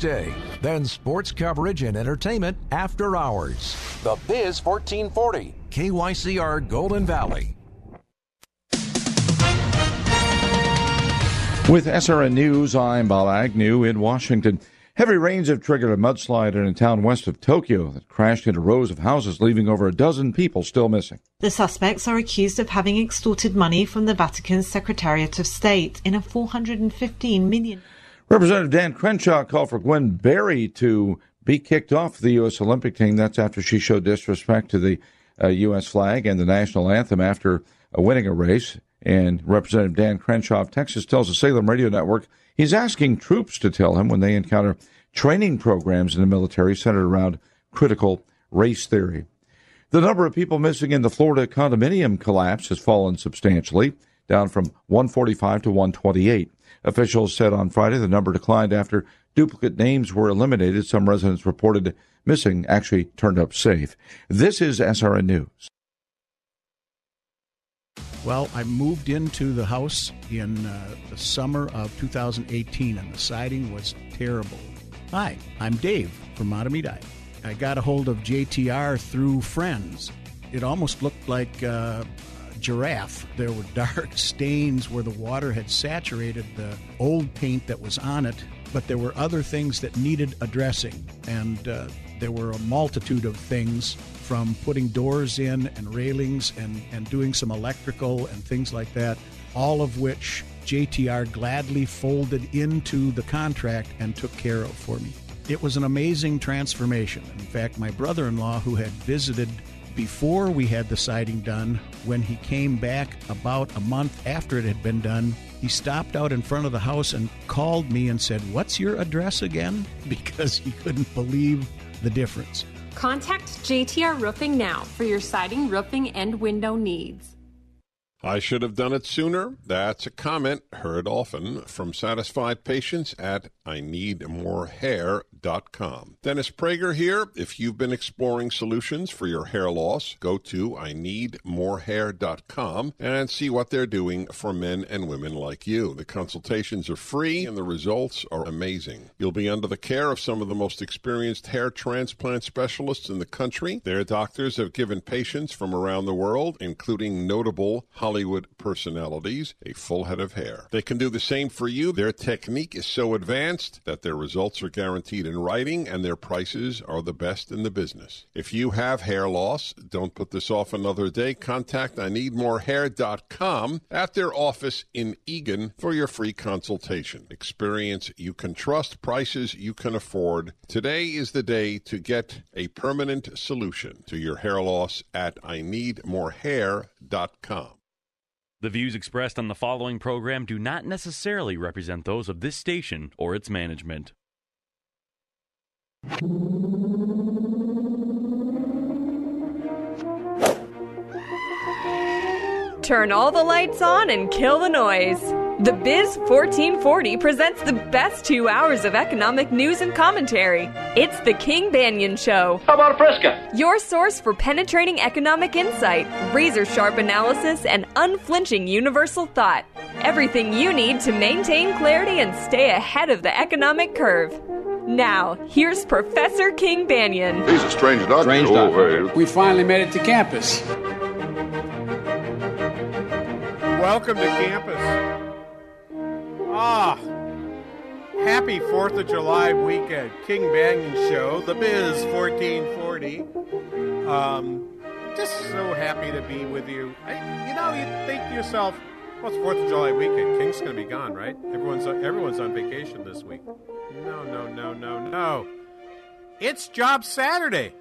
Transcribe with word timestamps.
Day, 0.00 0.34
then 0.62 0.84
sports 0.84 1.32
coverage 1.32 1.82
and 1.82 1.96
entertainment 1.96 2.56
after 2.70 3.16
hours. 3.16 3.76
The 4.02 4.16
Biz 4.28 4.64
1440, 4.64 5.54
KYCR 5.70 6.68
Golden 6.68 7.06
Valley. 7.06 7.56
With 11.68 11.86
SRN 11.86 12.32
News, 12.32 12.76
I'm 12.76 13.08
Bob 13.08 13.26
Agnew 13.26 13.82
in 13.82 13.98
Washington. 13.98 14.60
Heavy 14.94 15.16
rains 15.16 15.48
have 15.48 15.60
triggered 15.60 15.90
a 15.90 15.96
mudslide 16.00 16.54
in 16.54 16.64
a 16.64 16.72
town 16.72 17.02
west 17.02 17.26
of 17.26 17.40
Tokyo 17.40 17.90
that 17.90 18.08
crashed 18.08 18.46
into 18.46 18.60
rows 18.60 18.90
of 18.90 19.00
houses, 19.00 19.40
leaving 19.40 19.68
over 19.68 19.86
a 19.86 19.92
dozen 19.92 20.32
people 20.32 20.62
still 20.62 20.88
missing. 20.88 21.18
The 21.40 21.50
suspects 21.50 22.06
are 22.06 22.16
accused 22.16 22.58
of 22.58 22.70
having 22.70 22.98
extorted 22.98 23.56
money 23.56 23.84
from 23.84 24.06
the 24.06 24.14
Vatican's 24.14 24.68
Secretariat 24.68 25.38
of 25.38 25.46
State 25.46 26.00
in 26.04 26.14
a 26.14 26.22
415 26.22 27.50
million. 27.50 27.82
Representative 28.28 28.70
Dan 28.70 28.92
Crenshaw 28.92 29.44
called 29.44 29.70
for 29.70 29.78
Gwen 29.78 30.10
Berry 30.10 30.66
to 30.68 31.20
be 31.44 31.60
kicked 31.60 31.92
off 31.92 32.18
the 32.18 32.32
U.S. 32.32 32.60
Olympic 32.60 32.96
team. 32.96 33.16
That's 33.16 33.38
after 33.38 33.62
she 33.62 33.78
showed 33.78 34.02
disrespect 34.02 34.68
to 34.72 34.80
the 34.80 34.98
uh, 35.40 35.48
U.S. 35.48 35.86
flag 35.86 36.26
and 36.26 36.40
the 36.40 36.44
national 36.44 36.90
anthem 36.90 37.20
after 37.20 37.62
uh, 37.96 38.02
winning 38.02 38.26
a 38.26 38.32
race. 38.32 38.78
And 39.00 39.40
Representative 39.46 39.94
Dan 39.94 40.18
Crenshaw 40.18 40.60
of 40.60 40.72
Texas 40.72 41.06
tells 41.06 41.28
the 41.28 41.34
Salem 41.34 41.70
Radio 41.70 41.88
Network 41.88 42.26
he's 42.56 42.74
asking 42.74 43.18
troops 43.18 43.60
to 43.60 43.70
tell 43.70 43.96
him 43.96 44.08
when 44.08 44.18
they 44.18 44.34
encounter 44.34 44.76
training 45.12 45.58
programs 45.58 46.16
in 46.16 46.20
the 46.20 46.26
military 46.26 46.74
centered 46.74 47.06
around 47.06 47.38
critical 47.70 48.26
race 48.50 48.86
theory. 48.86 49.26
The 49.90 50.00
number 50.00 50.26
of 50.26 50.34
people 50.34 50.58
missing 50.58 50.90
in 50.90 51.02
the 51.02 51.10
Florida 51.10 51.46
condominium 51.46 52.18
collapse 52.18 52.70
has 52.70 52.80
fallen 52.80 53.18
substantially, 53.18 53.92
down 54.26 54.48
from 54.48 54.72
145 54.88 55.62
to 55.62 55.70
128. 55.70 56.50
Officials 56.86 57.34
said 57.34 57.52
on 57.52 57.68
Friday 57.68 57.98
the 57.98 58.08
number 58.08 58.32
declined 58.32 58.72
after 58.72 59.04
duplicate 59.34 59.76
names 59.76 60.14
were 60.14 60.28
eliminated. 60.28 60.86
Some 60.86 61.08
residents 61.08 61.44
reported 61.44 61.94
missing 62.24 62.64
actually 62.66 63.04
turned 63.16 63.38
up 63.38 63.52
safe. 63.52 63.96
This 64.28 64.62
is 64.62 64.78
SRN 64.78 65.26
News. 65.26 65.68
Well, 68.24 68.48
I 68.54 68.64
moved 68.64 69.08
into 69.08 69.52
the 69.52 69.64
house 69.64 70.12
in 70.30 70.66
uh, 70.66 70.94
the 71.10 71.16
summer 71.16 71.68
of 71.68 71.96
2018, 72.00 72.98
and 72.98 73.14
the 73.14 73.18
siding 73.18 73.72
was 73.72 73.94
terrible. 74.12 74.58
Hi, 75.10 75.38
I'm 75.60 75.76
Dave 75.76 76.10
from 76.34 76.50
Matamidi. 76.50 77.00
I 77.44 77.54
got 77.54 77.78
a 77.78 77.80
hold 77.80 78.08
of 78.08 78.16
JTR 78.18 79.00
through 79.00 79.42
friends. 79.42 80.10
It 80.52 80.64
almost 80.64 81.02
looked 81.02 81.28
like 81.28 81.62
uh, 81.62 82.02
giraffe. 82.66 83.24
There 83.36 83.52
were 83.52 83.62
dark 83.74 84.12
stains 84.16 84.90
where 84.90 85.04
the 85.04 85.10
water 85.10 85.52
had 85.52 85.70
saturated 85.70 86.44
the 86.56 86.76
old 86.98 87.32
paint 87.34 87.64
that 87.68 87.80
was 87.80 87.96
on 87.96 88.26
it, 88.26 88.44
but 88.72 88.84
there 88.88 88.98
were 88.98 89.12
other 89.14 89.40
things 89.40 89.80
that 89.82 89.96
needed 89.96 90.34
addressing. 90.40 91.08
And 91.28 91.68
uh, 91.68 91.86
there 92.18 92.32
were 92.32 92.50
a 92.50 92.58
multitude 92.58 93.24
of 93.24 93.36
things 93.36 93.92
from 93.94 94.56
putting 94.64 94.88
doors 94.88 95.38
in 95.38 95.68
and 95.76 95.94
railings 95.94 96.52
and, 96.58 96.82
and 96.90 97.08
doing 97.08 97.34
some 97.34 97.52
electrical 97.52 98.26
and 98.26 98.44
things 98.44 98.74
like 98.74 98.92
that, 98.94 99.16
all 99.54 99.80
of 99.80 100.00
which 100.00 100.42
JTR 100.64 101.30
gladly 101.30 101.84
folded 101.84 102.52
into 102.52 103.12
the 103.12 103.22
contract 103.22 103.90
and 104.00 104.16
took 104.16 104.32
care 104.32 104.62
of 104.62 104.72
for 104.72 104.98
me. 104.98 105.12
It 105.48 105.62
was 105.62 105.76
an 105.76 105.84
amazing 105.84 106.40
transformation. 106.40 107.22
In 107.34 107.46
fact, 107.46 107.78
my 107.78 107.92
brother 107.92 108.26
in 108.26 108.36
law, 108.36 108.58
who 108.58 108.74
had 108.74 108.88
visited 108.88 109.48
before 109.96 110.50
we 110.50 110.66
had 110.66 110.88
the 110.88 110.96
siding 110.96 111.40
done, 111.40 111.80
when 112.04 112.22
he 112.22 112.36
came 112.36 112.76
back 112.76 113.16
about 113.30 113.74
a 113.76 113.80
month 113.80 114.26
after 114.26 114.58
it 114.58 114.64
had 114.64 114.82
been 114.82 115.00
done, 115.00 115.34
he 115.60 115.68
stopped 115.68 116.14
out 116.14 116.32
in 116.32 116.42
front 116.42 116.66
of 116.66 116.72
the 116.72 116.78
house 116.78 117.14
and 117.14 117.30
called 117.48 117.90
me 117.90 118.10
and 118.10 118.20
said, 118.20 118.40
What's 118.52 118.78
your 118.78 118.96
address 118.96 119.42
again? 119.42 119.84
Because 120.08 120.58
he 120.58 120.70
couldn't 120.70 121.12
believe 121.14 121.68
the 122.02 122.10
difference. 122.10 122.64
Contact 122.94 123.46
JTR 123.64 124.20
Roofing 124.20 124.56
now 124.56 124.80
for 124.80 125.04
your 125.04 125.20
siding, 125.20 125.68
roofing, 125.68 126.10
and 126.10 126.40
window 126.40 126.76
needs. 126.76 127.36
I 128.22 128.38
should 128.38 128.62
have 128.62 128.74
done 128.74 128.92
it 128.92 129.06
sooner. 129.06 129.54
That's 129.64 130.06
a 130.06 130.10
comment 130.10 130.62
heard 130.72 131.06
often 131.06 131.62
from 131.62 131.92
satisfied 131.92 132.64
patients 132.64 133.14
at 133.18 133.50
Dennis 136.22 136.50
Prager 136.50 136.94
here. 136.94 137.28
If 137.34 137.60
you've 137.60 137.78
been 137.78 137.92
exploring 137.92 138.50
solutions 138.50 139.10
for 139.10 139.26
your 139.26 139.46
hair 139.46 139.70
loss, 139.70 140.16
go 140.20 140.36
to 140.38 140.76
I-need-more-hair.com 140.76 142.94
and 142.98 143.30
see 143.30 143.48
what 143.48 143.70
they're 143.70 143.86
doing 143.86 144.26
for 144.28 144.52
men 144.52 144.84
and 144.88 145.08
women 145.08 145.34
like 145.34 145.66
you. 145.66 145.94
The 145.94 146.04
consultations 146.04 146.90
are 146.90 146.96
free 146.96 147.46
and 147.46 147.56
the 147.56 147.62
results 147.62 148.26
are 148.32 148.44
amazing. 148.44 149.10
You'll 149.18 149.32
be 149.32 149.48
under 149.48 149.68
the 149.68 149.76
care 149.76 150.10
of 150.10 150.18
some 150.18 150.42
of 150.42 150.48
the 150.48 150.54
most 150.54 150.82
experienced 150.82 151.46
hair 151.46 151.70
transplant 151.70 152.42
specialists 152.42 153.08
in 153.08 153.18
the 153.18 153.26
country. 153.26 153.80
Their 153.84 154.04
doctors 154.04 154.56
have 154.56 154.72
given 154.72 155.00
patients 155.00 155.52
from 155.52 155.74
around 155.74 156.06
the 156.06 156.14
world, 156.14 156.56
including 156.60 157.26
notable 157.26 157.86
Hollywood 157.90 158.46
personalities, 158.58 159.54
a 159.64 159.72
full 159.72 160.04
head 160.04 160.20
of 160.20 160.32
hair. 160.32 160.66
They 160.70 160.82
can 160.82 160.98
do 160.98 161.08
the 161.08 161.20
same 161.20 161.48
for 161.48 161.68
you. 161.68 161.92
Their 161.92 162.12
technique 162.12 162.74
is 162.74 162.86
so 162.86 163.14
advanced 163.14 163.80
that 163.84 164.02
their 164.02 164.16
results 164.16 164.62
are 164.62 164.68
guaranteed 164.68 165.26
in 165.36 165.42
writing 165.42 165.86
and 165.86 166.04
their 166.04 166.16
prices 166.16 166.80
are 166.82 167.02
the 167.02 167.12
best 167.12 167.52
in 167.52 167.62
the 167.62 167.70
business. 167.70 168.26
If 168.34 168.52
you 168.54 168.70
have 168.70 169.02
hair 169.02 169.28
loss, 169.28 169.74
don't 169.74 170.14
put 170.14 170.30
this 170.30 170.50
off 170.50 170.72
another 170.72 171.10
day. 171.10 171.34
Contact 171.34 171.98
I 171.98 172.08
need 172.08 172.32
more 172.32 172.60
hair.com 172.60 173.82
at 173.90 174.14
their 174.14 174.34
office 174.34 174.84
in 174.94 175.16
Eagan 175.26 175.74
for 175.78 175.92
your 175.92 176.06
free 176.06 176.32
consultation. 176.32 177.26
Experience 177.30 178.10
you 178.16 178.32
can 178.32 178.54
trust, 178.54 179.02
prices 179.02 179.54
you 179.54 179.74
can 179.74 179.94
afford. 179.94 180.54
Today 180.68 181.06
is 181.06 181.32
the 181.32 181.42
day 181.42 181.78
to 181.80 181.98
get 181.98 182.42
a 182.54 182.68
permanent 182.68 183.38
solution 183.38 184.02
to 184.06 184.16
your 184.16 184.36
hair 184.36 184.62
loss 184.62 185.02
at 185.12 185.38
I 185.44 185.60
need 185.60 186.04
more 186.04 186.30
hair.com. 186.30 187.72
The 188.62 188.70
views 188.70 188.94
expressed 188.94 189.38
on 189.38 189.48
the 189.48 189.54
following 189.54 189.98
program 189.98 190.46
do 190.46 190.58
not 190.58 190.86
necessarily 190.86 191.58
represent 191.58 192.06
those 192.06 192.30
of 192.30 192.40
this 192.40 192.56
station 192.56 193.12
or 193.18 193.34
its 193.34 193.50
management. 193.50 194.12
Turn 202.86 203.10
all 203.10 203.32
the 203.32 203.42
lights 203.42 203.82
on 203.82 204.10
and 204.10 204.30
kill 204.30 204.60
the 204.60 204.68
noise. 204.68 205.20
The 205.58 205.72
Biz 205.72 206.18
1440 206.18 207.16
presents 207.16 207.62
the 207.62 207.72
best 207.72 208.24
two 208.24 208.46
hours 208.46 208.84
of 208.84 208.94
economic 208.94 209.50
news 209.50 209.80
and 209.80 209.92
commentary. 209.92 210.70
It's 210.94 211.18
the 211.20 211.32
King 211.34 211.72
Banaian 211.72 212.16
Show. 212.16 212.60
How 212.66 212.74
about 212.74 212.94
a 212.94 212.96
Fresca? 212.96 213.50
Your 213.56 213.80
source 213.80 214.20
for 214.20 214.34
penetrating 214.34 215.00
economic 215.00 215.56
insight, 215.56 216.06
razor 216.32 216.64
sharp 216.64 216.98
analysis, 216.98 217.64
and 217.64 217.86
unflinching 217.96 218.68
universal 218.68 219.26
thought. 219.26 219.64
Everything 220.02 220.52
you 220.52 220.72
need 220.72 221.00
to 221.00 221.10
maintain 221.10 221.76
clarity 221.78 222.20
and 222.20 222.32
stay 222.36 222.70
ahead 222.70 223.10
of 223.10 223.22
the 223.22 223.36
economic 223.36 223.96
curve. 223.96 224.32
Now, 224.86 225.34
here's 225.48 225.84
Professor 225.84 226.52
King 226.52 226.86
Banaian. 226.86 227.48
He's 227.48 227.62
a 227.62 227.70
strange 227.70 228.02
doctor. 228.02 228.22
Strange 228.22 228.48
doctor. 228.48 229.06
We 229.16 229.26
finally 229.26 229.64
made 229.64 229.88
it 229.88 229.92
to 229.92 229.98
campus. 229.98 230.64
Welcome 233.80 234.16
to 234.18 234.26
campus. 234.26 234.78
Ah, 236.50 236.96
happy 238.22 238.60
4th 238.60 238.96
of 238.98 239.08
July 239.08 239.52
weekend. 239.52 240.12
King 240.24 240.42
Banaian 240.42 241.10
Show, 241.10 241.40
The 241.40 241.54
Biz 241.54 242.04
1440. 242.04 244.06
Um, 244.06 244.68
just 245.16 245.36
so 245.50 245.74
happy 245.74 246.12
to 246.12 246.22
be 246.22 246.44
with 246.44 246.68
you. 246.68 246.94
I, 247.04 247.14
you 247.48 247.54
know, 247.56 247.72
you 247.72 248.06
think 248.06 248.22
to 248.28 248.34
yourself, 248.34 248.78
well, 249.22 249.32
it's 249.32 249.36
4th 249.36 249.62
of 249.62 249.68
July 249.68 249.92
weekend. 249.92 250.38
King's 250.38 250.60
going 250.60 250.76
to 250.76 250.82
be 250.82 250.88
gone, 250.88 251.14
right? 251.14 251.36
Everyone's, 251.46 251.86
everyone's 251.86 252.40
on 252.40 252.54
vacation 252.54 253.04
this 253.04 253.22
week. 253.22 253.42
No, 253.44 254.24
no, 254.24 254.46
no, 254.46 254.72
no, 254.72 254.98
no. 254.98 255.48
It's 256.40 256.68
Job 256.68 257.04
Saturday. 257.04 257.72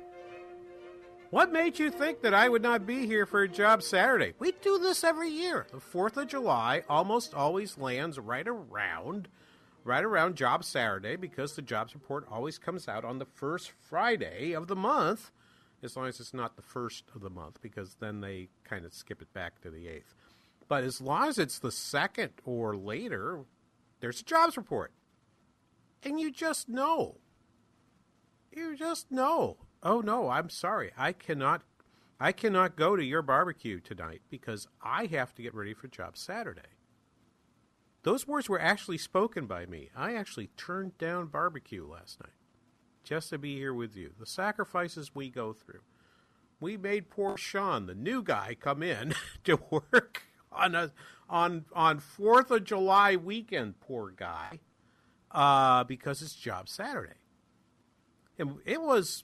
What 1.32 1.52
made 1.52 1.80
you 1.80 1.92
think 1.92 2.22
that 2.22 2.34
I 2.34 2.48
would 2.48 2.62
not 2.62 2.86
be 2.86 3.06
here 3.06 3.26
for 3.26 3.42
a 3.42 3.50
job 3.50 3.84
Saturday? 3.84 4.34
We 4.40 4.54
do 4.62 4.78
this 4.78 5.04
every 5.04 5.30
year. 5.30 5.68
The 5.72 5.78
4th 5.78 6.18
of 6.18 6.28
July 6.28 6.84
almost 6.88 7.34
always 7.34 7.78
lands 7.78 8.18
right 8.20 8.48
around 8.48 9.28
right 9.86 10.04
around 10.04 10.36
Job 10.36 10.66
Saturday 10.66 11.16
because 11.16 11.56
the 11.56 11.62
jobs 11.62 11.94
report 11.94 12.26
always 12.30 12.58
comes 12.58 12.88
out 12.88 13.06
on 13.06 13.20
the 13.20 13.26
first 13.26 13.72
Friday 13.72 14.52
of 14.54 14.68
the 14.68 14.76
month, 14.76 15.32
as 15.84 15.96
long 15.96 16.08
as 16.08 16.20
it's 16.20 16.34
not 16.34 16.56
the 16.56 16.62
first 16.62 17.04
of 17.14 17.22
the 17.22 17.30
month, 17.30 17.62
because 17.62 17.96
then 18.00 18.20
they 18.20 18.50
kind 18.64 18.84
of 18.84 18.94
skip 18.94 19.22
it 19.22 19.32
back 19.34 19.62
to 19.62 19.70
the 19.70 19.88
eighth. 19.88 20.16
But 20.68 20.84
as 20.84 21.00
long 21.00 21.28
as 21.28 21.38
it's 21.38 21.60
the 21.60 21.72
second 21.72 22.32
or 22.44 22.76
later, 22.76 23.42
there's 24.00 24.22
a 24.22 24.24
jobs 24.24 24.58
report. 24.58 24.92
And 26.04 26.20
you 26.20 26.32
just 26.32 26.70
know. 26.70 27.18
You 28.52 28.76
just 28.76 29.12
know. 29.12 29.58
Oh 29.84 30.02
no, 30.02 30.30
I'm 30.30 30.50
sorry. 30.50 30.92
I 30.98 31.12
cannot 31.12 31.64
I 32.20 32.32
cannot 32.32 32.78
go 32.78 32.96
to 32.96 33.04
your 33.04 33.22
barbecue 33.22 33.80
tonight 33.80 34.22
because 34.30 34.68
I 34.82 35.06
have 35.08 35.36
to 35.36 35.42
get 35.42 35.54
ready 35.54 35.74
for 35.74 35.88
Job 35.88 36.16
Saturday. 36.16 36.62
Those 38.04 38.28
words 38.28 38.48
were 38.48 38.62
actually 38.62 39.00
spoken 39.00 39.48
by 39.48 39.66
me. 39.66 39.90
I 39.96 40.16
actually 40.16 40.48
turned 40.56 40.98
down 40.98 41.28
barbecue 41.28 41.86
last 41.86 42.22
night 42.22 42.36
just 43.04 43.30
to 43.32 43.38
be 43.38 43.56
here 43.58 43.74
with 43.74 43.96
you. 43.96 44.12
The 44.18 44.26
sacrifices 44.26 45.14
we 45.14 45.30
go 45.30 45.54
through. 45.54 45.82
We 46.60 46.78
made 46.78 47.10
poor 47.10 47.38
Sean, 47.38 47.86
the 47.86 47.96
new 47.96 48.24
guy, 48.24 48.56
come 48.60 48.82
in 48.82 49.14
to 49.44 49.60
work 49.70 50.24
on 50.56 50.76
a 50.76 50.92
on 51.30 51.66
on 51.74 52.00
Fourth 52.00 52.52
of 52.52 52.64
July 52.64 53.16
weekend. 53.16 53.80
Poor 53.80 54.12
guy, 54.12 54.60
uh, 55.32 55.84
because 55.84 56.22
it's 56.22 56.36
Job 56.36 56.70
Saturday. 56.70 57.20
And 58.38 58.58
it 58.66 58.82
was 58.82 59.24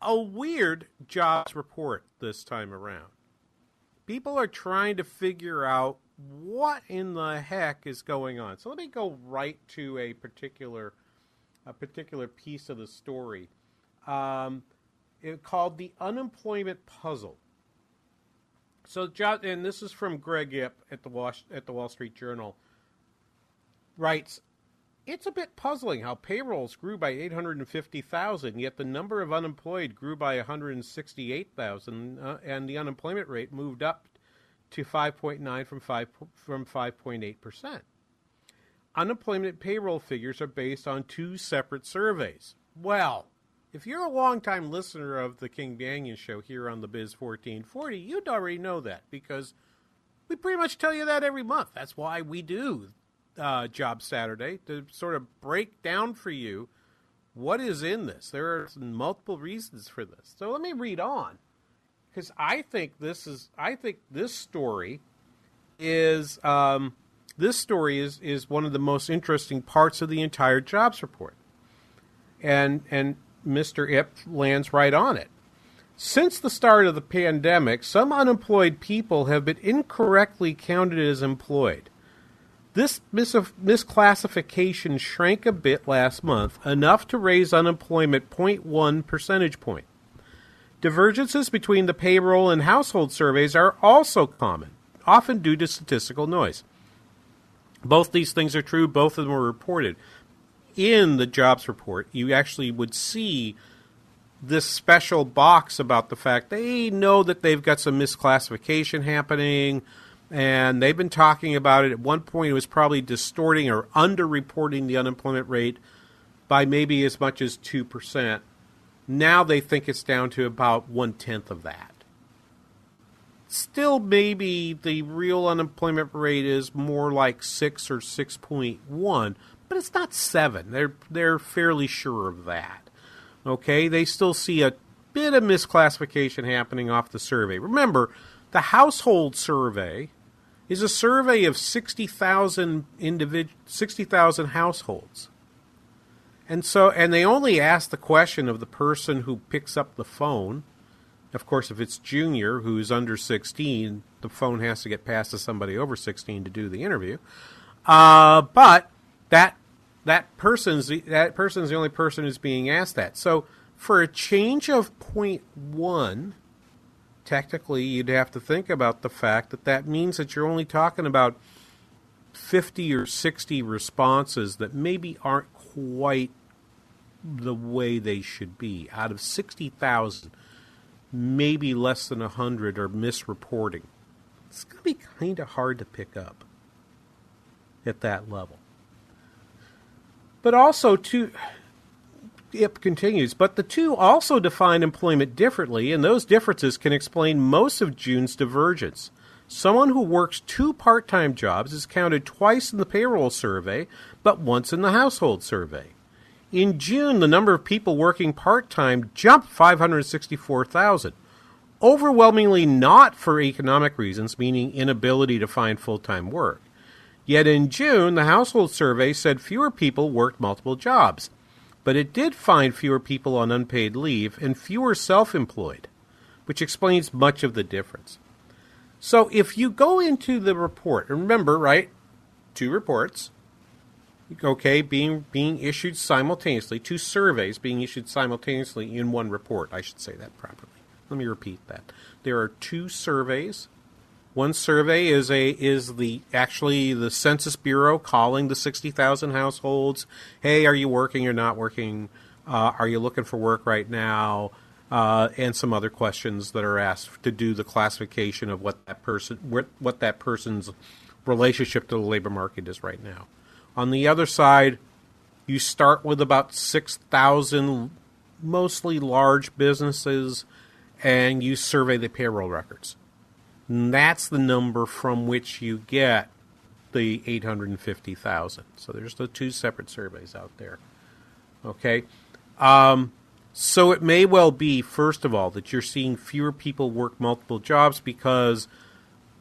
a 0.00 0.18
weird 0.18 0.86
jobs 1.06 1.54
report 1.54 2.04
this 2.20 2.44
time 2.44 2.72
around. 2.72 3.12
People 4.04 4.38
are 4.38 4.46
trying 4.46 4.96
to 4.96 5.04
figure 5.04 5.64
out 5.64 5.98
what 6.16 6.82
in 6.88 7.14
the 7.14 7.40
heck 7.40 7.86
is 7.86 8.02
going 8.02 8.38
on. 8.38 8.58
So 8.58 8.68
let 8.68 8.78
me 8.78 8.88
go 8.88 9.18
right 9.24 9.58
to 9.68 9.98
a 9.98 10.12
particular 10.12 10.94
a 11.64 11.72
particular 11.72 12.26
piece 12.26 12.68
of 12.68 12.76
the 12.76 12.88
story 12.88 13.48
um, 14.06 14.64
it, 15.22 15.42
called 15.42 15.78
the 15.78 15.92
unemployment 16.00 16.84
puzzle. 16.86 17.36
So, 18.86 19.08
and 19.42 19.64
this 19.64 19.82
is 19.82 19.92
from 19.92 20.18
Greg 20.18 20.54
Ip 20.54 20.74
at 20.90 21.02
the 21.02 21.08
Wall, 21.08 21.32
at 21.52 21.66
the 21.66 21.72
Wall 21.72 21.88
Street 21.88 22.14
Journal. 22.14 22.56
Writes, 23.96 24.40
it's 25.04 25.26
a 25.26 25.32
bit 25.32 25.56
puzzling 25.56 26.02
how 26.02 26.14
payrolls 26.14 26.76
grew 26.76 26.96
by 26.96 27.10
850,000, 27.10 28.58
yet 28.58 28.76
the 28.76 28.84
number 28.84 29.20
of 29.20 29.32
unemployed 29.32 29.94
grew 29.94 30.14
by 30.14 30.36
168,000, 30.36 32.18
uh, 32.18 32.38
and 32.44 32.68
the 32.68 32.78
unemployment 32.78 33.28
rate 33.28 33.52
moved 33.52 33.82
up 33.82 34.06
to 34.70 34.84
5.9 34.84 35.66
from 35.66 35.80
5 35.80 36.08
from 36.34 36.64
5.8 36.64 37.40
percent. 37.40 37.82
Unemployment 38.94 39.58
payroll 39.58 39.98
figures 39.98 40.40
are 40.40 40.46
based 40.46 40.86
on 40.86 41.04
two 41.04 41.36
separate 41.36 41.86
surveys. 41.86 42.54
Well, 42.76 43.26
if 43.72 43.86
you're 43.86 44.04
a 44.04 44.08
longtime 44.08 44.70
listener 44.70 45.18
of 45.18 45.38
the 45.38 45.48
King 45.48 45.76
Banaian 45.76 46.16
Show 46.16 46.40
here 46.40 46.68
on 46.68 46.80
the 46.80 46.88
Biz 46.88 47.20
1440, 47.20 47.98
you'd 47.98 48.28
already 48.28 48.58
know 48.58 48.80
that 48.80 49.02
because 49.10 49.54
we 50.28 50.36
pretty 50.36 50.58
much 50.58 50.78
tell 50.78 50.92
you 50.92 51.04
that 51.06 51.24
every 51.24 51.42
month. 51.42 51.70
That's 51.74 51.96
why 51.96 52.20
we 52.20 52.42
do 52.42 52.88
uh, 53.38 53.68
Job 53.68 54.02
Saturday 54.02 54.58
to 54.66 54.84
sort 54.90 55.14
of 55.14 55.40
break 55.40 55.82
down 55.82 56.14
for 56.14 56.30
you 56.30 56.68
what 57.34 57.60
is 57.60 57.82
in 57.82 58.06
this. 58.06 58.30
There 58.30 58.46
are 58.46 58.68
multiple 58.76 59.38
reasons 59.38 59.88
for 59.88 60.04
this. 60.04 60.34
So 60.38 60.50
let 60.50 60.60
me 60.60 60.72
read 60.74 61.00
on 61.00 61.38
because 62.10 62.30
I 62.36 62.62
think 62.62 62.98
this 63.00 63.26
is 63.26 63.50
I 63.56 63.74
think 63.74 63.98
this 64.10 64.34
story 64.34 65.00
is 65.78 66.38
um, 66.44 66.94
this 67.38 67.56
story 67.56 67.98
is 67.98 68.20
is 68.20 68.50
one 68.50 68.66
of 68.66 68.72
the 68.72 68.78
most 68.78 69.08
interesting 69.08 69.62
parts 69.62 70.02
of 70.02 70.10
the 70.10 70.20
entire 70.20 70.60
jobs 70.60 71.02
report, 71.02 71.34
and 72.42 72.82
and 72.90 73.16
Mr. 73.46 73.90
Ip 73.90 74.16
lands 74.26 74.72
right 74.72 74.94
on 74.94 75.16
it. 75.16 75.28
Since 75.96 76.40
the 76.40 76.50
start 76.50 76.86
of 76.86 76.94
the 76.94 77.00
pandemic, 77.00 77.84
some 77.84 78.12
unemployed 78.12 78.80
people 78.80 79.26
have 79.26 79.44
been 79.44 79.58
incorrectly 79.62 80.54
counted 80.54 80.98
as 80.98 81.22
employed. 81.22 81.90
This 82.74 83.02
mis- 83.12 83.34
misclassification 83.34 84.98
shrank 84.98 85.44
a 85.44 85.52
bit 85.52 85.86
last 85.86 86.24
month, 86.24 86.64
enough 86.66 87.06
to 87.08 87.18
raise 87.18 87.52
unemployment 87.52 88.30
0.1 88.30 89.06
percentage 89.06 89.60
point. 89.60 89.84
Divergences 90.80 91.48
between 91.50 91.86
the 91.86 91.94
payroll 91.94 92.50
and 92.50 92.62
household 92.62 93.12
surveys 93.12 93.54
are 93.54 93.76
also 93.82 94.26
common, 94.26 94.70
often 95.06 95.38
due 95.38 95.56
to 95.56 95.66
statistical 95.66 96.26
noise. 96.26 96.64
Both 97.84 98.12
these 98.12 98.32
things 98.32 98.56
are 98.56 98.62
true, 98.62 98.88
both 98.88 99.18
of 99.18 99.26
them 99.26 99.34
were 99.34 99.46
reported 99.46 99.96
in 100.76 101.16
the 101.16 101.26
jobs 101.26 101.68
report, 101.68 102.08
you 102.12 102.32
actually 102.32 102.70
would 102.70 102.94
see 102.94 103.56
this 104.42 104.64
special 104.64 105.24
box 105.24 105.78
about 105.78 106.08
the 106.08 106.16
fact 106.16 106.50
they 106.50 106.90
know 106.90 107.22
that 107.22 107.42
they've 107.42 107.62
got 107.62 107.78
some 107.78 107.98
misclassification 107.98 109.04
happening 109.04 109.82
and 110.30 110.82
they've 110.82 110.96
been 110.96 111.08
talking 111.08 111.54
about 111.54 111.84
it. 111.84 111.92
At 111.92 112.00
one 112.00 112.20
point 112.20 112.50
it 112.50 112.54
was 112.54 112.66
probably 112.66 113.00
distorting 113.00 113.70
or 113.70 113.84
underreporting 113.94 114.88
the 114.88 114.96
unemployment 114.96 115.48
rate 115.48 115.78
by 116.48 116.64
maybe 116.64 117.04
as 117.04 117.20
much 117.20 117.40
as 117.40 117.56
2% 117.58 118.40
now 119.08 119.42
they 119.44 119.60
think 119.60 119.88
it's 119.88 120.02
down 120.02 120.30
to 120.30 120.46
about 120.46 120.88
one 120.88 121.12
tenth 121.12 121.50
of 121.50 121.62
that. 121.62 121.90
Still 123.48 124.00
maybe 124.00 124.72
the 124.72 125.02
real 125.02 125.46
unemployment 125.46 126.10
rate 126.12 126.46
is 126.46 126.74
more 126.74 127.12
like 127.12 127.42
6 127.42 127.90
or 127.90 127.98
6.1 127.98 129.34
but 129.72 129.78
it's 129.78 129.94
not 129.94 130.12
seven. 130.12 130.70
They're 130.70 130.92
they're 131.10 131.38
fairly 131.38 131.86
sure 131.86 132.28
of 132.28 132.44
that. 132.44 132.90
Okay, 133.46 133.88
they 133.88 134.04
still 134.04 134.34
see 134.34 134.60
a 134.60 134.74
bit 135.14 135.32
of 135.32 135.42
misclassification 135.42 136.44
happening 136.44 136.90
off 136.90 137.08
the 137.08 137.18
survey. 137.18 137.58
Remember, 137.58 138.10
the 138.50 138.60
household 138.60 139.34
survey 139.34 140.10
is 140.68 140.82
a 140.82 140.90
survey 140.90 141.44
of 141.44 141.56
60,000 141.56 142.84
individ- 143.00 143.48
60,000 143.64 144.48
households. 144.48 145.30
And 146.46 146.66
so 146.66 146.90
and 146.90 147.10
they 147.10 147.24
only 147.24 147.58
ask 147.58 147.88
the 147.88 147.96
question 147.96 148.50
of 148.50 148.60
the 148.60 148.66
person 148.66 149.22
who 149.22 149.36
picks 149.48 149.78
up 149.78 149.96
the 149.96 150.04
phone. 150.04 150.64
Of 151.32 151.46
course, 151.46 151.70
if 151.70 151.80
it's 151.80 151.96
junior 151.96 152.60
who's 152.60 152.92
under 152.92 153.16
16, 153.16 154.02
the 154.20 154.28
phone 154.28 154.60
has 154.60 154.82
to 154.82 154.90
get 154.90 155.06
passed 155.06 155.30
to 155.30 155.38
somebody 155.38 155.78
over 155.78 155.96
16 155.96 156.44
to 156.44 156.50
do 156.50 156.68
the 156.68 156.84
interview. 156.84 157.16
Uh, 157.86 158.42
but 158.42 158.90
that 159.30 159.56
that 160.04 160.36
person's 160.36 160.88
that 160.88 161.34
person's 161.34 161.70
the 161.70 161.76
only 161.76 161.88
person 161.88 162.24
who's 162.24 162.38
being 162.38 162.68
asked 162.68 162.96
that. 162.96 163.16
So 163.16 163.44
for 163.76 164.00
a 164.02 164.08
change 164.08 164.68
of 164.68 164.90
one, 165.54 166.34
technically 167.24 167.84
you'd 167.84 168.08
have 168.08 168.30
to 168.32 168.40
think 168.40 168.70
about 168.70 169.02
the 169.02 169.08
fact 169.08 169.50
that 169.50 169.64
that 169.64 169.86
means 169.86 170.16
that 170.16 170.34
you're 170.34 170.46
only 170.46 170.64
talking 170.64 171.06
about 171.06 171.36
50 172.32 172.94
or 172.94 173.06
60 173.06 173.62
responses 173.62 174.56
that 174.56 174.74
maybe 174.74 175.18
aren't 175.22 175.52
quite 175.52 176.30
the 177.24 177.54
way 177.54 177.98
they 177.98 178.20
should 178.20 178.58
be. 178.58 178.88
Out 178.92 179.10
of 179.10 179.20
60,000, 179.20 180.30
maybe 181.12 181.74
less 181.74 182.08
than 182.08 182.20
100 182.20 182.78
are 182.78 182.88
misreporting. 182.88 183.84
It's 184.48 184.64
going 184.64 184.78
to 184.78 184.84
be 184.84 184.98
kind 185.18 185.38
of 185.38 185.48
hard 185.48 185.78
to 185.78 185.84
pick 185.84 186.16
up 186.16 186.44
at 187.86 188.00
that 188.00 188.30
level. 188.30 188.58
But 190.42 190.54
also, 190.54 190.96
two, 190.96 191.30
Ip 192.52 192.80
continues, 192.80 193.32
but 193.32 193.56
the 193.56 193.62
two 193.62 193.94
also 193.94 194.38
define 194.38 194.82
employment 194.82 195.36
differently, 195.36 195.92
and 195.92 196.04
those 196.04 196.24
differences 196.24 196.76
can 196.76 196.92
explain 196.92 197.40
most 197.40 197.80
of 197.80 197.96
June's 197.96 198.36
divergence. 198.36 199.10
Someone 199.48 199.90
who 199.90 200.00
works 200.00 200.40
two 200.40 200.72
part 200.72 201.06
time 201.06 201.34
jobs 201.34 201.72
is 201.72 201.86
counted 201.86 202.24
twice 202.24 202.72
in 202.72 202.78
the 202.78 202.86
payroll 202.86 203.30
survey, 203.30 203.86
but 204.22 204.40
once 204.40 204.72
in 204.72 204.82
the 204.82 204.92
household 204.92 205.42
survey. 205.42 205.88
In 206.50 206.78
June, 206.78 207.20
the 207.20 207.28
number 207.28 207.54
of 207.54 207.64
people 207.64 207.96
working 207.96 208.32
part 208.32 208.68
time 208.68 209.10
jumped 209.14 209.48
564,000, 209.48 211.12
overwhelmingly 211.80 212.66
not 212.66 213.14
for 213.14 213.40
economic 213.40 213.96
reasons, 213.96 214.38
meaning 214.38 214.72
inability 214.72 215.38
to 215.38 215.46
find 215.46 215.80
full 215.80 215.98
time 215.98 216.30
work. 216.30 216.60
Yet 217.24 217.46
in 217.46 217.70
June, 217.70 218.14
the 218.14 218.24
household 218.24 218.72
survey 218.72 219.12
said 219.12 219.40
fewer 219.40 219.70
people 219.70 220.10
worked 220.10 220.40
multiple 220.40 220.76
jobs, 220.76 221.30
but 221.84 221.96
it 221.96 222.12
did 222.12 222.34
find 222.34 222.74
fewer 222.74 222.98
people 222.98 223.36
on 223.36 223.52
unpaid 223.52 223.94
leave 223.94 224.38
and 224.42 224.58
fewer 224.58 224.94
self 224.94 225.34
employed, 225.34 225.88
which 226.46 226.62
explains 226.62 227.14
much 227.14 227.42
of 227.42 227.54
the 227.54 227.62
difference. 227.62 228.18
So 228.98 229.28
if 229.32 229.56
you 229.56 229.70
go 229.70 230.00
into 230.00 230.40
the 230.40 230.54
report, 230.54 231.08
remember, 231.08 231.58
right, 231.58 231.90
two 232.54 232.70
reports, 232.70 233.30
okay, 234.42 234.82
being 234.82 235.24
being 235.32 235.58
issued 235.58 235.96
simultaneously, 235.96 236.78
two 236.78 236.98
surveys 236.98 237.58
being 237.58 237.82
issued 237.82 238.08
simultaneously 238.08 238.96
in 238.96 239.12
one 239.12 239.30
report. 239.30 239.70
I 239.72 239.80
should 239.80 240.00
say 240.00 240.14
that 240.14 240.36
properly. 240.38 240.72
Let 241.08 241.18
me 241.18 241.26
repeat 241.26 241.66
that. 241.68 241.92
There 242.22 242.38
are 242.38 242.48
two 242.48 242.88
surveys 242.88 243.68
One 244.34 244.54
survey 244.54 245.08
is 245.08 245.30
a 245.30 245.50
is 245.50 245.96
the 245.96 246.22
actually 246.32 246.94
the 246.94 247.10
Census 247.10 247.54
Bureau 247.56 247.98
calling 247.98 248.48
the 248.48 248.56
sixty 248.56 248.90
thousand 248.90 249.32
households. 249.32 250.06
Hey, 250.40 250.64
are 250.64 250.74
you 250.74 250.88
working 250.88 251.26
or 251.28 251.34
not 251.34 251.56
working? 251.56 252.08
Uh, 252.46 252.72
are 252.78 252.88
you 252.88 252.98
looking 252.98 253.24
for 253.24 253.36
work 253.36 253.66
right 253.66 253.88
now? 253.88 254.50
Uh, 254.90 255.28
and 255.38 255.56
some 255.56 255.72
other 255.72 255.88
questions 255.88 256.52
that 256.52 256.64
are 256.64 256.78
asked 256.78 257.22
to 257.22 257.30
do 257.30 257.54
the 257.54 257.64
classification 257.64 258.50
of 258.50 258.60
what 258.60 258.84
that 258.86 259.02
person 259.02 259.38
what, 259.42 259.66
what 259.78 260.00
that 260.00 260.18
person's 260.18 260.70
relationship 261.24 261.88
to 261.88 261.94
the 261.96 262.00
labor 262.02 262.30
market 262.30 262.68
is 262.68 262.82
right 262.82 263.02
now. 263.02 263.26
On 263.76 263.90
the 263.90 264.08
other 264.08 264.26
side, 264.26 264.78
you 265.46 265.58
start 265.58 266.04
with 266.04 266.20
about 266.20 266.54
six 266.54 266.96
thousand, 267.10 267.90
mostly 268.42 268.98
large 268.98 269.54
businesses, 269.56 270.44
and 271.02 271.42
you 271.42 271.54
survey 271.54 271.96
the 271.96 272.08
payroll 272.08 272.48
records. 272.48 272.96
And 273.68 273.92
that's 273.92 274.28
the 274.28 274.38
number 274.38 274.86
from 274.86 275.26
which 275.26 275.62
you 275.62 275.78
get 275.86 276.28
the 276.92 277.22
850,000. 277.26 278.64
So 278.76 278.92
there's 278.92 279.14
the 279.14 279.26
two 279.26 279.50
separate 279.50 279.88
surveys 279.88 280.34
out 280.34 280.50
there. 280.58 280.78
Okay? 281.64 282.04
Um, 282.58 283.12
so 283.52 283.92
it 283.92 284.02
may 284.02 284.24
well 284.24 284.50
be, 284.50 284.82
first 284.82 285.24
of 285.24 285.34
all, 285.34 285.50
that 285.50 285.72
you're 285.72 285.82
seeing 285.82 286.16
fewer 286.16 286.52
people 286.52 286.90
work 286.90 287.20
multiple 287.20 287.58
jobs 287.58 288.00
because 288.00 288.68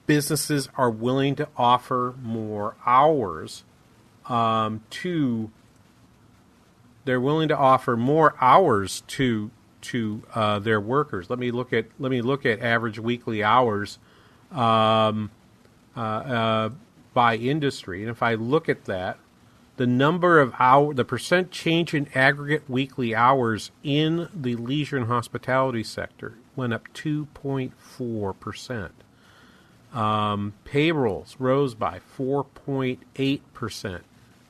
businesses 0.05 0.69
are 0.75 0.89
willing 0.89 1.35
to 1.35 1.47
offer 1.57 2.15
more 2.21 2.75
hours 2.85 3.63
um, 4.27 4.81
to. 4.89 5.51
They're 7.05 7.21
willing 7.21 7.47
to 7.47 7.57
offer 7.57 7.95
more 7.97 8.35
hours 8.41 9.01
to 9.07 9.49
to 9.81 10.23
uh, 10.35 10.59
their 10.59 10.79
workers. 10.79 11.29
Let 11.29 11.39
me 11.39 11.51
look 11.51 11.71
at 11.73 11.85
let 11.97 12.11
me 12.11 12.21
look 12.21 12.45
at 12.45 12.59
average 12.59 12.99
weekly 12.99 13.43
hours 13.43 13.97
um, 14.51 15.31
uh, 15.95 15.99
uh, 15.99 16.69
by 17.13 17.35
industry, 17.35 18.01
and 18.01 18.09
if 18.09 18.23
I 18.23 18.35
look 18.35 18.69
at 18.69 18.85
that, 18.85 19.17
the 19.77 19.87
number 19.87 20.39
of 20.39 20.53
hour, 20.59 20.93
the 20.93 21.05
percent 21.05 21.51
change 21.51 21.93
in 21.93 22.07
aggregate 22.13 22.69
weekly 22.69 23.15
hours 23.15 23.71
in 23.83 24.29
the 24.33 24.55
leisure 24.55 24.97
and 24.97 25.07
hospitality 25.07 25.83
sector 25.83 26.35
went 26.55 26.73
up 26.73 26.87
2.4 26.93 28.39
percent. 28.39 28.91
Um, 29.93 30.53
payrolls 30.63 31.35
rose 31.39 31.75
by 31.75 31.99
4.8 32.17 33.41
percent 33.53 34.03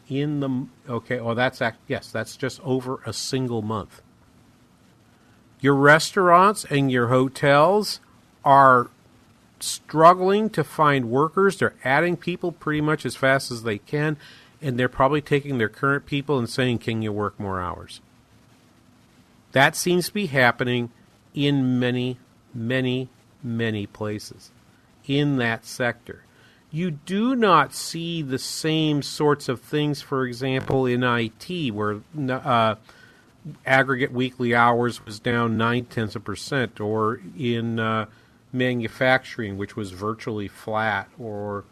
in 0.09 0.39
the 0.41 0.67
okay. 0.89 1.19
Oh, 1.19 1.33
that's 1.33 1.61
act, 1.61 1.79
yes, 1.87 2.11
that's 2.11 2.35
just 2.35 2.59
over 2.61 2.99
a 3.05 3.13
single 3.13 3.61
month. 3.61 4.01
Your 5.61 5.75
restaurants 5.75 6.65
and 6.65 6.91
your 6.91 7.07
hotels 7.07 8.01
are 8.43 8.89
struggling 9.63 10.49
to 10.51 10.63
find 10.63 11.09
workers. 11.09 11.57
They're 11.57 11.75
adding 11.83 12.17
people 12.17 12.51
pretty 12.51 12.81
much 12.81 13.05
as 13.05 13.15
fast 13.15 13.51
as 13.51 13.63
they 13.63 13.77
can, 13.77 14.17
and 14.61 14.77
they're 14.77 14.89
probably 14.89 15.21
taking 15.21 15.57
their 15.57 15.69
current 15.69 16.05
people 16.05 16.37
and 16.37 16.49
saying, 16.49 16.79
Can 16.79 17.01
you 17.01 17.11
work 17.11 17.39
more 17.39 17.61
hours? 17.61 18.01
That 19.51 19.75
seems 19.75 20.07
to 20.07 20.13
be 20.13 20.27
happening 20.27 20.91
in 21.33 21.79
many, 21.79 22.17
many, 22.53 23.09
many 23.43 23.85
places 23.85 24.51
in 25.05 25.37
that 25.37 25.65
sector. 25.65 26.23
You 26.71 26.91
do 26.91 27.35
not 27.35 27.73
see 27.73 28.21
the 28.21 28.39
same 28.39 29.01
sorts 29.01 29.49
of 29.49 29.59
things, 29.59 30.01
for 30.01 30.25
example, 30.25 30.85
in 30.85 31.03
IT, 31.03 31.73
where 31.73 31.99
uh, 32.29 32.75
aggregate 33.65 34.13
weekly 34.13 34.55
hours 34.55 35.05
was 35.05 35.19
down 35.19 35.57
nine 35.57 35.85
tenths 35.85 36.15
of 36.15 36.23
percent, 36.23 36.79
or 36.79 37.19
in 37.37 37.77
uh, 37.79 38.05
manufacturing, 38.53 39.57
which 39.57 39.75
was 39.75 39.91
virtually 39.91 40.47
flat, 40.47 41.09
or 41.19 41.63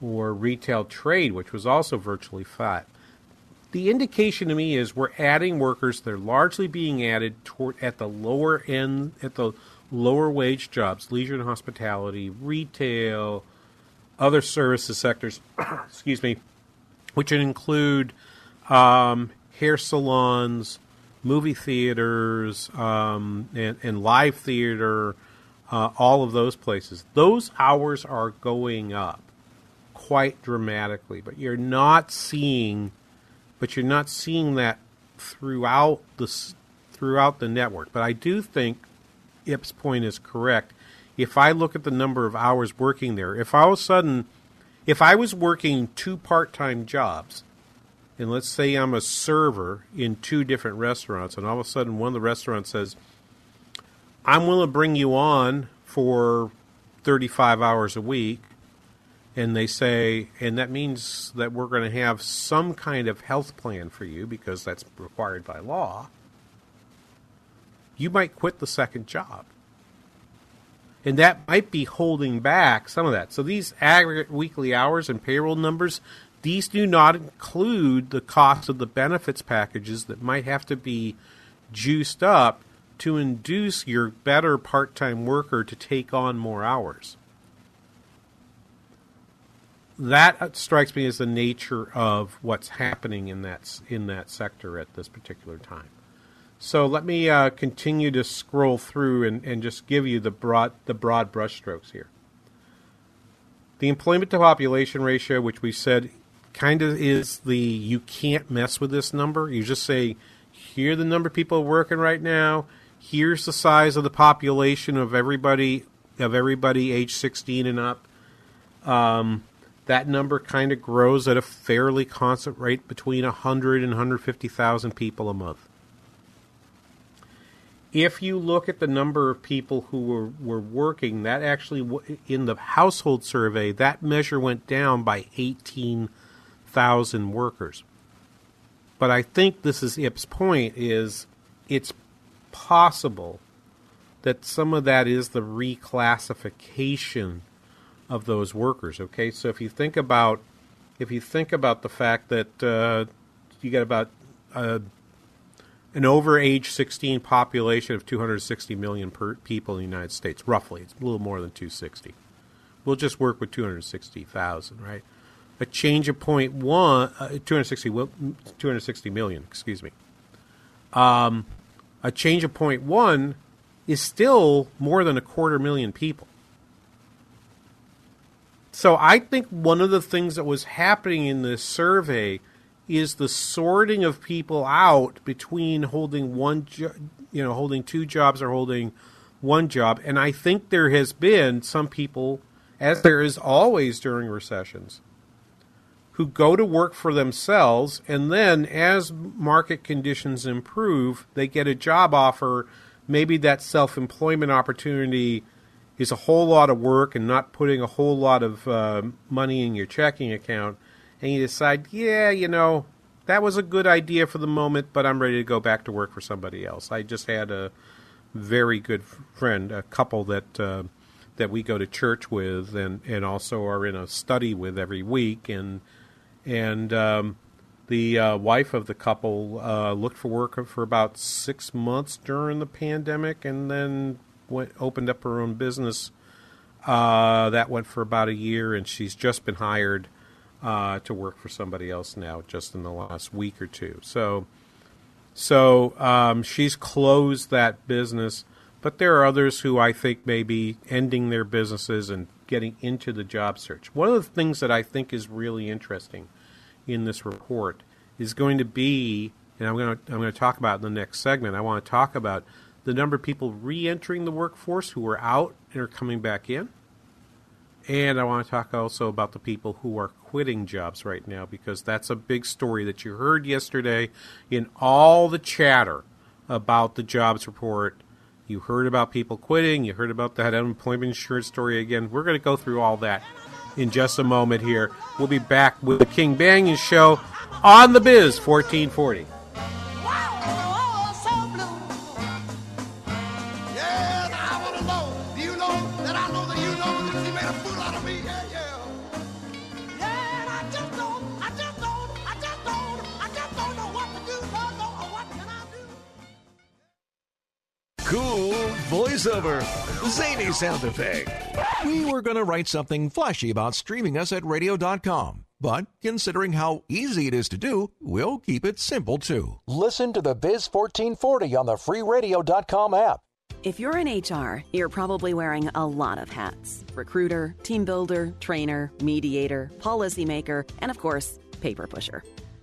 or 0.00 0.32
retail 0.34 0.84
trade, 0.84 1.32
which 1.32 1.52
was 1.52 1.66
also 1.66 1.96
virtually 1.96 2.44
flat. 2.44 2.86
The 3.72 3.90
indication 3.90 4.48
to 4.48 4.54
me 4.54 4.76
is 4.76 4.94
we're 4.94 5.10
adding 5.18 5.58
workers. 5.58 6.00
They're 6.00 6.18
largely 6.18 6.66
being 6.66 7.04
added 7.04 7.44
toward 7.44 7.76
at 7.82 7.98
the 7.98 8.08
lower 8.08 8.62
end, 8.66 9.12
at 9.22 9.34
the 9.34 9.52
lower 9.90 10.30
wage 10.30 10.70
jobs, 10.70 11.10
leisure 11.10 11.34
and 11.34 11.42
hospitality, 11.42 12.30
retail, 12.30 13.44
other 14.18 14.40
services 14.40 14.98
sectors. 14.98 15.40
excuse 15.86 16.22
me, 16.22 16.36
which 17.14 17.30
would 17.30 17.40
include 17.40 18.12
um, 18.68 19.30
hair 19.58 19.76
salons, 19.76 20.78
movie 21.22 21.54
theaters, 21.54 22.70
um, 22.74 23.48
and, 23.54 23.76
and 23.82 24.02
live 24.02 24.36
theater 24.36 25.16
uh, 25.70 25.90
all 25.98 26.22
of 26.22 26.32
those 26.32 26.56
places. 26.56 27.04
Those 27.14 27.50
hours 27.58 28.04
are 28.04 28.30
going 28.30 28.92
up 28.92 29.20
quite 29.94 30.40
dramatically, 30.42 31.20
but 31.20 31.38
you're 31.38 31.56
not 31.56 32.10
seeing, 32.10 32.92
but 33.58 33.76
you're 33.76 33.84
not 33.84 34.08
seeing 34.08 34.54
that 34.56 34.78
throughout 35.18 36.00
the 36.16 36.26
throughout 36.92 37.40
the 37.40 37.48
network. 37.48 37.92
But 37.92 38.02
I 38.02 38.12
do 38.12 38.42
think 38.42 38.78
Ip's 39.44 39.72
point 39.72 40.04
is 40.04 40.18
correct. 40.18 40.72
If 41.16 41.38
I 41.38 41.52
look 41.52 41.74
at 41.74 41.84
the 41.84 41.90
number 41.90 42.26
of 42.26 42.36
hours 42.36 42.78
working 42.78 43.14
there, 43.16 43.34
if 43.34 43.54
all 43.54 43.68
of 43.68 43.78
a 43.78 43.82
sudden, 43.82 44.26
if 44.86 45.00
I 45.00 45.14
was 45.14 45.34
working 45.34 45.88
two 45.96 46.16
part-time 46.16 46.84
jobs, 46.84 47.42
and 48.18 48.30
let's 48.30 48.48
say 48.48 48.74
I'm 48.74 48.94
a 48.94 49.00
server 49.00 49.84
in 49.96 50.16
two 50.16 50.44
different 50.44 50.76
restaurants, 50.76 51.36
and 51.36 51.46
all 51.46 51.58
of 51.58 51.66
a 51.66 51.68
sudden 51.68 51.98
one 51.98 52.08
of 52.08 52.14
the 52.14 52.20
restaurants 52.20 52.70
says, 52.70 52.96
I'm 54.26 54.48
willing 54.48 54.66
to 54.66 54.72
bring 54.72 54.96
you 54.96 55.14
on 55.14 55.68
for 55.84 56.50
35 57.04 57.62
hours 57.62 57.96
a 57.96 58.00
week. 58.00 58.42
And 59.36 59.54
they 59.54 59.66
say, 59.66 60.28
and 60.40 60.58
that 60.58 60.70
means 60.70 61.30
that 61.36 61.52
we're 61.52 61.66
going 61.66 61.90
to 61.90 62.00
have 62.00 62.22
some 62.22 62.74
kind 62.74 63.06
of 63.06 63.20
health 63.20 63.56
plan 63.56 63.90
for 63.90 64.04
you 64.04 64.26
because 64.26 64.64
that's 64.64 64.84
required 64.98 65.44
by 65.44 65.60
law. 65.60 66.08
You 67.96 68.10
might 68.10 68.34
quit 68.34 68.58
the 68.58 68.66
second 68.66 69.06
job. 69.06 69.44
And 71.04 71.18
that 71.18 71.46
might 71.46 71.70
be 71.70 71.84
holding 71.84 72.40
back 72.40 72.88
some 72.88 73.06
of 73.06 73.12
that. 73.12 73.32
So 73.32 73.42
these 73.42 73.74
aggregate 73.80 74.30
weekly 74.30 74.74
hours 74.74 75.08
and 75.08 75.22
payroll 75.22 75.54
numbers, 75.54 76.00
these 76.42 76.66
do 76.66 76.86
not 76.86 77.14
include 77.14 78.10
the 78.10 78.20
cost 78.20 78.68
of 78.68 78.78
the 78.78 78.86
benefits 78.86 79.42
packages 79.42 80.06
that 80.06 80.22
might 80.22 80.44
have 80.46 80.66
to 80.66 80.76
be 80.76 81.14
juiced 81.72 82.22
up 82.22 82.62
to 82.98 83.16
induce 83.16 83.86
your 83.86 84.08
better 84.08 84.58
part 84.58 84.94
time 84.94 85.26
worker 85.26 85.64
to 85.64 85.76
take 85.76 86.14
on 86.14 86.38
more 86.38 86.64
hours. 86.64 87.16
That 89.98 90.56
strikes 90.56 90.94
me 90.94 91.06
as 91.06 91.18
the 91.18 91.26
nature 91.26 91.90
of 91.94 92.38
what's 92.42 92.68
happening 92.68 93.28
in 93.28 93.42
that 93.42 93.80
in 93.88 94.06
that 94.08 94.28
sector 94.28 94.78
at 94.78 94.92
this 94.94 95.08
particular 95.08 95.58
time. 95.58 95.88
So 96.58 96.86
let 96.86 97.04
me 97.04 97.28
uh, 97.28 97.50
continue 97.50 98.10
to 98.12 98.24
scroll 98.24 98.78
through 98.78 99.24
and, 99.24 99.44
and 99.44 99.62
just 99.62 99.86
give 99.86 100.06
you 100.06 100.20
the 100.20 100.30
broad 100.30 100.72
the 100.84 100.94
broad 100.94 101.32
brushstrokes 101.32 101.92
here. 101.92 102.08
The 103.78 103.88
employment 103.88 104.30
to 104.30 104.38
population 104.38 105.02
ratio, 105.02 105.40
which 105.40 105.60
we 105.60 105.72
said 105.72 106.10
kind 106.52 106.80
of 106.80 106.98
is 106.98 107.40
the 107.40 107.58
you 107.58 108.00
can't 108.00 108.50
mess 108.50 108.80
with 108.80 108.90
this 108.90 109.12
number. 109.12 109.50
You 109.50 109.62
just 109.62 109.82
say, 109.82 110.16
here 110.50 110.96
the 110.96 111.04
number 111.04 111.28
of 111.28 111.34
people 111.34 111.64
working 111.64 111.98
right 111.98 112.20
now 112.20 112.66
here's 113.10 113.44
the 113.44 113.52
size 113.52 113.96
of 113.96 114.04
the 114.04 114.10
population 114.10 114.96
of 114.96 115.14
everybody 115.14 115.84
of 116.18 116.34
everybody 116.34 116.92
age 116.92 117.14
16 117.14 117.66
and 117.66 117.78
up. 117.78 118.06
Um, 118.84 119.44
that 119.84 120.08
number 120.08 120.38
kind 120.40 120.72
of 120.72 120.80
grows 120.80 121.28
at 121.28 121.36
a 121.36 121.42
fairly 121.42 122.06
constant 122.06 122.58
rate 122.58 122.88
between 122.88 123.24
100 123.24 123.82
and 123.82 123.92
150,000 123.92 124.96
people 124.96 125.28
a 125.28 125.34
month. 125.34 125.68
If 127.92 128.22
you 128.22 128.38
look 128.38 128.68
at 128.68 128.80
the 128.80 128.86
number 128.86 129.30
of 129.30 129.42
people 129.42 129.82
who 129.90 130.02
were, 130.02 130.30
were 130.40 130.60
working, 130.60 131.22
that 131.22 131.42
actually, 131.42 131.88
in 132.26 132.46
the 132.46 132.56
household 132.56 133.24
survey, 133.24 133.72
that 133.72 134.02
measure 134.02 134.40
went 134.40 134.66
down 134.66 135.02
by 135.02 135.26
18,000 135.36 137.32
workers. 137.32 137.84
But 138.98 139.10
I 139.10 139.22
think 139.22 139.62
this 139.62 139.82
is 139.82 139.98
Ip's 139.98 140.24
point 140.24 140.74
is 140.76 141.26
it's 141.68 141.92
possible 142.56 143.38
that 144.22 144.44
some 144.44 144.72
of 144.72 144.84
that 144.84 145.06
is 145.06 145.28
the 145.28 145.42
reclassification 145.42 147.40
of 148.08 148.24
those 148.24 148.54
workers. 148.54 148.98
Okay, 148.98 149.30
so 149.30 149.48
if 149.50 149.60
you 149.60 149.68
think 149.68 149.96
about 149.96 150.40
if 150.98 151.10
you 151.10 151.20
think 151.20 151.52
about 151.52 151.82
the 151.82 151.90
fact 151.90 152.30
that 152.30 152.62
uh, 152.62 153.04
you 153.60 153.70
get 153.70 153.82
about 153.82 154.10
uh, 154.54 154.78
an 155.94 156.06
over 156.06 156.38
age 156.38 156.70
16 156.70 157.20
population 157.20 157.94
of 157.94 158.06
260 158.06 158.74
million 158.74 159.12
people 159.44 159.74
in 159.74 159.78
the 159.78 159.84
United 159.84 160.10
States, 160.12 160.48
roughly, 160.48 160.80
it's 160.80 160.94
a 160.98 161.04
little 161.04 161.18
more 161.18 161.42
than 161.42 161.50
260. 161.50 162.14
We'll 162.86 162.96
just 162.96 163.20
work 163.20 163.38
with 163.38 163.50
260,000, 163.50 164.80
right? 164.80 165.02
A 165.60 165.66
change 165.66 166.08
of 166.08 166.18
point 166.18 166.54
one, 166.54 167.12
uh, 167.20 167.28
260, 167.28 167.90
well, 167.90 168.08
260 168.58 169.10
million, 169.10 169.44
excuse 169.46 169.82
me. 169.82 169.90
Um, 170.94 171.44
a 172.06 172.12
change 172.12 172.44
of 172.44 172.54
point 172.54 172.82
one 172.82 173.34
is 173.88 174.00
still 174.00 174.68
more 174.78 175.02
than 175.02 175.16
a 175.16 175.20
quarter 175.20 175.58
million 175.58 175.92
people. 175.92 176.28
so 178.70 178.96
I 178.96 179.18
think 179.18 179.46
one 179.48 179.80
of 179.80 179.90
the 179.90 180.00
things 180.00 180.36
that 180.36 180.44
was 180.44 180.64
happening 180.64 181.26
in 181.26 181.42
this 181.42 181.64
survey 181.64 182.38
is 182.88 183.16
the 183.16 183.28
sorting 183.28 184.04
of 184.04 184.22
people 184.22 184.64
out 184.64 185.18
between 185.24 185.82
holding 185.82 186.36
one, 186.36 186.64
jo- 186.66 186.94
you 187.32 187.42
know, 187.42 187.52
holding 187.52 187.82
two 187.82 188.06
jobs 188.06 188.40
or 188.40 188.50
holding 188.50 188.92
one 189.40 189.66
job, 189.68 190.00
and 190.04 190.16
I 190.16 190.30
think 190.30 190.68
there 190.68 190.90
has 190.90 191.12
been 191.12 191.60
some 191.62 191.88
people, 191.88 192.40
as 192.78 193.02
there 193.02 193.20
is 193.20 193.36
always 193.36 193.98
during 193.98 194.28
recessions, 194.28 195.00
who 196.16 196.26
go 196.26 196.56
to 196.56 196.64
work 196.64 196.94
for 196.94 197.12
themselves, 197.12 198.00
and 198.08 198.32
then 198.32 198.64
as 198.64 199.12
market 199.12 199.84
conditions 199.84 200.46
improve, 200.46 201.26
they 201.34 201.46
get 201.46 201.66
a 201.66 201.74
job 201.74 202.14
offer. 202.14 202.66
Maybe 203.06 203.36
that 203.38 203.60
self 203.60 203.98
employment 203.98 204.50
opportunity 204.50 205.44
is 205.98 206.10
a 206.10 206.16
whole 206.16 206.46
lot 206.46 206.70
of 206.70 206.80
work 206.80 207.14
and 207.14 207.26
not 207.26 207.52
putting 207.52 207.82
a 207.82 207.86
whole 207.86 208.16
lot 208.16 208.42
of 208.42 208.66
uh, 208.66 209.02
money 209.28 209.62
in 209.62 209.74
your 209.74 209.84
checking 209.84 210.32
account, 210.32 210.78
and 211.20 211.32
you 211.32 211.40
decide, 211.40 211.86
yeah, 211.90 212.30
you 212.30 212.48
know, 212.48 212.86
that 213.26 213.42
was 213.42 213.58
a 213.58 213.62
good 213.62 213.86
idea 213.86 214.26
for 214.26 214.38
the 214.38 214.46
moment, 214.46 214.88
but 214.94 215.04
I'm 215.04 215.20
ready 215.20 215.36
to 215.36 215.44
go 215.44 215.60
back 215.60 215.84
to 215.84 215.92
work 215.92 216.14
for 216.14 216.22
somebody 216.22 216.64
else. 216.64 216.90
I 216.90 217.02
just 217.02 217.26
had 217.26 217.50
a 217.50 217.72
very 218.32 218.80
good 218.80 219.04
friend, 219.34 219.70
a 219.70 219.82
couple 219.82 220.24
that 220.24 220.58
uh, 220.58 220.84
that 221.36 221.50
we 221.50 221.62
go 221.62 221.76
to 221.76 221.86
church 221.86 222.30
with, 222.30 222.74
and, 222.74 223.02
and 223.06 223.22
also 223.22 223.62
are 223.66 223.84
in 223.84 223.94
a 223.94 224.06
study 224.06 224.54
with 224.54 224.78
every 224.78 225.02
week, 225.02 225.50
and 225.50 225.82
and 226.46 226.92
um, 226.92 227.36
the 227.88 228.18
uh, 228.18 228.36
wife 228.36 228.72
of 228.72 228.86
the 228.86 228.94
couple 228.94 229.60
uh, 229.60 229.92
looked 229.92 230.16
for 230.16 230.28
work 230.28 230.66
for 230.66 230.82
about 230.82 231.18
six 231.18 231.74
months 231.74 232.16
during 232.16 232.58
the 232.58 232.66
pandemic, 232.66 233.44
and 233.44 233.70
then 233.70 234.18
went 234.48 234.72
opened 234.80 235.10
up 235.10 235.24
her 235.24 235.40
own 235.40 235.54
business. 235.54 236.10
Uh, 236.86 237.50
that 237.50 237.68
went 237.68 237.86
for 237.86 238.00
about 238.00 238.28
a 238.28 238.34
year, 238.34 238.74
and 238.74 238.86
she's 238.86 239.14
just 239.14 239.44
been 239.44 239.56
hired 239.56 240.08
uh, 240.62 241.00
to 241.00 241.12
work 241.12 241.38
for 241.38 241.48
somebody 241.48 241.90
else 241.90 242.16
now, 242.16 242.42
just 242.46 242.74
in 242.74 242.82
the 242.82 242.92
last 242.92 243.34
week 243.34 243.60
or 243.60 243.66
two. 243.66 243.98
So, 244.02 244.46
so 245.34 245.94
um, 245.98 246.44
she's 246.44 246.76
closed 246.76 247.50
that 247.50 247.86
business, 247.88 248.44
but 248.82 248.98
there 248.98 249.16
are 249.16 249.26
others 249.26 249.60
who 249.60 249.78
I 249.78 249.92
think 249.92 250.24
may 250.26 250.44
be 250.44 250.76
ending 250.88 251.30
their 251.30 251.44
businesses 251.44 252.08
and 252.08 252.28
getting 252.46 252.76
into 252.80 253.12
the 253.12 253.24
job 253.24 253.58
search. 253.58 253.92
One 253.94 254.08
of 254.08 254.14
the 254.14 254.30
things 254.30 254.60
that 254.60 254.70
I 254.70 254.82
think 254.82 255.12
is 255.12 255.28
really 255.28 255.68
interesting 255.68 256.28
in 256.86 257.04
this 257.04 257.24
report 257.24 257.82
is 258.18 258.34
going 258.34 258.58
to 258.58 258.64
be, 258.64 259.32
and 259.58 259.68
I'm 259.68 259.76
going 259.76 259.96
to 259.96 260.12
I'm 260.12 260.20
going 260.20 260.32
to 260.32 260.38
talk 260.38 260.58
about 260.58 260.76
in 260.76 260.82
the 260.82 260.90
next 260.90 261.20
segment. 261.20 261.54
I 261.54 261.60
want 261.60 261.84
to 261.84 261.90
talk 261.90 262.14
about 262.14 262.44
the 262.84 262.94
number 262.94 263.16
of 263.16 263.22
people 263.22 263.52
re-entering 263.52 264.24
the 264.24 264.30
workforce 264.30 264.90
who 264.90 265.06
are 265.08 265.20
out 265.20 265.54
and 265.72 265.82
are 265.82 265.88
coming 265.88 266.20
back 266.20 266.48
in. 266.48 266.68
And 267.88 268.18
I 268.18 268.24
want 268.24 268.44
to 268.44 268.50
talk 268.50 268.74
also 268.74 269.08
about 269.08 269.32
the 269.32 269.38
people 269.38 269.78
who 269.82 269.98
are 269.98 270.08
quitting 270.08 270.66
jobs 270.66 271.04
right 271.04 271.26
now 271.26 271.46
because 271.46 271.82
that's 271.82 272.10
a 272.10 272.16
big 272.16 272.44
story 272.44 272.84
that 272.84 273.04
you 273.04 273.14
heard 273.14 273.46
yesterday 273.46 274.10
in 274.50 274.68
all 274.76 275.28
the 275.28 275.38
chatter 275.38 276.04
about 276.48 276.96
the 276.96 277.02
jobs 277.02 277.46
report. 277.46 278.02
You 278.48 278.60
heard 278.60 278.86
about 278.86 279.10
people 279.10 279.36
quitting, 279.36 279.84
you 279.84 279.94
heard 279.94 280.10
about 280.10 280.36
that 280.36 280.54
unemployment 280.54 281.08
insurance 281.08 281.48
story 281.48 281.80
again. 281.80 282.10
We're 282.10 282.22
going 282.22 282.38
to 282.38 282.44
go 282.44 282.56
through 282.56 282.80
all 282.80 282.96
that 282.98 283.22
in 283.76 283.90
just 283.90 284.18
a 284.18 284.24
moment 284.24 284.62
here. 284.62 284.90
We'll 285.18 285.28
be 285.28 285.38
back 285.38 285.82
with 285.82 285.98
the 285.98 286.06
King 286.06 286.36
Banaian 286.36 286.76
Show 286.76 287.20
on 287.62 287.92
the 287.92 288.00
Biz 288.00 288.38
1440. 288.38 289.26
Cool 308.06 308.55
voiceover. 308.86 309.62
Zany 310.08 310.52
sound 310.52 310.84
effect. 310.84 311.30
We 311.84 312.04
were 312.04 312.22
going 312.22 312.36
to 312.36 312.44
write 312.44 312.68
something 312.68 313.10
flashy 313.10 313.50
about 313.50 313.74
streaming 313.74 314.16
us 314.16 314.32
at 314.32 314.44
radio.com. 314.44 315.44
But 315.60 315.86
considering 316.02 316.52
how 316.52 316.84
easy 316.88 317.26
it 317.26 317.34
is 317.34 317.48
to 317.50 317.58
do, 317.58 317.90
we'll 318.00 318.38
keep 318.38 318.64
it 318.64 318.78
simple 318.78 319.18
too. 319.18 319.60
Listen 319.66 320.12
to 320.12 320.20
the 320.20 320.34
Biz 320.34 320.68
1440 320.70 321.56
on 321.56 321.66
the 321.66 321.74
freeradio.com 321.74 322.94
app. 322.94 323.20
If 323.62 323.80
you're 323.80 323.96
in 323.96 324.06
HR, 324.06 324.62
you're 324.72 324.88
probably 324.88 325.34
wearing 325.34 325.68
a 325.74 325.86
lot 325.86 326.18
of 326.18 326.30
hats 326.30 326.84
recruiter, 326.94 327.56
team 327.62 327.84
builder, 327.84 328.32
trainer, 328.40 328.92
mediator, 329.02 329.70
policymaker, 329.78 330.68
and 330.80 330.90
of 330.90 330.98
course, 330.98 331.38
paper 331.60 331.86
pusher. 331.86 332.22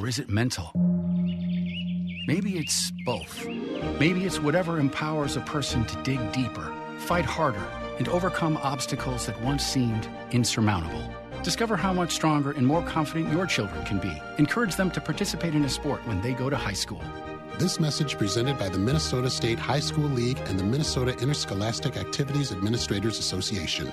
Or 0.00 0.08
is 0.08 0.18
it 0.18 0.30
mental? 0.30 0.70
Maybe 2.26 2.56
it's 2.56 2.90
both. 3.04 3.46
Maybe 3.98 4.24
it's 4.24 4.40
whatever 4.40 4.78
empowers 4.78 5.36
a 5.36 5.40
person 5.40 5.84
to 5.84 6.02
dig 6.02 6.32
deeper, 6.32 6.72
fight 7.00 7.26
harder, 7.26 7.66
and 7.98 8.08
overcome 8.08 8.56
obstacles 8.62 9.26
that 9.26 9.38
once 9.42 9.62
seemed 9.62 10.08
insurmountable. 10.30 11.02
Discover 11.42 11.76
how 11.76 11.92
much 11.92 12.12
stronger 12.12 12.52
and 12.52 12.66
more 12.66 12.82
confident 12.82 13.30
your 13.30 13.44
children 13.44 13.84
can 13.84 13.98
be. 13.98 14.12
Encourage 14.38 14.76
them 14.76 14.90
to 14.92 15.02
participate 15.02 15.54
in 15.54 15.64
a 15.64 15.68
sport 15.68 16.00
when 16.06 16.22
they 16.22 16.32
go 16.32 16.48
to 16.48 16.56
high 16.56 16.72
school. 16.72 17.02
This 17.58 17.78
message 17.78 18.16
presented 18.16 18.58
by 18.58 18.70
the 18.70 18.78
Minnesota 18.78 19.28
State 19.28 19.58
High 19.58 19.80
School 19.80 20.08
League 20.08 20.38
and 20.46 20.58
the 20.58 20.64
Minnesota 20.64 21.14
Interscholastic 21.18 21.98
Activities 21.98 22.52
Administrators 22.52 23.18
Association. 23.18 23.92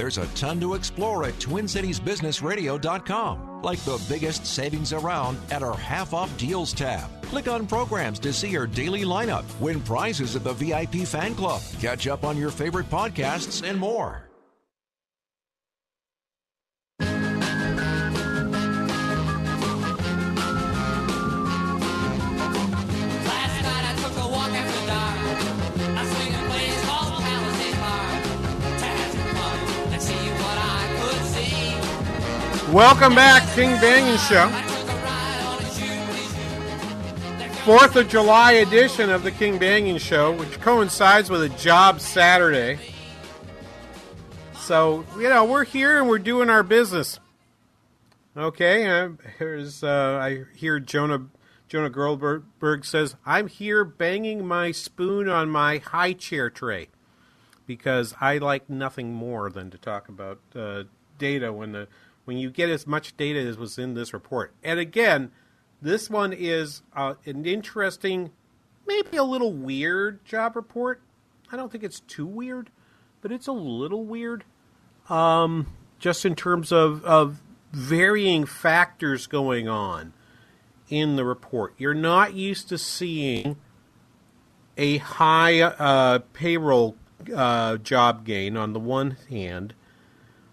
There's 0.00 0.16
a 0.16 0.26
ton 0.28 0.58
to 0.60 0.72
explore 0.74 1.24
at 1.24 1.34
TwinCitiesBusinessRadio.com. 1.34 3.62
like 3.62 3.80
the 3.80 4.02
biggest 4.08 4.46
savings 4.46 4.94
around 4.94 5.36
at 5.50 5.62
our 5.62 5.76
half 5.76 6.14
off 6.14 6.34
deals 6.38 6.72
tab. 6.72 7.10
Click 7.24 7.48
on 7.48 7.66
programs 7.66 8.18
to 8.20 8.32
see 8.32 8.56
our 8.56 8.66
daily 8.66 9.02
lineup, 9.02 9.44
win 9.60 9.82
prizes 9.82 10.36
at 10.36 10.44
the 10.44 10.54
VIP 10.54 11.06
fan 11.06 11.34
club, 11.34 11.60
catch 11.80 12.06
up 12.06 12.24
on 12.24 12.38
your 12.38 12.50
favorite 12.50 12.88
podcasts, 12.88 13.68
and 13.68 13.78
more. 13.78 14.29
Welcome 32.72 33.16
back, 33.16 33.42
King 33.56 33.70
Banaian 33.78 34.16
Show. 34.28 34.48
Fourth 37.64 37.96
of 37.96 38.08
July 38.08 38.52
edition 38.52 39.10
of 39.10 39.24
the 39.24 39.32
King 39.32 39.58
Banaian 39.58 39.98
Show, 39.98 40.30
which 40.36 40.60
coincides 40.60 41.30
with 41.30 41.42
a 41.42 41.48
job 41.48 42.00
Saturday. 42.00 42.78
So 44.54 45.04
you 45.16 45.28
know 45.28 45.44
we're 45.46 45.64
here 45.64 45.98
and 45.98 46.08
we're 46.08 46.20
doing 46.20 46.48
our 46.48 46.62
business. 46.62 47.18
Okay, 48.36 48.86
uh, 48.86 49.10
here's 49.36 49.82
uh, 49.82 50.20
I 50.22 50.44
hear 50.54 50.78
Jonah 50.78 51.26
Jonah 51.66 51.90
Goldberg 51.90 52.84
says 52.84 53.16
I'm 53.26 53.48
here 53.48 53.84
banging 53.84 54.46
my 54.46 54.70
spoon 54.70 55.28
on 55.28 55.50
my 55.50 55.78
high 55.78 56.12
chair 56.12 56.48
tray 56.48 56.86
because 57.66 58.14
I 58.20 58.38
like 58.38 58.70
nothing 58.70 59.12
more 59.12 59.50
than 59.50 59.72
to 59.72 59.78
talk 59.78 60.08
about 60.08 60.38
uh, 60.54 60.84
data 61.18 61.52
when 61.52 61.72
the 61.72 61.88
when 62.24 62.36
you 62.36 62.50
get 62.50 62.68
as 62.68 62.86
much 62.86 63.16
data 63.16 63.40
as 63.40 63.56
was 63.56 63.78
in 63.78 63.94
this 63.94 64.12
report. 64.12 64.52
And 64.62 64.78
again, 64.78 65.30
this 65.82 66.10
one 66.10 66.32
is 66.32 66.82
uh, 66.94 67.14
an 67.24 67.46
interesting, 67.46 68.30
maybe 68.86 69.16
a 69.16 69.24
little 69.24 69.52
weird 69.52 70.24
job 70.24 70.56
report. 70.56 71.00
I 71.50 71.56
don't 71.56 71.72
think 71.72 71.84
it's 71.84 72.00
too 72.00 72.26
weird, 72.26 72.70
but 73.20 73.32
it's 73.32 73.46
a 73.46 73.52
little 73.52 74.04
weird. 74.04 74.44
Um, 75.08 75.66
just 75.98 76.24
in 76.24 76.36
terms 76.36 76.70
of, 76.70 77.04
of 77.04 77.40
varying 77.72 78.44
factors 78.44 79.26
going 79.26 79.68
on 79.68 80.12
in 80.88 81.16
the 81.16 81.24
report. 81.24 81.74
You're 81.78 81.94
not 81.94 82.34
used 82.34 82.68
to 82.68 82.78
seeing 82.78 83.56
a 84.76 84.98
high 84.98 85.60
uh, 85.60 86.20
payroll 86.32 86.96
uh, 87.34 87.76
job 87.76 88.24
gain 88.24 88.56
on 88.56 88.72
the 88.72 88.80
one 88.80 89.16
hand 89.28 89.74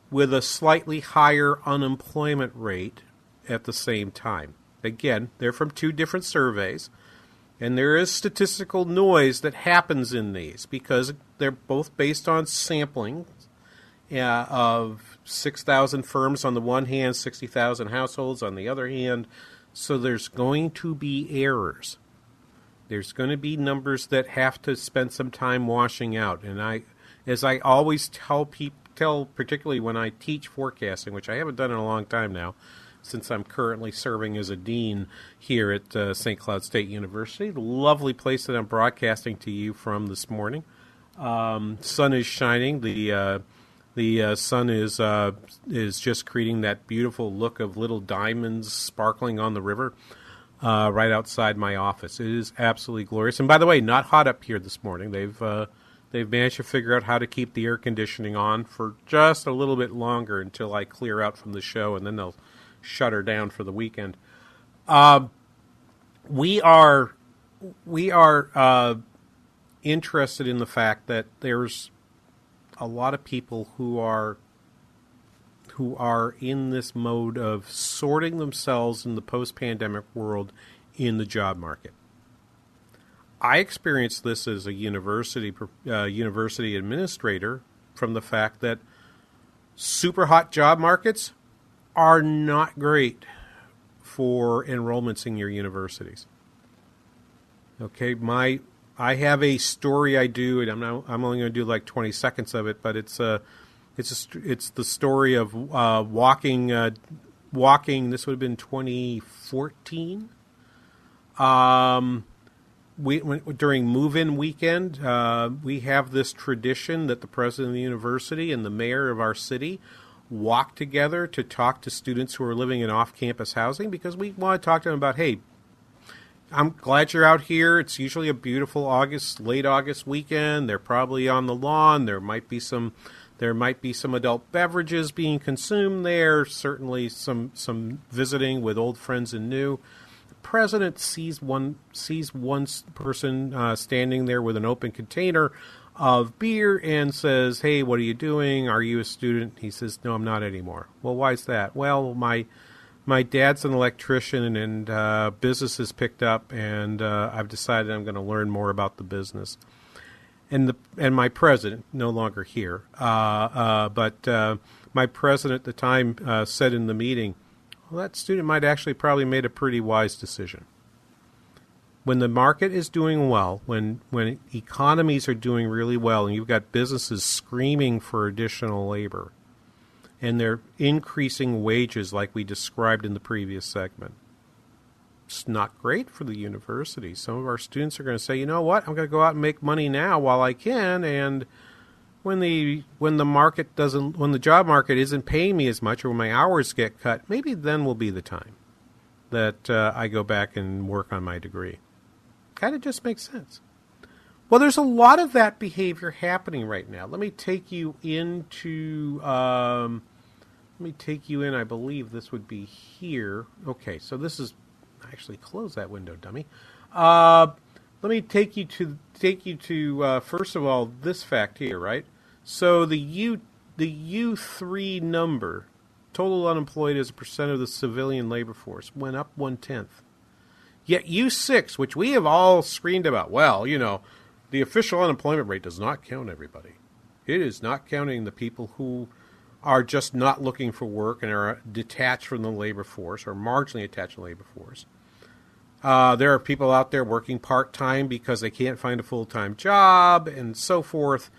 with 0.10 0.34
a 0.34 0.42
slightly 0.42 1.00
higher 1.00 1.60
unemployment 1.66 2.54
rate 2.56 3.02
at 3.50 3.66
the 3.66 3.74
same 3.74 4.12
time. 4.12 4.54
Again, 4.84 5.30
they're 5.38 5.54
from 5.54 5.72
two 5.72 5.92
different 5.92 6.26
surveys, 6.26 6.90
and 7.60 7.78
there 7.78 7.96
is 7.98 8.12
statistical 8.12 8.86
noise 8.86 9.42
that 9.42 9.54
happens 9.54 10.14
in 10.14 10.34
these 10.34 10.66
because 10.66 11.14
they're 11.38 11.52
both 11.52 11.96
based 11.98 12.30
on 12.30 12.46
sampling 12.46 13.26
uh, 14.12 14.46
of 14.50 15.18
6,000 15.26 16.04
firms 16.04 16.46
on 16.46 16.54
the 16.54 16.62
one 16.62 16.86
hand, 16.86 17.16
60,000 17.16 17.88
households 17.88 18.42
on 18.42 18.56
the 18.56 18.70
other 18.70 18.88
hand. 18.88 19.28
So 19.74 19.98
there's 19.98 20.28
going 20.28 20.72
to 20.72 20.96
be 20.96 21.28
errors. 21.44 21.98
There's 22.88 23.12
going 23.12 23.30
to 23.30 23.38
be 23.38 23.58
numbers 23.58 24.08
that 24.08 24.30
have 24.30 24.62
to 24.62 24.76
spend 24.76 25.12
some 25.12 25.30
time 25.30 25.68
washing 25.68 26.16
out. 26.16 26.44
And 26.44 26.62
I, 26.62 26.84
as 27.26 27.44
I 27.44 27.58
always 27.60 28.08
tell 28.08 28.46
people, 28.46 28.80
tell, 28.98 29.26
particularly 29.26 29.80
when 29.80 29.96
I 29.96 30.10
teach 30.10 30.48
forecasting, 30.48 31.14
which 31.14 31.30
I 31.30 31.36
haven't 31.36 31.56
done 31.56 31.72
in 31.72 31.78
a 31.78 31.86
long 31.86 32.06
time 32.06 32.34
now, 32.34 32.56
since 33.02 33.32
I'm 33.32 33.44
currently 33.44 33.92
serving 33.92 34.38
as 34.38 34.50
a 34.50 34.56
dean 34.56 35.08
here 35.40 35.72
at 35.72 35.96
uh, 35.96 36.14
St. 36.14 36.38
Cloud 36.40 36.64
State 36.64 36.90
University, 36.90 37.50
the 37.50 37.62
lovely 37.62 38.14
place 38.14 38.46
that 38.46 38.56
I'm 38.56 38.66
broadcasting 38.66 39.38
to 39.38 39.52
you 39.52 39.74
from 39.74 40.08
this 40.08 40.30
morning. 40.30 40.64
Um, 41.18 41.78
sun 41.82 42.14
is 42.14 42.26
shining. 42.26 42.82
The 42.82 43.12
uh, 43.12 43.40
the 43.96 44.22
uh, 44.22 44.36
sun 44.36 44.70
is 44.70 45.00
uh, 45.00 45.32
is 45.68 46.00
just 46.00 46.26
creating 46.26 46.62
that 46.62 46.86
beautiful 46.86 47.34
look 47.34 47.60
of 47.60 47.78
little 47.78 48.00
diamonds 48.00 48.72
sparkling 48.72 49.40
on 49.40 49.54
the 49.54 49.62
river. 49.62 49.94
Uh, 50.60 50.90
right 50.92 51.12
outside 51.12 51.56
my 51.56 51.76
office. 51.76 52.20
It 52.20 52.26
is 52.26 52.52
absolutely 52.58 53.04
glorious. 53.04 53.38
And 53.40 53.48
by 53.48 53.60
the 53.60 53.68
way, 53.68 53.80
not 53.80 54.06
hot 54.06 54.26
up 54.26 54.44
here 54.44 54.58
this 54.58 54.84
morning. 54.84 55.12
They've 55.12 55.40
uh, 55.40 55.68
They've 56.18 56.28
managed 56.28 56.56
to 56.56 56.64
figure 56.64 56.96
out 56.96 57.04
how 57.04 57.20
to 57.20 57.28
keep 57.28 57.54
the 57.54 57.66
air 57.66 57.78
conditioning 57.78 58.36
on 58.36 58.64
for 58.64 58.96
just 59.06 59.46
a 59.46 59.52
little 59.52 59.76
bit 59.76 59.92
longer 59.92 60.42
until 60.42 60.74
I 60.74 60.84
clear 60.84 61.22
out 61.22 61.38
from 61.38 61.54
the 61.54 61.62
show, 61.62 61.96
and 61.96 62.08
then 62.08 62.16
they'll 62.16 62.34
shut 62.82 63.14
her 63.14 63.22
down 63.22 63.52
for 63.52 63.64
the 63.64 63.72
weekend. 63.72 64.18
Uh, 64.88 65.28
we 66.28 66.60
are 66.60 67.14
we 67.86 68.10
are 68.10 68.50
uh, 68.56 68.96
interested 69.84 70.48
in 70.48 70.58
the 70.58 70.66
fact 70.66 71.06
that 71.06 71.28
there's 71.42 71.92
a 72.80 72.88
lot 72.88 73.14
of 73.14 73.24
people 73.24 73.70
who 73.78 74.00
are 74.00 74.38
who 75.74 75.96
are 75.98 76.34
in 76.40 76.72
this 76.72 76.96
mode 76.96 77.38
of 77.38 77.70
sorting 77.70 78.38
themselves 78.40 79.06
in 79.06 79.14
the 79.14 79.22
post-pandemic 79.22 80.06
world 80.16 80.52
in 80.96 81.20
the 81.20 81.26
job 81.28 81.58
market. 81.58 81.94
I 83.42 83.58
experienced 83.58 84.24
this 84.24 84.48
as 84.48 84.66
a 84.66 84.74
university 84.74 85.54
uh, 85.86 86.04
university 86.06 86.76
administrator 86.76 87.62
from 87.94 88.14
the 88.14 88.22
fact 88.22 88.62
that 88.62 88.80
super 89.76 90.28
hot 90.28 90.52
job 90.52 90.80
markets 90.80 91.34
are 91.96 92.22
not 92.22 92.78
great 92.80 93.26
for 94.02 94.66
enrollments 94.66 95.26
in 95.26 95.38
your 95.38 95.50
universities. 95.50 96.26
Okay, 97.80 98.16
my 98.16 98.60
I 98.98 99.16
have 99.16 99.44
a 99.44 99.60
story 99.60 100.18
I 100.18 100.26
do, 100.26 100.62
and 100.62 100.72
I'm 100.72 100.80
not, 100.80 101.04
I'm 101.08 101.24
only 101.24 101.40
going 101.40 101.54
to 101.54 101.60
do 101.60 101.64
like 101.64 101.86
20 101.86 102.12
seconds 102.12 102.56
of 102.56 102.66
it, 102.66 102.82
but 102.82 102.96
it's 102.96 103.20
a 103.20 103.42
it's 103.96 104.28
a, 104.34 104.40
it's 104.44 104.72
the 104.72 104.84
story 104.84 105.36
of 105.36 105.54
uh, 105.74 106.04
walking 106.08 106.72
uh, 106.72 106.92
walking. 107.54 108.10
This 108.10 108.26
would 108.26 108.34
have 108.34 108.40
been 108.40 108.58
2014. 108.58 110.30
Um, 111.38 112.26
we 112.98 113.20
during 113.20 113.86
move-in 113.86 114.38
weekend, 114.38 115.04
uh, 115.04 115.50
we 115.64 115.82
have 115.82 116.12
this 116.12 116.34
tradition 116.34 117.08
that 117.08 117.22
the 117.22 117.28
president 117.28 117.70
of 117.70 117.74
the 117.76 117.82
university 117.82 118.52
and 118.52 118.66
the 118.66 118.70
mayor 118.70 119.10
of 119.10 119.20
our 119.20 119.36
city 119.36 119.80
walk 120.30 120.76
together 120.76 121.28
to 121.28 121.44
talk 121.44 121.82
to 121.82 121.90
students 121.90 122.36
who 122.36 122.44
are 122.44 122.56
living 122.56 122.82
in 122.82 122.90
off-campus 122.90 123.54
housing 123.54 123.90
because 123.90 124.18
we 124.18 124.32
want 124.32 124.62
to 124.62 124.66
talk 124.66 124.84
to 124.84 124.90
them 124.90 124.98
about, 124.98 125.16
hey, 125.16 125.40
I'm 126.52 126.72
glad 126.72 127.14
you're 127.14 127.26
out 127.26 127.42
here. 127.42 127.80
It's 127.80 128.00
usually 128.00 128.30
a 128.30 128.34
beautiful 128.34 128.86
August, 128.86 129.40
late 129.40 129.66
August 129.66 130.08
weekend. 130.08 130.70
They're 130.70 130.80
probably 130.80 131.28
on 131.28 131.46
the 131.46 131.56
lawn. 131.56 132.06
There 132.06 132.22
might 132.22 132.48
be 132.48 132.60
some, 132.60 132.94
there 133.38 133.54
might 133.54 133.82
be 133.82 133.92
some 133.94 134.14
adult 134.14 134.50
beverages 134.52 135.12
being 135.12 135.40
consumed 135.40 136.06
there. 136.06 136.46
Certainly 136.46 137.10
some 137.10 137.52
some 137.54 138.02
visiting 138.12 138.62
with 138.62 138.78
old 138.78 138.98
friends 138.98 139.34
and 139.34 139.50
new 139.50 139.80
president 140.48 140.98
sees 140.98 141.42
one 141.42 141.76
sees 141.92 142.34
one 142.34 142.66
person 142.96 143.54
uh, 143.54 143.76
standing 143.76 144.24
there 144.28 144.42
with 144.42 144.56
an 144.56 144.64
open 144.64 144.90
container 144.92 145.52
of 145.98 146.40
beer 146.40 146.80
and 146.86 147.14
says, 147.14 147.60
"Hey, 147.60 147.84
what 147.84 148.00
are 148.00 148.04
you 148.04 148.14
doing? 148.14 148.70
Are 148.70 148.82
you 148.82 148.98
a 149.02 149.04
student?" 149.04 149.58
He 149.60 149.70
says, 149.70 150.00
"No, 150.06 150.14
I'm 150.14 150.24
not 150.24 150.44
anymore." 150.44 150.88
Well, 151.02 151.18
why 151.18 151.34
is 151.34 151.44
that? 151.48 151.76
Well, 151.76 152.14
my 152.14 152.46
my 153.06 153.24
dad's 153.24 153.66
an 153.66 153.74
electrician 153.74 154.56
and, 154.56 154.90
uh, 154.90 155.32
business 155.42 155.78
has 155.80 155.92
picked 155.92 156.24
up, 156.24 156.54
and 156.54 157.02
uh, 157.02 157.30
I've 157.34 157.50
decided 157.50 157.92
I'm 157.92 158.06
going 158.06 158.16
to 158.16 158.22
learn 158.22 158.50
more 158.50 158.70
about 158.70 158.96
the 158.96 159.04
business. 159.04 159.58
And 160.50 160.70
the 160.70 160.78
and 160.98 161.14
my 161.14 161.28
president, 161.28 161.84
no 161.92 162.10
longer 162.10 162.44
here, 162.44 162.84
uh, 163.02 163.04
uh, 163.04 163.90
but 163.90 164.26
uh, 164.26 164.58
my 164.94 165.08
president 165.08 165.60
at 165.60 165.66
the 165.66 165.74
time 165.74 166.16
said 166.46 166.74
in 166.74 166.88
the 166.88 166.94
meeting 166.94 167.36
well, 167.90 168.02
that 168.02 168.16
student 168.16 168.48
might 168.48 168.64
actually 168.64 168.94
probably 168.94 169.26
made 169.26 169.46
a 169.46 169.50
pretty 169.50 169.80
wise 169.80 170.16
decision. 170.16 170.66
When 172.04 172.20
the 172.20 172.28
market 172.28 172.72
is 172.72 172.88
doing 172.90 173.30
well, 173.30 173.62
when 173.66 174.02
when 174.10 174.40
economies 174.54 175.28
are 175.28 175.34
doing 175.34 175.68
really 175.68 175.98
well, 175.98 176.26
and 176.26 176.36
you've 176.36 176.48
got 176.48 176.72
businesses 176.72 177.24
screaming 177.24 178.00
for 178.00 178.28
additional 178.28 178.88
labor, 178.88 179.32
and 180.22 180.40
they're 180.40 180.62
increasing 180.78 181.64
wages 181.64 182.14
like 182.14 182.34
we 182.34 182.44
described 182.44 183.06
in 183.06 183.14
the 183.14 183.20
previous 183.20 183.66
segment, 183.66 184.14
it's 185.26 185.48
not 185.48 185.78
great 185.82 186.10
for 186.10 186.24
the 186.24 186.38
university. 186.38 187.14
Some 187.14 187.38
of 187.38 187.46
our 187.46 187.58
students 187.58 188.00
are 188.00 188.04
going 188.04 188.18
to 188.18 188.24
say, 188.24 188.38
you 188.38 188.46
know 188.46 188.62
what, 188.62 188.88
I'm 188.88 188.96
going 188.96 189.08
to 189.08 189.12
go 189.12 189.22
out 189.22 189.34
and 189.34 189.42
make 189.42 189.62
money 189.62 189.90
now 189.90 190.18
while 190.18 190.42
I 190.42 190.54
can, 190.54 191.04
and 191.04 191.46
when 192.28 192.42
the 192.42 192.84
when 193.00 193.16
the 193.16 193.26
market 193.26 193.74
doesn't 193.78 194.18
when 194.18 194.32
the 194.32 194.40
job 194.40 194.68
market 194.68 194.98
isn't 194.98 195.24
paying 195.24 195.56
me 195.56 195.68
as 195.68 195.82
much 195.82 196.04
or 196.04 196.10
when 196.10 196.18
my 196.18 196.32
hours 196.32 196.74
get 196.74 197.00
cut, 197.00 197.28
maybe 197.30 197.54
then 197.54 197.86
will 197.86 197.96
be 197.96 198.10
the 198.10 198.22
time 198.22 198.56
that 199.30 199.70
uh, 199.70 199.94
I 199.96 200.10
go 200.10 200.24
back 200.24 200.58
and 200.58 200.90
work 200.90 201.12
on 201.12 201.24
my 201.24 201.40
degree. 201.40 201.80
Kind 202.54 202.76
of 202.76 202.82
just 202.82 203.04
makes 203.06 203.30
sense. 203.30 203.62
Well, 204.50 204.60
there's 204.60 204.78
a 204.78 204.82
lot 204.82 205.20
of 205.20 205.34
that 205.34 205.58
behavior 205.58 206.12
happening 206.12 206.66
right 206.66 206.90
now. 206.90 207.06
Let 207.06 207.20
me 207.20 207.30
take 207.32 207.72
you 207.72 207.96
into 208.04 209.22
um, 209.24 210.04
let 210.80 210.84
me 210.84 210.92
take 210.92 211.30
you 211.30 211.42
in. 211.42 211.54
I 211.54 211.64
believe 211.64 212.12
this 212.12 212.34
would 212.34 212.48
be 212.48 212.66
here. 212.66 213.46
Okay, 213.66 214.00
so 214.00 214.18
this 214.18 214.38
is 214.38 214.54
actually 215.10 215.38
close 215.38 215.76
that 215.76 215.90
window, 215.90 216.18
dummy. 216.18 216.46
Uh, 216.94 217.48
let 218.02 218.10
me 218.10 218.22
take 218.22 218.58
you 218.58 218.66
to 218.66 218.98
take 219.18 219.46
you 219.46 219.56
to 219.56 220.04
uh, 220.04 220.20
first 220.20 220.58
of 220.58 220.66
all 220.66 220.92
this 221.02 221.24
fact 221.24 221.60
here, 221.60 221.80
right? 221.80 222.06
So 222.50 222.86
the 222.86 222.98
U 222.98 223.42
the 223.76 223.90
U 223.90 224.38
three 224.38 225.02
number, 225.02 225.68
total 226.14 226.48
unemployed 226.48 226.96
as 226.96 227.10
a 227.10 227.14
percent 227.14 227.52
of 227.52 227.60
the 227.60 227.68
civilian 227.68 228.30
labor 228.30 228.54
force, 228.54 228.96
went 228.96 229.18
up 229.18 229.34
one 229.36 229.58
tenth. 229.58 230.02
Yet 230.86 231.08
U 231.08 231.30
six, 231.30 231.78
which 231.78 231.98
we 231.98 232.12
have 232.12 232.26
all 232.26 232.62
screamed 232.62 233.06
about, 233.06 233.32
well, 233.32 233.68
you 233.68 233.78
know, 233.78 234.00
the 234.52 234.62
official 234.62 235.04
unemployment 235.04 235.50
rate 235.50 235.64
does 235.64 235.78
not 235.78 236.06
count 236.06 236.30
everybody. 236.30 236.76
It 237.26 237.42
is 237.42 237.62
not 237.62 237.86
counting 237.86 238.24
the 238.24 238.32
people 238.32 238.72
who 238.78 239.10
are 239.62 239.84
just 239.84 240.14
not 240.14 240.42
looking 240.42 240.72
for 240.72 240.86
work 240.86 241.22
and 241.22 241.34
are 241.34 241.62
detached 241.70 242.28
from 242.28 242.44
the 242.44 242.50
labor 242.50 242.86
force 242.86 243.28
or 243.28 243.36
marginally 243.36 243.84
attached 243.84 244.14
to 244.14 244.22
the 244.22 244.28
labor 244.28 244.46
force. 244.56 244.86
Uh, 245.84 246.16
there 246.16 246.34
are 246.34 246.40
people 246.40 246.72
out 246.72 246.92
there 246.92 247.04
working 247.04 247.40
part 247.40 247.74
time 247.74 248.08
because 248.08 248.40
they 248.40 248.50
can't 248.50 248.80
find 248.80 249.02
a 249.02 249.04
full 249.04 249.26
time 249.26 249.54
job 249.58 250.30
and 250.30 250.56
so 250.56 250.82
forth. 250.82 251.30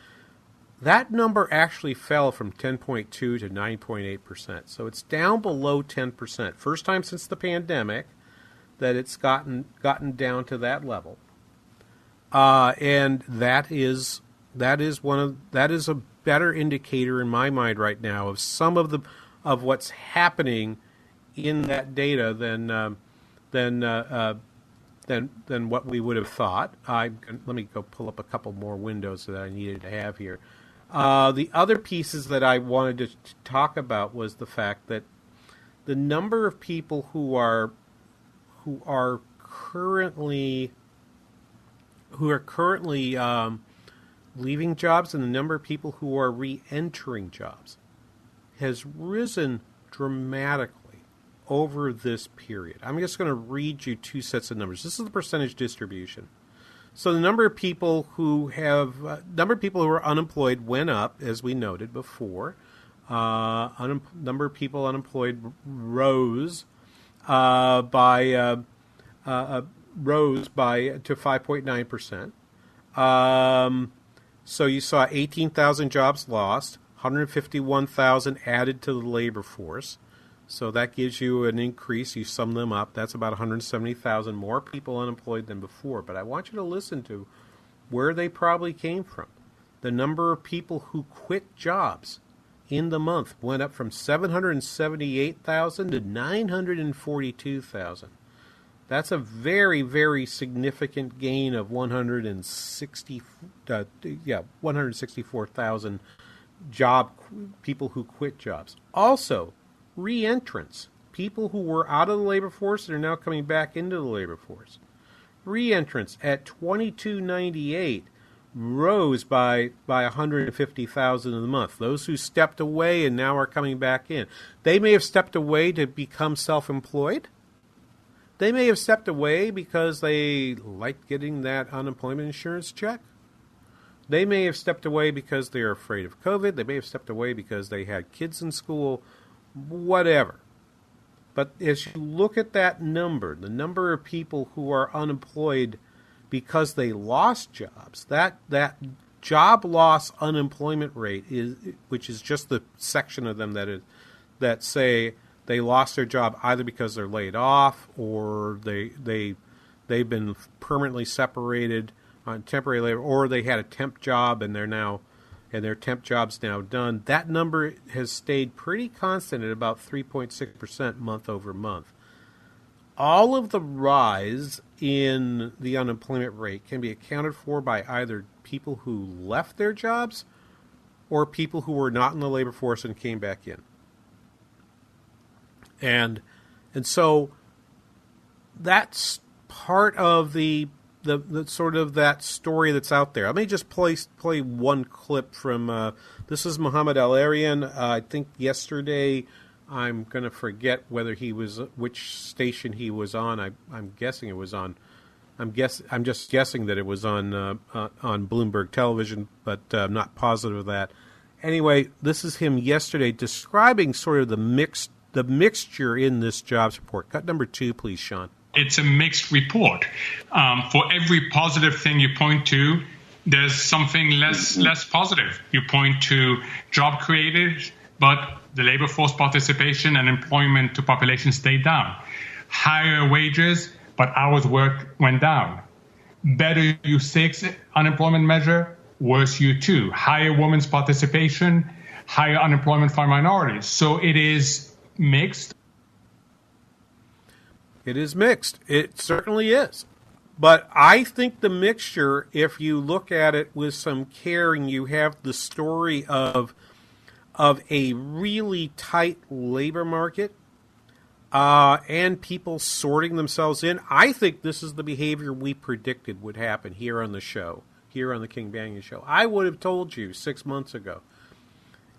That 0.80 1.10
number 1.10 1.48
actually 1.50 1.94
fell 1.94 2.30
from 2.30 2.52
10.2 2.52 3.10
to 3.10 3.38
9.8%. 3.38 4.62
So 4.66 4.86
it's 4.86 5.02
down 5.02 5.40
below 5.40 5.82
10%. 5.82 6.56
First 6.56 6.84
time 6.84 7.02
since 7.02 7.26
the 7.26 7.36
pandemic 7.36 8.06
that 8.78 8.94
it's 8.94 9.16
gotten 9.16 9.64
gotten 9.82 10.14
down 10.14 10.44
to 10.44 10.58
that 10.58 10.84
level. 10.84 11.18
Uh, 12.30 12.74
and 12.80 13.24
that 13.26 13.72
is 13.72 14.20
that 14.54 14.80
is 14.80 15.02
one 15.02 15.18
of 15.18 15.36
that 15.50 15.70
is 15.70 15.88
a 15.88 15.94
better 15.94 16.52
indicator 16.52 17.20
in 17.20 17.28
my 17.28 17.50
mind 17.50 17.78
right 17.78 18.00
now 18.00 18.28
of 18.28 18.38
some 18.38 18.76
of 18.76 18.90
the 18.90 19.00
of 19.44 19.62
what's 19.62 19.90
happening 19.90 20.76
in 21.34 21.62
that 21.62 21.94
data 21.94 22.34
than 22.34 22.70
um, 22.70 22.98
than 23.50 23.82
uh, 23.82 24.06
uh, 24.10 24.34
than 25.06 25.30
than 25.46 25.70
what 25.70 25.86
we 25.86 26.00
would 26.00 26.16
have 26.16 26.28
thought. 26.28 26.74
I 26.86 27.12
let 27.46 27.56
me 27.56 27.62
go 27.72 27.82
pull 27.82 28.08
up 28.08 28.18
a 28.18 28.24
couple 28.24 28.52
more 28.52 28.76
windows 28.76 29.26
that 29.26 29.40
I 29.40 29.48
needed 29.48 29.82
to 29.82 29.90
have 29.90 30.18
here. 30.18 30.38
Uh, 30.90 31.32
the 31.32 31.50
other 31.52 31.78
pieces 31.78 32.28
that 32.28 32.42
I 32.42 32.58
wanted 32.58 32.98
to 32.98 33.08
talk 33.44 33.76
about 33.76 34.14
was 34.14 34.36
the 34.36 34.46
fact 34.46 34.86
that 34.86 35.02
the 35.84 35.94
number 35.94 36.46
of 36.46 36.60
people 36.60 37.08
who 37.12 37.34
are 37.34 37.72
who 38.64 38.82
are 38.86 39.20
currently 39.38 40.72
who 42.12 42.30
are 42.30 42.38
currently 42.38 43.16
um, 43.16 43.62
leaving 44.34 44.76
jobs 44.76 45.14
and 45.14 45.22
the 45.22 45.28
number 45.28 45.54
of 45.54 45.62
people 45.62 45.92
who 46.00 46.16
are 46.16 46.30
re-entering 46.30 47.30
jobs 47.30 47.76
has 48.60 48.86
risen 48.86 49.60
dramatically 49.90 51.00
over 51.48 51.92
this 51.92 52.28
period. 52.28 52.78
I'm 52.82 52.98
just 52.98 53.18
going 53.18 53.28
to 53.28 53.34
read 53.34 53.86
you 53.86 53.94
two 53.94 54.22
sets 54.22 54.50
of 54.50 54.56
numbers. 54.56 54.82
This 54.82 54.98
is 54.98 55.04
the 55.04 55.10
percentage 55.10 55.54
distribution. 55.54 56.28
So 56.98 57.12
the 57.12 57.20
number 57.20 57.46
of 57.46 57.54
people 57.54 58.08
who 58.16 58.48
have 58.48 59.06
uh, 59.06 59.18
number 59.32 59.54
of 59.54 59.60
people 59.60 59.82
who 59.82 59.88
are 59.88 60.04
unemployed 60.04 60.66
went 60.66 60.90
up, 60.90 61.22
as 61.22 61.44
we 61.44 61.54
noted 61.54 61.92
before. 61.92 62.56
Uh, 63.08 63.68
un- 63.78 64.00
number 64.12 64.44
of 64.44 64.52
people 64.52 64.84
unemployed 64.84 65.52
rose 65.64 66.64
uh, 67.28 67.82
by 67.82 68.32
uh, 68.32 68.56
uh, 69.24 69.30
uh, 69.30 69.62
rose 69.94 70.48
by 70.48 70.98
to 71.04 71.14
5.9 71.14 71.88
percent. 71.88 72.34
Um, 72.96 73.92
so 74.44 74.66
you 74.66 74.80
saw 74.80 75.06
18,000 75.08 75.92
jobs 75.92 76.28
lost, 76.28 76.78
151,000 76.96 78.38
added 78.44 78.82
to 78.82 78.92
the 78.92 79.06
labor 79.06 79.44
force. 79.44 79.98
So 80.48 80.70
that 80.70 80.96
gives 80.96 81.20
you 81.20 81.44
an 81.44 81.58
increase. 81.58 82.16
You 82.16 82.24
sum 82.24 82.52
them 82.52 82.72
up. 82.72 82.94
That's 82.94 83.12
about 83.12 83.32
170,000 83.32 84.34
more 84.34 84.62
people 84.62 84.98
unemployed 84.98 85.46
than 85.46 85.60
before. 85.60 86.00
But 86.00 86.16
I 86.16 86.22
want 86.22 86.50
you 86.50 86.56
to 86.56 86.62
listen 86.62 87.02
to 87.04 87.26
where 87.90 88.14
they 88.14 88.30
probably 88.30 88.72
came 88.72 89.04
from. 89.04 89.26
The 89.82 89.90
number 89.90 90.32
of 90.32 90.42
people 90.42 90.86
who 90.90 91.02
quit 91.04 91.54
jobs 91.54 92.20
in 92.68 92.88
the 92.88 92.98
month 92.98 93.34
went 93.42 93.62
up 93.62 93.74
from 93.74 93.90
778,000 93.90 95.90
to 95.90 96.00
942,000. 96.00 98.08
That's 98.88 99.12
a 99.12 99.18
very, 99.18 99.82
very 99.82 100.24
significant 100.24 101.18
gain 101.18 101.54
of 101.54 101.70
160, 101.70 103.22
uh, 103.68 103.84
yeah, 104.24 104.40
164,000 104.62 106.00
job 106.70 107.10
people 107.62 107.90
who 107.90 108.04
quit 108.04 108.38
jobs. 108.38 108.76
Also, 108.94 109.52
re-entrants, 109.98 110.88
people 111.12 111.50
who 111.50 111.60
were 111.60 111.88
out 111.88 112.08
of 112.08 112.18
the 112.18 112.24
labor 112.24 112.50
force 112.50 112.88
and 112.88 112.96
are 112.96 112.98
now 112.98 113.16
coming 113.16 113.44
back 113.44 113.76
into 113.76 113.96
the 113.96 114.02
labor 114.02 114.36
force. 114.36 114.78
Re-entrants 115.44 116.16
at 116.22 116.44
2298 116.46 118.04
rose 118.54 119.24
by 119.24 119.70
by 119.86 120.04
150,000 120.04 121.34
in 121.34 121.40
the 121.42 121.46
month. 121.46 121.78
Those 121.78 122.06
who 122.06 122.16
stepped 122.16 122.60
away 122.60 123.04
and 123.04 123.14
now 123.14 123.36
are 123.36 123.46
coming 123.46 123.78
back 123.78 124.10
in. 124.10 124.26
They 124.62 124.78
may 124.78 124.92
have 124.92 125.04
stepped 125.04 125.36
away 125.36 125.72
to 125.72 125.86
become 125.86 126.34
self-employed 126.34 127.28
they 128.38 128.52
may 128.52 128.66
have 128.68 128.78
stepped 128.78 129.08
away 129.08 129.50
because 129.50 130.00
they 130.00 130.54
liked 130.54 131.08
getting 131.08 131.42
that 131.42 131.72
unemployment 131.72 132.26
insurance 132.26 132.72
check. 132.72 133.00
They 134.08 134.24
may 134.24 134.44
have 134.44 134.56
stepped 134.56 134.86
away 134.86 135.10
because 135.10 135.50
they're 135.50 135.72
afraid 135.72 136.06
of 136.06 136.22
COVID. 136.22 136.54
They 136.54 136.64
may 136.64 136.76
have 136.76 136.86
stepped 136.86 137.10
away 137.10 137.32
because 137.32 137.68
they 137.68 137.84
had 137.84 138.12
kids 138.12 138.40
in 138.40 138.52
school, 138.52 139.02
whatever. 139.68 140.40
But 141.34 141.52
as 141.60 141.86
you 141.86 141.92
look 141.94 142.36
at 142.36 142.52
that 142.52 142.82
number, 142.82 143.36
the 143.36 143.48
number 143.48 143.92
of 143.92 144.02
people 144.02 144.50
who 144.54 144.70
are 144.72 144.94
unemployed 144.94 145.78
because 146.30 146.74
they 146.74 146.92
lost 146.92 147.52
jobs, 147.52 148.04
that, 148.06 148.38
that 148.48 148.76
job 149.20 149.64
loss 149.64 150.12
unemployment 150.20 150.94
rate 150.94 151.24
is, 151.30 151.56
which 151.88 152.10
is 152.10 152.20
just 152.20 152.48
the 152.48 152.62
section 152.76 153.26
of 153.26 153.36
them 153.36 153.52
that 153.52 153.68
is, 153.68 153.82
that 154.40 154.62
say 154.62 155.14
they 155.46 155.60
lost 155.60 155.96
their 155.96 156.04
job 156.04 156.38
either 156.42 156.62
because 156.62 156.94
they're 156.94 157.08
laid 157.08 157.34
off 157.34 157.88
or 157.96 158.60
they 158.64 158.90
they 159.02 159.34
they've 159.86 160.08
been 160.08 160.36
permanently 160.60 161.04
separated 161.04 161.90
on 162.26 162.42
temporary 162.42 162.80
labor 162.80 163.00
or 163.00 163.26
they 163.26 163.42
had 163.42 163.58
a 163.58 163.62
temp 163.62 164.00
job 164.00 164.42
and 164.42 164.54
they're 164.54 164.66
now 164.66 165.00
and 165.52 165.64
their 165.64 165.74
temp 165.74 166.02
job's 166.02 166.42
now 166.42 166.60
done. 166.60 167.02
That 167.06 167.28
number 167.28 167.74
has 167.90 168.12
stayed 168.12 168.56
pretty 168.56 168.88
constant 168.88 169.44
at 169.44 169.50
about 169.50 169.78
3.6% 169.78 170.98
month 170.98 171.28
over 171.28 171.54
month. 171.54 171.92
All 172.96 173.36
of 173.36 173.50
the 173.50 173.60
rise 173.60 174.60
in 174.80 175.52
the 175.58 175.76
unemployment 175.76 176.36
rate 176.36 176.66
can 176.66 176.80
be 176.80 176.90
accounted 176.90 177.34
for 177.34 177.60
by 177.60 177.84
either 177.88 178.24
people 178.42 178.80
who 178.84 179.04
left 179.04 179.56
their 179.56 179.72
jobs 179.72 180.24
or 181.08 181.24
people 181.24 181.62
who 181.62 181.72
were 181.72 181.90
not 181.90 182.12
in 182.12 182.20
the 182.20 182.28
labor 182.28 182.52
force 182.52 182.84
and 182.84 182.96
came 182.96 183.18
back 183.18 183.46
in 183.46 183.62
and 185.80 186.20
and 186.74 186.86
so 186.86 187.30
that's 188.58 189.20
part 189.46 189.96
of 189.96 190.32
the, 190.32 190.68
the 191.08 191.18
the, 191.18 191.46
sort 191.46 191.74
of 191.74 191.94
that 191.94 192.22
story 192.22 192.70
that's 192.70 192.92
out 192.92 193.14
there. 193.14 193.26
Let 193.26 193.34
me 193.34 193.46
just 193.46 193.68
play 193.68 193.96
play 194.18 194.40
one 194.40 194.84
clip 194.84 195.34
from 195.34 195.70
uh, 195.70 195.92
this 196.28 196.46
is 196.46 196.58
Mohamed 196.58 196.96
El-Erian. 196.96 197.64
Uh, 197.64 197.72
I 197.76 198.00
think 198.00 198.28
yesterday. 198.36 199.26
I'm 199.70 200.04
going 200.04 200.22
to 200.22 200.30
forget 200.30 200.84
whether 200.88 201.12
he 201.12 201.30
was 201.30 201.58
which 201.76 202.14
station 202.14 202.72
he 202.72 202.90
was 202.90 203.14
on. 203.14 203.38
I, 203.38 203.50
am 203.70 203.92
guessing 203.98 204.30
it 204.30 204.36
was 204.36 204.54
on. 204.54 204.78
I'm 205.38 205.50
guess 205.50 205.82
I'm 205.90 206.04
just 206.04 206.30
guessing 206.30 206.64
that 206.66 206.78
it 206.78 206.86
was 206.86 207.04
on 207.04 207.34
uh, 207.34 207.54
uh 207.74 207.88
on 208.02 208.26
Bloomberg 208.26 208.70
Television, 208.70 209.28
but 209.44 209.60
uh, 209.74 209.80
I'm 209.80 209.92
not 209.92 210.14
positive 210.14 210.56
of 210.56 210.64
that. 210.66 210.90
Anyway, 211.42 211.88
this 212.00 212.24
is 212.24 212.36
him 212.36 212.56
yesterday 212.56 213.12
describing 213.12 213.92
sort 213.92 214.20
of 214.20 214.28
the 214.28 214.38
mixed 214.38 214.90
the 215.12 215.24
mixture 215.24 215.96
in 215.96 216.20
this 216.20 216.40
jobs 216.40 216.78
report. 216.78 217.10
Cut 217.10 217.24
number 217.24 217.44
two, 217.44 217.74
please, 217.74 217.98
Sean. 217.98 218.30
It's 218.54 218.78
a 218.78 218.82
mixed 218.82 219.30
report. 219.30 219.84
Um, 220.32 220.64
for 220.70 220.92
every 220.92 221.28
positive 221.30 221.80
thing 221.80 222.00
you 222.00 222.10
point 222.16 222.46
to, 222.48 222.82
there's 223.26 223.54
something 223.54 224.10
less 224.12 224.56
less 224.56 224.84
positive. 224.84 225.40
You 225.52 225.60
point 225.68 226.02
to 226.04 226.42
job 226.70 227.00
created, 227.00 227.70
but 227.98 228.38
the 228.54 228.62
labor 228.62 228.88
force 228.88 229.12
participation 229.12 229.96
and 229.96 230.08
employment 230.08 230.74
to 230.76 230.82
population 230.82 231.32
stayed 231.32 231.62
down. 231.62 231.94
Higher 232.48 233.08
wages, 233.08 233.70
but 233.96 234.08
hours 234.16 234.46
worked 234.46 234.98
went 234.98 235.20
down. 235.20 235.60
Better 236.24 236.72
U6 236.84 237.54
unemployment 237.76 238.24
measure, 238.24 238.76
worse 238.98 239.38
U2. 239.38 239.92
Higher 239.92 240.32
women's 240.32 240.66
participation, 240.66 241.70
higher 242.06 242.36
unemployment 242.36 242.92
for 242.92 243.06
minorities. 243.06 243.66
So 243.66 243.98
it 243.98 244.16
is 244.16 244.74
mixed? 244.96 245.54
It 247.88 247.96
is 247.96 248.14
mixed. 248.14 248.60
It 248.66 249.00
certainly 249.00 249.52
is. 249.52 249.86
But 250.38 250.68
I 250.74 251.04
think 251.04 251.40
the 251.40 251.48
mixture, 251.48 252.28
if 252.32 252.60
you 252.60 252.78
look 252.78 253.10
at 253.10 253.34
it 253.34 253.50
with 253.54 253.74
some 253.74 254.04
care 254.04 254.52
and 254.52 254.70
you 254.70 254.84
have 254.84 255.16
the 255.22 255.32
story 255.32 256.04
of 256.04 256.54
of 257.34 257.62
a 257.70 257.92
really 257.94 258.72
tight 258.76 259.16
labor 259.30 259.84
market 259.84 260.34
uh, 261.32 261.78
and 261.88 262.20
people 262.20 262.58
sorting 262.58 263.16
themselves 263.16 263.62
in. 263.62 263.80
I 263.88 264.12
think 264.12 264.42
this 264.42 264.62
is 264.62 264.74
the 264.74 264.82
behavior 264.82 265.32
we 265.32 265.54
predicted 265.54 266.20
would 266.20 266.36
happen 266.36 266.74
here 266.74 267.00
on 267.00 267.12
the 267.12 267.20
show, 267.20 267.62
here 267.88 268.12
on 268.12 268.20
the 268.20 268.28
King 268.28 268.50
Banaian 268.50 268.82
Show. 268.82 269.04
I 269.06 269.24
would 269.26 269.46
have 269.46 269.60
told 269.60 269.96
you 269.96 270.12
six 270.12 270.44
months 270.44 270.74
ago. 270.74 271.00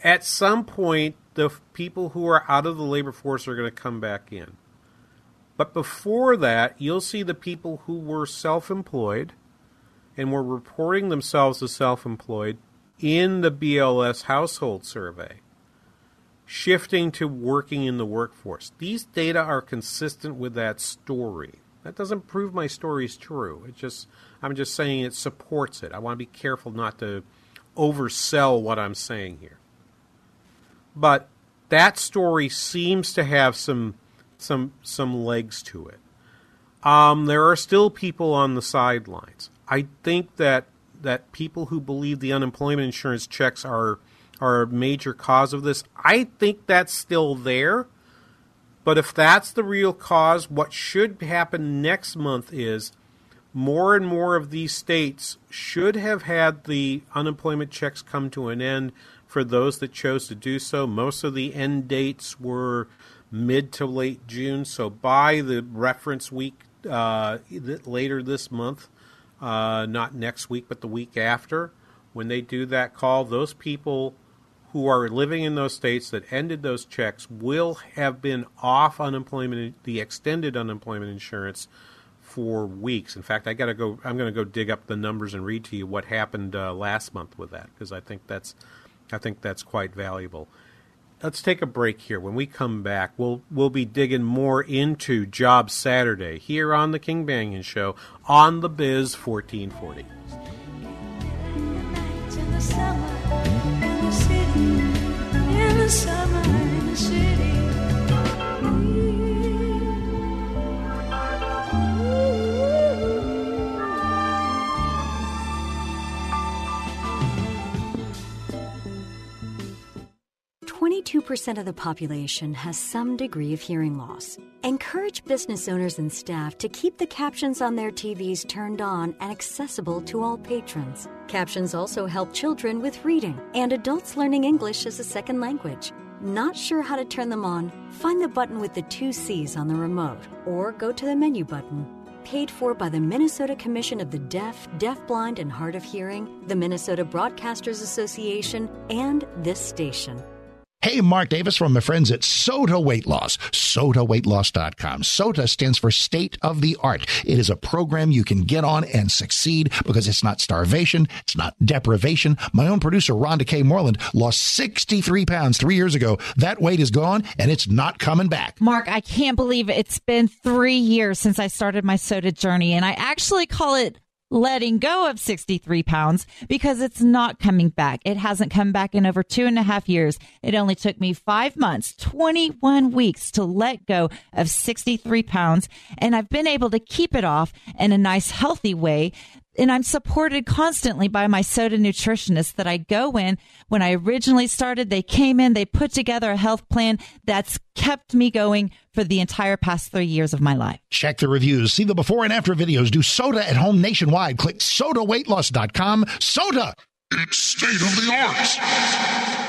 At 0.04 0.26
some 0.26 0.66
point, 0.66 1.16
the 1.34 1.50
people 1.74 2.10
who 2.10 2.28
are 2.28 2.44
out 2.50 2.66
of 2.66 2.78
the 2.78 2.84
labor 2.84 3.14
force 3.14 3.48
are 3.48 3.56
going 3.56 3.70
to 3.70 3.72
come 3.72 4.02
back 4.02 4.32
in. 4.32 4.58
But 5.60 5.74
before 5.74 6.38
that, 6.38 6.76
you'll 6.78 7.02
see 7.02 7.22
the 7.22 7.34
people 7.34 7.82
who 7.86 8.00
were 8.00 8.26
self 8.26 8.72
employed 8.72 9.34
and 10.16 10.32
were 10.32 10.42
reporting 10.42 11.10
themselves 11.10 11.62
as 11.62 11.74
self 11.74 12.06
employed 12.06 12.60
in 12.98 13.42
the 13.42 13.52
BLS 13.52 14.24
household 14.24 14.86
survey 14.86 15.42
shifting 16.46 17.12
to 17.12 17.28
working 17.28 17.84
in 17.84 17.98
the 17.98 18.06
workforce. 18.06 18.72
These 18.78 19.04
data 19.04 19.40
are 19.40 19.62
consistent 19.62 20.36
with 20.36 20.54
that 20.54 20.80
story. 20.80 21.56
That 21.84 21.98
doesn't 21.98 22.28
prove 22.28 22.54
my 22.54 22.68
story 22.68 23.04
is 23.04 23.18
true. 23.18 23.66
It 23.68 23.76
just 23.76 24.08
I'm 24.42 24.56
just 24.56 24.74
saying 24.74 25.02
it 25.02 25.14
supports 25.14 25.84
it. 25.84 25.92
I 25.92 26.00
want 26.00 26.14
to 26.14 26.26
be 26.26 26.26
careful 26.26 26.72
not 26.72 27.00
to 27.00 27.22
oversell 27.76 28.62
what 28.62 28.80
I'm 28.80 28.96
saying 28.96 29.40
here. 29.42 29.60
But 30.96 31.28
that 31.68 31.98
story 31.98 32.48
seems 32.48 33.12
to 33.12 33.26
have 33.26 33.58
some 33.58 33.96
some 34.42 34.74
some 34.82 35.24
legs 35.24 35.62
to 35.64 35.88
it. 35.88 36.00
Um, 36.84 37.26
there 37.26 37.46
are 37.48 37.56
still 37.56 37.90
people 37.90 38.34
on 38.34 38.56
the 38.56 38.62
sidelines. 38.62 39.50
I 39.68 39.88
think 40.04 40.38
that 40.38 40.66
that 41.02 41.32
people 41.32 41.68
who 41.68 41.80
believe 41.80 42.20
the 42.20 42.34
unemployment 42.34 42.86
insurance 42.86 43.28
checks 43.28 43.64
are 43.66 44.00
are 44.42 44.62
a 44.62 44.68
major 44.68 45.14
cause 45.14 45.54
of 45.54 45.64
this. 45.64 45.84
I 45.98 46.26
think 46.40 46.66
that's 46.66 46.94
still 46.94 47.36
there. 47.36 47.88
But 48.86 48.98
if 48.98 49.14
that's 49.14 49.52
the 49.52 49.64
real 49.64 49.94
cause, 49.94 50.50
what 50.50 50.74
should 50.74 51.22
happen 51.22 51.82
next 51.82 52.16
month 52.16 52.54
is 52.54 52.92
more 53.54 53.96
and 53.96 54.08
more 54.08 54.36
of 54.36 54.52
these 54.52 54.74
states 54.74 55.38
should 55.50 55.96
have 55.96 56.24
had 56.24 56.64
the 56.64 57.02
unemployment 57.14 57.72
checks 57.72 58.02
come 58.02 58.30
to 58.30 58.50
an 58.50 58.62
end 58.62 58.92
for 59.28 59.44
those 59.44 59.80
that 59.80 59.92
chose 59.92 60.28
to 60.28 60.36
do 60.36 60.60
so. 60.60 60.88
Most 60.88 61.24
of 61.24 61.34
the 61.34 61.54
end 61.54 61.88
dates 61.88 62.40
were 62.40 62.88
mid 63.32 63.72
to 63.74 63.86
late 63.86 64.26
June, 64.28 64.66
so 64.66 64.90
by 64.90 65.42
the 65.42 65.62
reference 65.62 66.32
week 66.32 66.62
uh, 66.90 67.40
later 67.86 68.24
this 68.24 68.52
month, 68.52 68.88
uh, 69.42 69.86
not 69.88 70.16
next 70.16 70.50
week, 70.50 70.66
but 70.68 70.82
the 70.82 70.88
week 70.88 71.16
after, 71.18 71.72
when 72.14 72.28
they 72.28 72.42
do 72.42 72.66
that 72.66 72.94
call, 72.94 73.26
those 73.26 73.54
people 73.54 74.16
who 74.72 74.88
are 74.88 75.10
living 75.10 75.44
in 75.44 75.56
those 75.56 75.74
states 75.74 76.10
that 76.12 76.32
ended 76.32 76.62
those 76.62 76.86
checks 76.86 77.30
will 77.30 77.76
have 77.96 78.22
been 78.22 78.46
off 78.62 79.00
unemployment, 79.02 79.84
the 79.84 80.00
extended 80.00 80.56
unemployment 80.56 81.12
insurance 81.12 81.68
for 82.22 82.66
weeks. 82.68 83.16
In 83.16 83.24
fact, 83.24 83.48
I 83.48 83.54
got 83.54 83.66
to 83.66 83.74
go. 83.74 84.00
I'm 84.04 84.16
going 84.16 84.32
to 84.32 84.36
go 84.36 84.44
dig 84.44 84.70
up 84.70 84.86
the 84.86 84.96
numbers 84.96 85.34
and 85.34 85.44
read 85.44 85.64
to 85.66 85.76
you 85.76 85.88
what 85.88 86.06
happened 86.06 86.56
uh, 86.56 86.74
last 86.74 87.14
month 87.14 87.38
with 87.40 87.50
that 87.52 87.70
because 87.74 87.92
I 87.92 88.00
think 88.00 88.28
that's, 88.28 88.54
I 89.12 89.18
think 89.18 89.42
that's 89.42 89.64
quite 89.64 89.96
valuable. 89.96 90.48
Let's 91.22 91.42
take 91.42 91.62
a 91.62 91.66
break 91.66 92.00
here. 92.00 92.20
When 92.20 92.34
we 92.34 92.46
come 92.46 92.82
back, 92.82 93.12
we'll 93.18 93.42
we'll 93.52 93.70
be 93.70 93.84
digging 93.84 94.24
more 94.24 94.62
into 94.62 95.26
Job 95.26 95.70
Saturday 95.70 96.40
here 96.40 96.74
on 96.74 96.92
the 96.92 97.00
King 97.00 97.28
Banaian 97.28 97.64
Show 97.64 97.96
on 98.26 98.62
the 98.62 98.70
Biz 98.70 99.16
1440. 99.16 100.06
summer 102.70 103.20
in 105.50 105.78
the 105.78 106.39
22% 120.90 121.60
of 121.60 121.66
the 121.66 121.74
population 121.74 122.52
has 122.52 122.76
some 122.76 123.16
degree 123.16 123.54
of 123.54 123.62
hearing 123.62 123.96
loss. 123.96 124.40
Encourage 124.64 125.24
business 125.24 125.68
owners 125.68 126.00
and 126.00 126.12
staff 126.12 126.58
to 126.58 126.68
keep 126.68 126.98
the 126.98 127.06
captions 127.06 127.62
on 127.62 127.76
their 127.76 127.92
TVs 127.92 128.48
turned 128.48 128.82
on 128.82 129.16
and 129.20 129.30
accessible 129.30 130.02
to 130.02 130.24
all 130.24 130.36
patrons. 130.36 131.08
Captions 131.28 131.76
also 131.76 132.08
help 132.08 132.34
children 132.34 132.82
with 132.82 133.06
reading 133.06 133.40
and 133.54 133.72
adults 133.72 134.18
learning 134.18 134.46
English 134.46 134.88
as 134.88 135.00
a 135.00 135.04
second 135.04 135.40
language. 135.40 135.92
Not 136.22 136.58
sure 136.58 136.82
how 136.82 136.96
to 136.96 137.06
turn 137.06 137.30
them 137.30 137.46
on? 137.46 137.72
Find 137.92 138.20
the 138.20 138.28
button 138.28 138.60
with 138.60 138.74
the 138.74 138.82
two 138.82 139.14
C's 139.14 139.56
on 139.56 139.68
the 139.68 139.76
remote 139.76 140.28
or 140.48 140.72
go 140.72 140.92
to 140.92 141.06
the 141.06 141.16
menu 141.16 141.46
button 141.46 141.86
paid 142.26 142.52
for 142.52 142.74
by 142.74 142.90
the 142.90 143.00
Minnesota 143.00 143.56
Commission 143.56 144.00
of 144.02 144.12
the 144.12 144.20
Deaf, 144.20 144.68
Deafblind, 144.78 145.40
and 145.40 145.52
Hard 145.52 145.74
of 145.74 145.84
Hearing, 145.84 146.44
the 146.48 146.56
Minnesota 146.56 147.04
Broadcasters 147.04 147.82
Association, 147.82 148.70
and 148.90 149.26
this 149.38 149.60
station. 149.60 150.22
Hey, 150.82 151.02
Mark 151.02 151.28
Davis 151.28 151.58
from 151.58 151.74
my 151.74 151.82
friends 151.82 152.10
at 152.10 152.22
SOTA 152.22 152.80
Weight 152.82 153.06
Loss. 153.06 153.36
SOTAWeightLoss.com. 153.52 155.04
SOTA 155.04 155.50
stands 155.50 155.78
for 155.78 155.92
State 155.92 156.38
of 156.42 156.62
the 156.62 156.78
Art. 156.80 157.06
It 157.26 157.38
is 157.38 157.50
a 157.50 157.58
program 157.58 158.12
you 158.12 158.24
can 158.24 158.44
get 158.44 158.64
on 158.64 158.86
and 158.86 159.12
succeed 159.12 159.74
because 159.86 160.08
it's 160.08 160.24
not 160.24 160.40
starvation. 160.40 161.10
It's 161.24 161.36
not 161.36 161.54
deprivation. 161.66 162.38
My 162.54 162.70
own 162.70 162.80
producer, 162.80 163.12
Rhonda 163.12 163.46
K. 163.46 163.62
Moreland, 163.62 163.98
lost 164.14 164.42
63 164.42 165.26
pounds 165.26 165.58
three 165.58 165.76
years 165.76 165.96
ago. 165.96 166.18
That 166.38 166.62
weight 166.62 166.80
is 166.80 166.92
gone 166.92 167.24
and 167.38 167.52
it's 167.52 167.68
not 167.68 168.00
coming 168.00 168.30
back. 168.30 168.62
Mark, 168.62 168.88
I 168.88 169.02
can't 169.02 169.36
believe 169.36 169.70
it's 169.70 170.00
been 170.00 170.30
three 170.30 170.78
years 170.78 171.20
since 171.20 171.40
I 171.40 171.48
started 171.48 171.84
my 171.84 171.98
SOTA 171.98 172.32
journey 172.32 172.72
and 172.72 172.86
I 172.86 172.92
actually 172.92 173.48
call 173.48 173.76
it 173.76 173.98
letting 174.30 174.78
go 174.78 175.10
of 175.10 175.20
63 175.20 175.84
pounds 175.84 176.28
because 176.48 176.82
it's 176.82 177.02
not 177.02 177.40
coming 177.40 177.70
back. 177.70 178.02
It 178.06 178.18
hasn't 178.18 178.52
come 178.52 178.72
back 178.72 178.94
in 178.94 179.06
over 179.06 179.24
two 179.24 179.46
and 179.46 179.58
a 179.58 179.64
half 179.64 179.90
years. 179.90 180.20
It 180.42 180.56
only 180.56 180.76
took 180.76 181.00
me 181.00 181.14
five 181.14 181.58
months, 181.58 181.96
21 181.96 182.92
weeks 182.92 183.32
to 183.32 183.44
let 183.44 183.86
go 183.86 184.10
of 184.34 184.50
63 184.50 185.24
pounds. 185.24 185.70
And 185.98 186.16
I've 186.16 186.30
been 186.30 186.48
able 186.48 186.70
to 186.70 186.80
keep 186.80 187.16
it 187.16 187.24
off 187.24 187.52
in 187.80 187.92
a 187.92 187.98
nice, 187.98 188.32
healthy 188.32 188.74
way 188.74 189.14
and 189.60 189.72
I'm 189.72 189.84
supported 189.84 190.46
constantly 190.46 191.10
by 191.10 191.28
my 191.28 191.42
SOTA 191.42 191.78
nutritionist 191.78 192.56
that 192.56 192.66
I 192.68 192.78
go 192.78 193.18
in. 193.18 193.38
When 193.68 193.82
I 193.82 193.94
originally 193.94 194.48
started, 194.48 194.90
they 194.90 195.02
came 195.02 195.40
in, 195.40 195.54
they 195.54 195.66
put 195.66 195.92
together 195.92 196.32
a 196.32 196.38
health 196.38 196.70
plan 196.70 196.98
that's 197.26 197.60
kept 197.76 198.14
me 198.14 198.32
going 198.32 198.72
for 199.00 199.06
the 199.06 199.22
entire 199.22 199.56
past 199.56 199.94
three 199.94 200.04
years 200.06 200.34
of 200.34 200.42
my 200.42 200.56
life. 200.56 200.82
Check 200.90 201.20
the 201.20 201.30
reviews, 201.30 201.72
see 201.72 201.86
the 201.86 201.96
before 201.96 202.26
and 202.26 202.34
after 202.34 202.54
videos, 202.54 202.92
do 202.92 203.02
SOTA 203.02 203.50
at 203.50 203.56
home 203.56 203.80
nationwide. 203.80 204.38
Click 204.38 204.60
SOTAWeightLoss.com. 204.60 206.06
SOTA! 206.20 206.74
it's 207.12 207.38
state 207.38 207.82
of 207.82 207.96
the 207.96 208.12
art. 208.14 209.49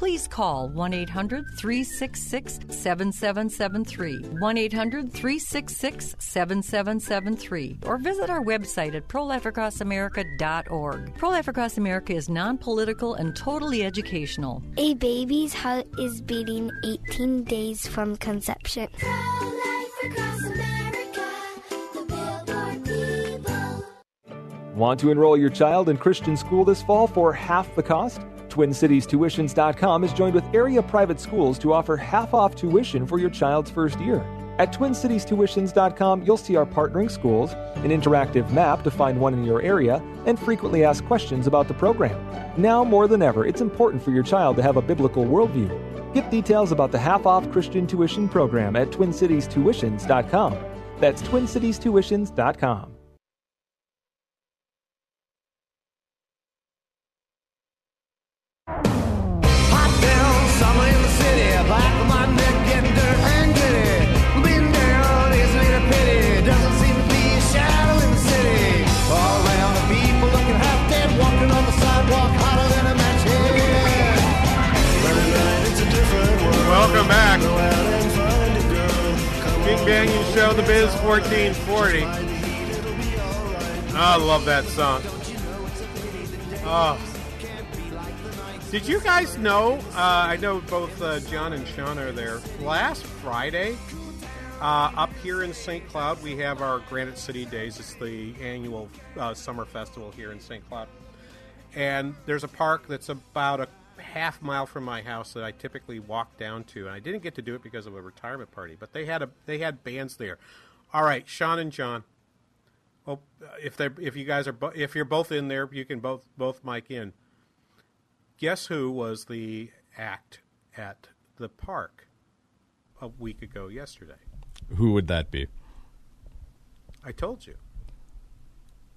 please 0.00 0.26
call 0.26 0.68
1 0.70 0.94
800 0.94 1.44
366 1.58 2.60
7773. 2.70 4.16
1 4.40 4.56
800 4.56 5.12
366 5.12 6.16
7773. 6.18 7.80
Or 7.84 7.98
visit 7.98 8.30
our 8.30 8.42
website 8.42 8.94
at 8.94 9.06
prolifeacrossamerica.org. 9.08 11.18
Pro 11.18 11.28
Life 11.28 11.48
Across 11.48 11.76
America 11.76 12.14
is 12.14 12.30
non 12.30 12.56
political 12.56 13.16
and 13.16 13.36
totally 13.36 13.84
educational. 13.84 14.62
A 14.78 14.94
baby's 14.94 15.52
heart 15.52 15.86
is 15.98 16.22
beating 16.22 16.70
18 16.82 17.44
days 17.44 17.86
from 17.86 18.16
conception. 18.16 18.88
Want 24.74 24.98
to 25.00 25.10
enroll 25.10 25.36
your 25.36 25.50
child 25.50 25.90
in 25.90 25.98
Christian 25.98 26.38
school 26.38 26.64
this 26.64 26.82
fall 26.82 27.06
for 27.06 27.34
half 27.34 27.74
the 27.74 27.82
cost? 27.82 28.22
TwinCitiesTuitions.com 28.50 30.04
is 30.04 30.12
joined 30.12 30.34
with 30.34 30.44
area 30.52 30.82
private 30.82 31.20
schools 31.20 31.58
to 31.60 31.72
offer 31.72 31.96
half 31.96 32.34
off 32.34 32.54
tuition 32.54 33.06
for 33.06 33.18
your 33.18 33.30
child's 33.30 33.70
first 33.70 33.98
year. 34.00 34.20
At 34.58 34.74
TwinCitiesTuitions.com, 34.74 36.22
you'll 36.22 36.36
see 36.36 36.56
our 36.56 36.66
partnering 36.66 37.10
schools, 37.10 37.52
an 37.76 37.88
interactive 37.88 38.50
map 38.52 38.82
to 38.84 38.90
find 38.90 39.18
one 39.18 39.32
in 39.32 39.44
your 39.44 39.62
area, 39.62 40.02
and 40.26 40.38
frequently 40.38 40.84
asked 40.84 41.06
questions 41.06 41.46
about 41.46 41.66
the 41.66 41.72
program. 41.72 42.20
Now 42.60 42.84
more 42.84 43.08
than 43.08 43.22
ever, 43.22 43.46
it's 43.46 43.62
important 43.62 44.02
for 44.02 44.10
your 44.10 44.22
child 44.22 44.56
to 44.56 44.62
have 44.62 44.76
a 44.76 44.82
biblical 44.82 45.24
worldview. 45.24 46.12
Get 46.12 46.30
details 46.30 46.72
about 46.72 46.92
the 46.92 46.98
half 46.98 47.24
off 47.24 47.50
Christian 47.52 47.86
tuition 47.86 48.28
program 48.28 48.76
at 48.76 48.90
TwinCitiesTuitions.com. 48.90 50.58
That's 50.98 51.22
TwinCitiesTuitions.com. 51.22 52.99
Back. 77.10 77.40
King 79.64 79.78
Banaian 79.78 80.32
Show, 80.32 80.52
The 80.52 80.62
Biz 80.62 80.94
1440. 81.02 82.04
I 83.96 84.16
love 84.16 84.44
that 84.44 84.64
song. 84.66 85.02
Oh. 86.64 86.96
Did 88.70 88.86
you 88.86 89.00
guys 89.00 89.36
know? 89.38 89.80
Uh, 89.92 90.28
I 90.28 90.36
know 90.36 90.60
both 90.60 91.02
uh, 91.02 91.18
John 91.28 91.52
and 91.52 91.66
Sean 91.66 91.98
are 91.98 92.12
there. 92.12 92.40
Last 92.60 93.02
Friday, 93.02 93.76
uh, 94.60 94.92
up 94.96 95.12
here 95.20 95.42
in 95.42 95.52
St. 95.52 95.84
Cloud, 95.88 96.22
we 96.22 96.36
have 96.36 96.62
our 96.62 96.78
Granite 96.88 97.18
City 97.18 97.44
Days. 97.44 97.80
It's 97.80 97.94
the 97.94 98.36
annual 98.40 98.88
uh, 99.18 99.34
summer 99.34 99.64
festival 99.64 100.12
here 100.12 100.30
in 100.30 100.38
St. 100.38 100.64
Cloud. 100.68 100.86
And 101.74 102.14
there's 102.24 102.44
a 102.44 102.48
park 102.48 102.86
that's 102.86 103.08
about 103.08 103.58
a 103.58 103.68
half 104.10 104.42
mile 104.42 104.66
from 104.66 104.84
my 104.84 105.02
house 105.02 105.32
that 105.32 105.44
I 105.44 105.52
typically 105.52 105.98
walk 105.98 106.36
down 106.36 106.64
to, 106.64 106.86
and 106.86 106.94
I 106.94 106.98
didn't 106.98 107.22
get 107.22 107.34
to 107.36 107.42
do 107.42 107.54
it 107.54 107.62
because 107.62 107.86
of 107.86 107.94
a 107.94 108.00
retirement 108.00 108.50
party. 108.50 108.76
But 108.78 108.92
they 108.92 109.06
had 109.06 109.22
a 109.22 109.30
they 109.46 109.58
had 109.58 109.82
bands 109.84 110.16
there. 110.16 110.38
All 110.92 111.04
right, 111.04 111.26
Sean 111.28 111.58
and 111.58 111.72
John. 111.72 112.04
Oh, 113.06 113.20
if 113.62 113.76
they 113.76 113.88
if 114.00 114.16
you 114.16 114.24
guys 114.24 114.46
are 114.46 114.52
bo- 114.52 114.72
if 114.74 114.94
you're 114.94 115.04
both 115.04 115.32
in 115.32 115.48
there, 115.48 115.68
you 115.72 115.84
can 115.84 116.00
both 116.00 116.26
both 116.36 116.64
mic 116.64 116.90
in. 116.90 117.12
Guess 118.38 118.66
who 118.66 118.90
was 118.90 119.26
the 119.26 119.70
act 119.96 120.40
at 120.76 121.08
the 121.36 121.48
park 121.48 122.06
a 123.00 123.08
week 123.08 123.42
ago 123.42 123.68
yesterday? 123.68 124.14
Who 124.76 124.92
would 124.92 125.08
that 125.08 125.30
be? 125.30 125.46
I 127.04 127.12
told 127.12 127.46
you. 127.46 127.56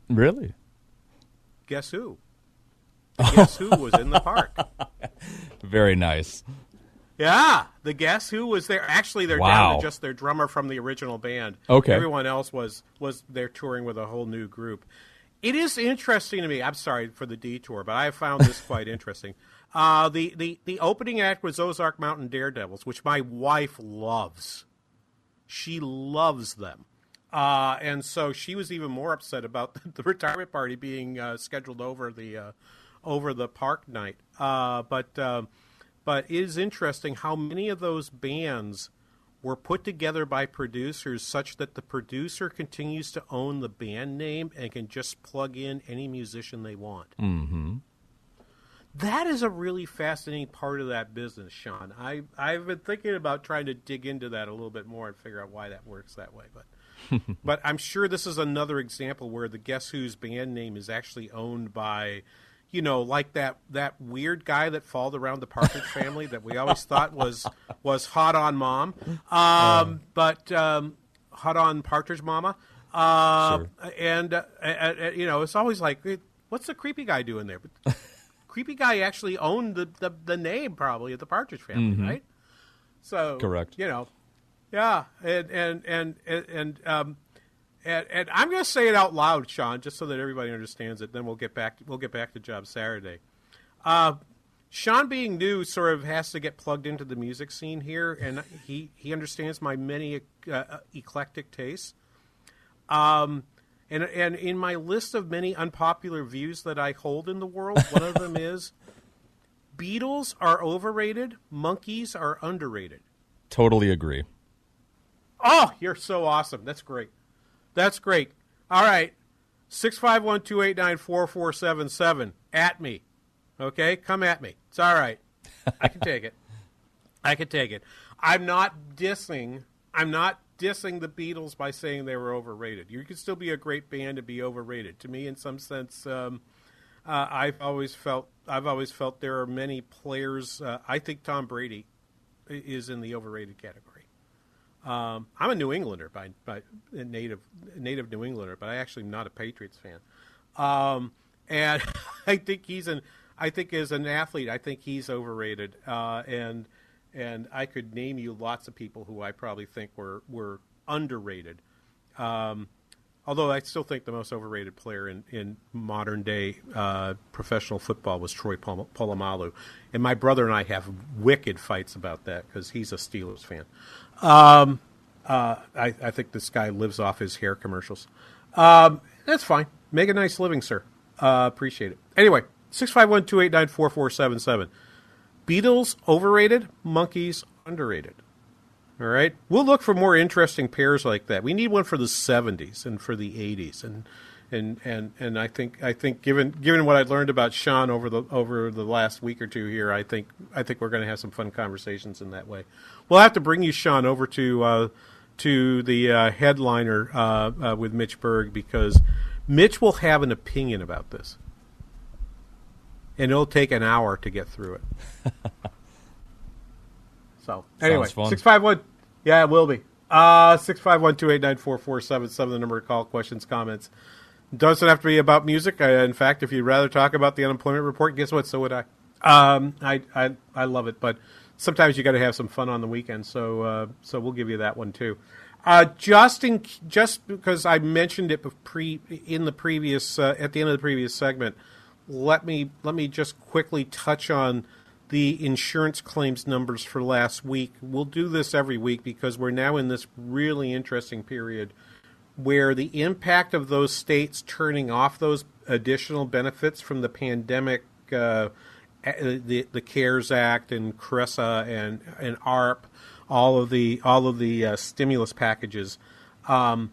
Really? 0.10 0.54
Guess 1.68 1.92
who? 1.92 2.18
Guess 3.18 3.58
who 3.58 3.70
was 3.70 3.94
in 3.94 4.10
the 4.10 4.20
park? 4.20 4.58
Very 5.64 5.96
nice. 5.96 6.44
Yeah, 7.18 7.66
the 7.84 7.94
Guess 7.94 8.30
Who 8.32 8.48
was 8.48 8.68
there. 8.68 8.84
Actually, 8.88 9.28
they're 9.28 9.38
down 9.38 9.78
to 9.78 9.82
just 9.82 10.02
their 10.02 10.14
drummer 10.14 10.48
from 10.48 10.68
the 10.68 10.80
original 10.80 11.18
band. 11.18 11.58
Okay. 11.70 11.94
everyone 11.94 12.26
else 12.26 12.52
was 12.52 12.84
was 13.00 13.24
they're 13.30 13.50
touring 13.50 13.86
with 13.86 13.98
a 13.98 14.08
whole 14.08 14.26
new 14.26 14.48
group. 14.48 14.86
It 15.42 15.56
is 15.56 15.78
interesting 15.78 16.42
to 16.42 16.48
me. 16.48 16.64
I'm 16.64 16.74
sorry 16.74 17.10
for 17.10 17.26
the 17.26 17.38
detour, 17.38 17.84
but 17.84 17.96
I 17.96 18.12
found 18.12 18.46
this 18.46 18.62
quite 18.68 18.88
interesting. 18.88 19.36
Uh, 19.74 20.10
the, 20.10 20.34
the 20.36 20.60
the 20.66 20.80
opening 20.80 21.22
act 21.22 21.44
was 21.44 21.60
Ozark 21.60 22.00
Mountain 22.00 22.30
Daredevils, 22.30 22.86
which 22.86 23.06
my 23.06 23.22
wife 23.22 23.76
loves. 23.80 24.66
She 25.46 25.80
loves 25.80 26.56
them. 26.56 26.86
Uh, 27.32 27.78
and 27.82 28.06
so 28.06 28.32
she 28.32 28.54
was 28.56 28.72
even 28.72 28.92
more 28.92 29.12
upset 29.12 29.44
about 29.44 29.78
the 29.96 30.04
retirement 30.04 30.52
party 30.52 30.76
being 30.76 31.20
uh, 31.20 31.38
scheduled 31.38 31.82
over 31.82 32.12
the 32.12 32.38
uh, 32.38 32.52
over 33.04 33.34
the 33.34 33.48
park 33.48 33.88
night. 33.88 34.18
Uh, 34.40 34.82
but 34.84 35.18
um 35.20 35.48
but 36.06 36.26
it 36.30 36.42
is 36.42 36.58
interesting 36.58 37.16
how 37.16 37.36
many 37.36 37.70
of 37.70 37.80
those 37.80 38.10
bands 38.10 38.90
were 39.42 39.56
put 39.56 39.84
together 39.84 40.26
by 40.26 40.46
producers 40.46 41.22
such 41.22 41.58
that 41.58 41.76
the 41.76 41.82
producer 41.82 42.50
continues 42.50 43.12
to 43.12 43.24
own 43.30 43.60
the 43.60 43.70
band 43.70 44.18
name 44.18 44.52
and 44.56 44.72
can 44.72 44.88
just 44.88 45.22
plug 45.22 45.58
in 45.58 45.82
any 45.88 46.08
musician 46.08 46.64
they 46.64 46.76
want. 46.76 47.16
Mm-hmm. 47.20 47.78
That 48.96 49.28
is 49.28 49.42
a 49.42 49.50
really 49.50 49.86
fascinating 49.86 50.48
part 50.48 50.80
of 50.80 50.88
that 50.90 51.14
business, 51.14 51.52
Sean. 51.52 51.94
I 51.98 52.22
I've 52.38 52.68
been 52.68 52.80
thinking 52.80 53.16
about 53.16 53.44
trying 53.44 53.66
to 53.66 53.74
dig 53.74 54.06
into 54.06 54.30
that 54.30 54.48
a 54.48 54.52
little 54.52 54.70
bit 54.70 54.86
more 54.86 55.08
and 55.08 55.18
figure 55.18 55.42
out 55.42 55.50
why 55.50 55.70
that 55.70 55.88
works 55.88 56.16
that 56.16 56.34
way, 56.34 56.46
but 56.54 56.66
but 57.44 57.60
I'm 57.64 57.78
sure 57.78 58.08
this 58.08 58.28
is 58.28 58.38
another 58.38 58.80
example 58.80 59.30
where 59.30 59.48
the 59.48 59.58
Guess 59.58 59.90
Who's 59.90 60.16
band 60.16 60.54
name 60.54 60.78
is 60.78 60.90
actually 60.90 61.32
owned 61.32 61.74
by, 61.74 62.22
you 62.74 62.82
know, 62.82 63.04
like 63.04 63.34
that 63.34 63.58
that 63.70 64.02
weird 64.02 64.44
guy 64.44 64.68
that 64.68 64.84
followed 64.84 65.14
around 65.16 65.40
the 65.40 65.48
Partridge 65.48 65.84
Family 65.84 66.26
that 66.26 66.44
we 66.44 66.58
always 66.58 66.84
thought 66.84 67.14
was 67.14 67.46
was 67.84 68.08
hot 68.08 68.36
on 68.36 68.56
mom, 68.56 68.96
um, 69.32 70.02
but 70.16 70.52
um, 70.52 70.98
hot 71.32 71.56
on 71.56 71.84
Partridge 71.84 72.24
Mama, 72.24 72.56
uh, 72.92 73.64
and 73.98 74.34
uh, 74.34 74.44
uh, 74.62 75.12
you 75.16 75.28
know, 75.28 75.44
it's 75.44 75.56
always 75.56 75.80
like, 75.80 76.00
what's 76.50 76.66
the 76.66 76.74
creepy 76.74 77.06
guy 77.06 77.22
doing 77.22 77.46
there? 77.46 77.60
But 77.60 77.96
creepy 78.48 78.74
guy 78.74 79.00
actually 79.00 79.38
owned 79.38 79.76
the, 79.76 79.88
the, 80.00 80.12
the 80.26 80.36
name 80.38 80.76
probably 80.76 81.14
of 81.14 81.20
the 81.20 81.28
Partridge 81.28 81.62
Family, 81.62 81.96
Mhm. 81.96 82.08
right? 82.08 82.24
So 83.04 83.38
Correct. 83.40 83.76
You 83.78 83.88
know, 83.88 84.08
yeah, 84.72 85.04
and 85.24 85.52
and 85.52 85.86
and 85.86 86.16
and 86.26 86.46
and, 86.50 86.88
um, 86.88 87.18
and, 87.86 88.08
and 88.12 88.30
I'm 88.32 88.50
going 88.50 88.64
to 88.64 88.70
say 88.70 88.88
it 88.88 88.96
out 88.96 89.14
loud, 89.14 89.50
Sean, 89.50 89.82
just 89.82 89.98
so 89.98 90.06
that 90.06 90.20
everybody 90.20 90.52
understands 90.52 91.02
it. 91.02 91.14
Then 91.14 91.26
we'll 91.26 91.36
get 91.36 91.54
back. 91.54 91.80
We'll 91.86 91.98
get 91.98 92.12
back 92.12 92.34
to 92.34 92.40
Job 92.40 92.68
Saturday. 92.68 93.20
Uh, 93.84 94.16
Sean, 94.70 95.08
being 95.08 95.38
new, 95.38 95.64
sort 95.64 95.94
of 95.94 96.04
has 96.04 96.32
to 96.32 96.40
get 96.40 96.58
plugged 96.58 96.88
into 96.88 97.06
the 97.06 97.16
music 97.16 97.52
scene 97.52 97.82
here, 97.82 98.14
and 98.14 98.44
he 98.66 98.90
he 98.96 99.14
understands 99.14 99.62
my 99.62 99.76
many 99.76 100.22
uh, 100.52 100.78
eclectic 100.94 101.52
tastes. 101.52 101.94
Um, 102.90 103.44
and 103.90 104.04
and 104.04 104.36
in 104.36 104.58
my 104.58 104.76
list 104.76 105.14
of 105.14 105.30
many 105.30 105.56
unpopular 105.56 106.24
views 106.24 106.64
that 106.64 106.80
I 106.80 106.94
hold 106.94 107.30
in 107.30 107.40
the 107.40 107.46
world, 107.46 107.80
one 107.92 108.04
of 108.04 108.16
them 108.16 108.36
is 108.40 108.72
Beatles 109.78 110.36
are 110.40 110.64
overrated, 110.64 111.36
Monkees 111.52 112.20
are 112.20 112.40
underrated. 112.42 113.02
Totally 113.50 113.92
agree. 113.92 114.24
Oh, 115.44 115.72
you're 115.80 115.96
so 115.96 116.26
awesome. 116.26 116.64
That's 116.64 116.82
great. 116.82 117.10
That's 117.74 118.00
great. 118.00 118.32
All 118.70 118.84
right. 118.84 119.14
651 119.70 120.42
289 120.42 120.98
4477. 120.98 122.34
At 122.54 122.80
me. 122.80 123.02
Okay? 123.60 123.96
Come 123.96 124.24
at 124.24 124.42
me. 124.42 124.56
It's 124.70 124.80
all 124.80 124.94
right. 124.94 125.20
I 125.82 125.88
can 125.88 126.02
take 126.02 126.24
it. 126.24 126.34
I 127.24 127.36
can 127.36 127.48
take 127.48 127.72
it. 127.72 127.84
I'm 128.20 128.46
not 128.46 128.76
dissing. 128.96 129.64
I'm 129.94 130.12
not 130.12 130.40
dissing 130.58 131.00
the 131.00 131.08
Beatles 131.08 131.56
by 131.56 131.72
saying 131.72 132.06
they 132.06 132.16
were 132.16 132.34
overrated. 132.34 132.88
You 132.90 133.04
can 133.04 133.16
still 133.16 133.36
be 133.36 133.50
a 133.50 133.58
great 133.58 133.90
band 133.90 134.18
and 134.18 134.28
be 134.28 134.42
overrated. 134.42 135.00
To 135.00 135.08
me, 135.08 135.28
in 135.28 135.36
some 135.36 135.60
sense, 135.60 136.06
um, 136.06 136.42
uh, 137.06 137.28
I've 137.30 137.62
always 137.62 137.96
felt 137.96 138.28
I've 138.48 138.68
always 138.68 138.92
felt 138.92 139.22
there 139.22 139.40
are 139.42 139.48
many 139.48 139.82
players. 139.82 140.62
Uh, 140.62 140.80
I 140.88 141.00
think 141.00 141.24
Tom 141.24 141.46
Brady 141.46 141.86
is 142.50 142.90
in 142.90 143.02
the 143.02 143.16
overrated 143.16 143.62
category. 143.62 143.93
Um, 144.84 145.28
I'm 145.40 145.50
a 145.50 145.56
New 145.56 145.72
Englander 145.72 146.10
by, 146.10 146.30
by 146.46 146.62
native 146.92 147.40
native 147.78 148.12
New 148.12 148.26
Englander, 148.26 148.58
but 148.58 148.70
I 148.70 148.76
actually 148.76 149.04
am 149.04 149.12
not 149.12 149.28
a 149.28 149.30
Patriots 149.30 149.78
fan. 149.78 150.00
Um, 150.58 151.12
and 151.48 151.82
I 152.28 152.38
think 152.38 152.66
he's 152.66 152.88
an 152.88 153.02
I 153.38 153.50
think 153.50 153.74
as 153.74 153.92
an 153.92 154.06
athlete, 154.06 154.50
I 154.50 154.58
think 154.58 154.82
he's 154.82 155.10
overrated. 155.10 155.76
Uh, 155.88 156.24
and 156.28 156.66
and 157.14 157.48
I 157.54 157.66
could 157.66 157.94
name 157.94 158.18
you 158.18 158.34
lots 158.34 158.68
of 158.68 158.76
people 158.76 159.06
who 159.06 159.22
I 159.22 159.32
probably 159.32 159.66
think 159.66 159.92
were 159.96 160.24
were 160.30 160.60
underrated. 160.88 161.62
Um, 162.18 162.68
although 163.26 163.52
I 163.52 163.60
still 163.60 163.84
think 163.84 164.06
the 164.06 164.12
most 164.12 164.34
overrated 164.34 164.76
player 164.76 165.08
in, 165.08 165.24
in 165.32 165.58
modern 165.72 166.24
day 166.24 166.60
uh, 166.76 167.16
professional 167.32 167.80
football 167.80 168.20
was 168.20 168.32
Troy 168.32 168.56
Pol- 168.56 168.90
Polamalu, 168.94 169.54
and 169.94 170.04
my 170.04 170.14
brother 170.14 170.46
and 170.46 170.54
I 170.54 170.64
have 170.64 170.90
wicked 171.18 171.60
fights 171.60 171.96
about 171.96 172.26
that 172.26 172.48
because 172.48 172.72
he's 172.72 172.92
a 172.92 172.98
Steelers 172.98 173.46
fan. 173.46 173.66
Um, 174.24 174.80
uh, 175.26 175.58
I, 175.76 175.94
I 176.02 176.12
think 176.12 176.32
this 176.32 176.50
guy 176.50 176.70
lives 176.70 177.00
off 177.00 177.20
his 177.20 177.38
hair 177.38 177.56
commercials. 177.56 178.08
Um, 178.56 179.02
that's 179.26 179.44
fine. 179.44 179.68
Make 179.92 180.10
a 180.10 180.14
nice 180.14 180.40
living, 180.40 180.62
sir. 180.62 180.84
Uh, 181.20 181.50
appreciate 181.52 181.92
it. 181.92 181.98
Anyway, 182.18 182.42
six 182.72 182.92
five 182.92 183.10
one 183.10 183.26
two 183.26 183.40
eight 183.42 183.52
nine 183.52 183.68
four 183.68 183.90
four 183.90 184.10
seven 184.10 184.40
seven. 184.40 184.70
Beatles 185.46 185.96
overrated, 186.08 186.70
Monkees 186.86 187.44
underrated. 187.66 188.16
All 189.00 189.08
right, 189.08 189.36
we'll 189.50 189.66
look 189.66 189.82
for 189.82 189.94
more 189.94 190.16
interesting 190.16 190.68
pairs 190.68 191.04
like 191.04 191.28
that. 191.28 191.44
We 191.44 191.54
need 191.54 191.70
one 191.70 191.84
for 191.84 191.98
the 191.98 192.06
'70s 192.06 192.86
and 192.86 193.02
for 193.02 193.16
the 193.16 193.34
'80s, 193.34 193.84
and 193.84 194.08
and 194.54 194.80
and 194.86 195.12
and 195.20 195.38
I 195.38 195.48
think 195.48 195.84
I 195.84 195.94
think 195.94 196.22
given 196.22 196.52
given 196.52 196.86
what 196.86 196.96
I 196.96 197.02
learned 197.02 197.30
about 197.30 197.54
Sean 197.54 197.90
over 197.90 198.10
the 198.10 198.24
over 198.32 198.72
the 198.72 198.84
last 198.84 199.22
week 199.22 199.42
or 199.42 199.48
two 199.48 199.66
here, 199.66 199.92
I 199.92 200.04
think 200.04 200.28
I 200.56 200.64
think 200.64 200.80
we're 200.80 200.90
going 200.90 201.02
to 201.02 201.08
have 201.08 201.20
some 201.20 201.32
fun 201.32 201.52
conversations 201.52 202.22
in 202.22 202.32
that 202.32 202.48
way. 202.48 202.64
We'll 203.10 203.20
have 203.20 203.34
to 203.34 203.40
bring 203.40 203.64
you 203.64 203.72
Sean 203.72 204.06
over 204.06 204.28
to 204.28 204.64
uh, 204.64 204.88
to 205.38 205.84
the 205.84 206.12
uh, 206.12 206.32
headliner 206.32 207.10
uh, 207.14 207.52
uh, 207.62 207.76
with 207.76 207.94
Mitch 207.94 208.20
Berg 208.22 208.54
because 208.54 209.02
Mitch 209.48 209.82
will 209.82 209.94
have 209.94 210.24
an 210.24 210.32
opinion 210.32 210.82
about 210.82 211.10
this, 211.10 211.38
and 213.18 213.32
it'll 213.32 213.46
take 213.46 213.72
an 213.72 213.84
hour 213.84 214.16
to 214.18 214.30
get 214.30 214.48
through 214.48 214.76
it. 214.76 215.34
so 217.46 217.66
anyway, 217.82 218.08
six 218.30 218.42
five 218.42 218.62
one. 218.62 218.82
Yeah, 219.26 219.42
it 219.42 219.50
will 219.50 219.68
be. 219.68 219.82
Uh 220.12 220.58
six 220.58 220.80
five 220.80 221.02
one 221.02 221.16
two 221.16 221.32
eight 221.32 221.42
nine 221.42 221.58
four 221.58 221.80
four 221.80 222.00
seven 222.00 222.30
seven. 222.30 222.52
The 222.54 222.60
number 222.60 222.80
to 222.80 222.86
call. 222.86 223.04
Questions, 223.04 223.46
comments. 223.46 223.90
Doesn't 224.56 224.88
have 224.88 225.00
to 225.02 225.08
be 225.08 225.18
about 225.18 225.46
music. 225.46 225.82
Uh, 225.82 225.86
in 225.86 226.14
fact, 226.14 226.44
if 226.44 226.52
you'd 226.52 226.64
rather 226.64 226.90
talk 226.90 227.14
about 227.14 227.36
the 227.36 227.44
unemployment 227.44 227.84
report, 227.86 228.16
guess 228.16 228.32
what? 228.32 228.46
So 228.46 228.60
would 228.60 228.74
I. 228.74 228.84
Um, 229.22 229.76
I 229.82 230.02
I 230.14 230.32
I 230.54 230.66
love 230.66 230.88
it, 230.88 231.00
but 231.00 231.18
sometimes 231.58 231.98
you 231.98 232.04
got 232.04 232.12
to 232.12 232.20
have 232.20 232.36
some 232.36 232.48
fun 232.48 232.70
on 232.70 232.82
the 232.82 232.88
weekend. 232.88 233.26
So 233.26 233.62
uh, 233.62 233.88
so 234.02 234.20
we'll 234.20 234.34
give 234.34 234.50
you 234.50 234.58
that 234.58 234.78
one 234.78 234.92
too. 234.92 235.18
Uh, 235.66 235.86
just 235.98 236.44
in 236.44 236.62
just 236.88 237.26
because 237.26 237.66
I 237.66 237.80
mentioned 237.80 238.32
it 238.32 238.46
pre 238.64 239.00
in 239.26 239.46
the 239.46 239.52
previous 239.52 240.20
uh, 240.20 240.36
at 240.38 240.52
the 240.54 240.62
end 240.62 240.70
of 240.70 240.74
the 240.74 240.82
previous 240.82 241.16
segment, 241.16 241.56
let 242.08 242.46
me 242.46 242.70
let 242.84 242.96
me 242.96 243.08
just 243.08 243.40
quickly 243.40 243.86
touch 243.86 244.30
on 244.30 244.66
the 245.10 245.44
insurance 245.46 246.02
claims 246.02 246.46
numbers 246.46 246.84
for 246.84 247.02
last 247.02 247.46
week. 247.46 247.74
We'll 247.82 248.06
do 248.06 248.28
this 248.28 248.54
every 248.54 248.78
week 248.78 249.04
because 249.04 249.38
we're 249.38 249.52
now 249.52 249.78
in 249.78 249.88
this 249.88 250.08
really 250.18 250.74
interesting 250.74 251.24
period 251.24 251.74
where 252.36 252.74
the 252.74 252.90
impact 253.00 253.54
of 253.54 253.68
those 253.68 253.94
states 253.94 254.44
turning 254.46 254.90
off 254.90 255.20
those 255.20 255.46
additional 255.68 256.26
benefits 256.26 256.82
from 256.82 257.02
the 257.02 257.10
pandemic, 257.10 257.84
uh, 258.12 258.50
the 259.04 259.68
the 259.72 259.82
CARES 259.82 260.32
Act 260.32 260.72
and 260.72 260.98
CRRSA 260.98 261.68
and 261.68 262.02
and 262.20 262.38
ARP, 262.46 262.88
all 263.30 263.60
of 263.62 263.70
the 263.70 264.02
all 264.04 264.28
of 264.28 264.40
the 264.40 264.66
uh, 264.66 264.76
stimulus 264.76 265.34
packages. 265.34 265.98
Um, 266.48 266.92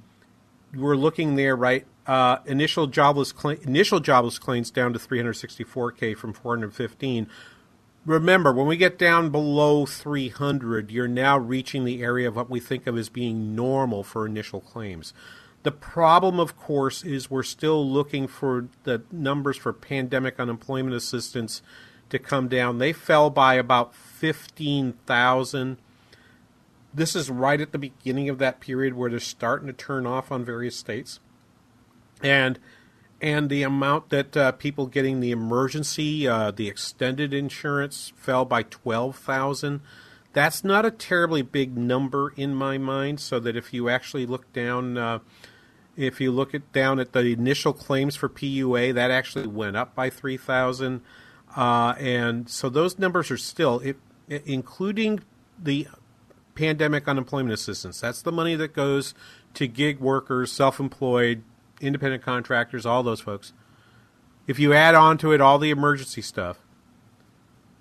we're 0.75 0.97
looking 0.97 1.37
there, 1.37 1.57
right? 1.57 1.87
Uh, 2.07 2.39
initial 2.47 2.87
jobless 2.87 3.33
cl- 3.37 3.59
initial 3.63 4.01
jobless 4.01 4.39
claims 4.39 4.71
down 4.71 4.93
to 4.93 4.99
364k 4.99 6.17
from 6.17 6.33
415. 6.33 7.29
Remember, 8.07 8.53
when 8.53 8.67
we 8.67 8.79
get 8.79 8.99
down 8.99 9.31
below 9.31 9.85
300, 9.85 10.91
you're 10.91 11.07
now 11.07 11.37
reaching 11.39 11.85
the 11.85 12.03
area 12.03 12.29
of 12.29 12.37
what 12.37 12.49
we 12.49 12.59
think 12.59 12.87
of 12.87 12.97
as 12.97 13.11
being 13.11 13.55
normal 13.55 14.03
for 14.03 14.25
initial 14.25 14.61
claims. 14.61 15.13
The 15.63 15.71
problem, 15.71 16.41
of 16.41 16.57
course, 16.57 17.05
is 17.05 17.31
we're 17.31 17.43
still 17.43 17.87
looking 17.87 18.27
for 18.27 18.69
the 18.85 19.03
numbers 19.13 19.59
for 19.59 19.75
pandemic 19.75 20.41
unemployment 20.41 20.95
assistance 20.95 21.61
to 22.09 22.19
come 22.19 22.49
down. 22.49 22.79
They 22.79 22.95
fell 22.95 23.29
by 23.29 23.55
about 23.55 23.95
15,000. 23.95 25.77
This 26.95 27.15
is 27.15 27.29
right 27.29 27.61
at 27.61 27.73
the 27.73 27.79
beginning 27.79 28.31
of 28.31 28.39
that 28.39 28.61
period 28.61 28.95
where 28.95 29.11
they're 29.11 29.21
starting 29.21 29.67
to 29.67 29.75
turn 29.75 30.07
off 30.07 30.33
on 30.33 30.43
various 30.43 30.77
states. 30.77 31.21
And 32.23 32.59
and 33.21 33.51
the 33.51 33.63
amount 33.63 34.11
that 34.11 34.37
uh, 34.37 34.53
people 34.53 34.87
getting 34.87 35.21
the 35.21 35.31
emergency, 35.31 36.27
uh, 36.27 36.51
the 36.51 36.69
extended 36.69 37.35
insurance 37.35 38.13
fell 38.17 38.45
by 38.45 38.63
12,000. 38.63 39.81
That's 40.33 40.65
not 40.65 40.87
a 40.87 40.91
terribly 40.91 41.43
big 41.43 41.77
number 41.77 42.33
in 42.37 42.55
my 42.55 42.79
mind, 42.79 43.21
so 43.21 43.39
that 43.41 43.57
if 43.57 43.75
you 43.75 43.89
actually 43.89 44.27
look 44.27 44.51
down, 44.53 44.97
uh, 44.97 45.19
if 45.97 46.21
you 46.21 46.31
look 46.31 46.55
at 46.55 46.73
down 46.73 46.99
at 46.99 47.13
the 47.13 47.33
initial 47.33 47.73
claims 47.73 48.17
for 48.17 48.29
PUA, 48.29 48.95
that 48.95 49.11
actually 49.11 49.49
went 49.49 49.77
up 49.77 49.95
by 49.95 50.09
3,000. 50.09 51.03
Uh, 51.57 51.95
and 51.99 52.49
so 52.49 52.69
those 52.69 52.99
numbers 52.99 53.31
are 53.31 53.37
still, 53.37 53.81
it, 53.81 53.97
including 54.29 55.21
the 55.59 55.89
pandemic 56.55 57.09
unemployment 57.09 57.53
assistance. 57.53 58.01
That's 58.01 58.23
the 58.23 58.33
money 58.33 58.55
that 58.57 58.73
goes 58.73 59.15
to 59.55 59.67
gig 59.67 59.99
workers, 59.99 60.53
self 60.53 60.79
employed, 60.79 61.43
independent 61.81 62.23
contractors, 62.23 62.87
all 62.87 63.03
those 63.03 63.21
folks. 63.21 63.53
If 64.47 64.59
you 64.59 64.73
add 64.73 64.95
on 64.95 65.19
to 65.19 65.33
it 65.33 65.41
all 65.41 65.59
the 65.59 65.71
emergency 65.71 66.23
stuff, 66.23 66.59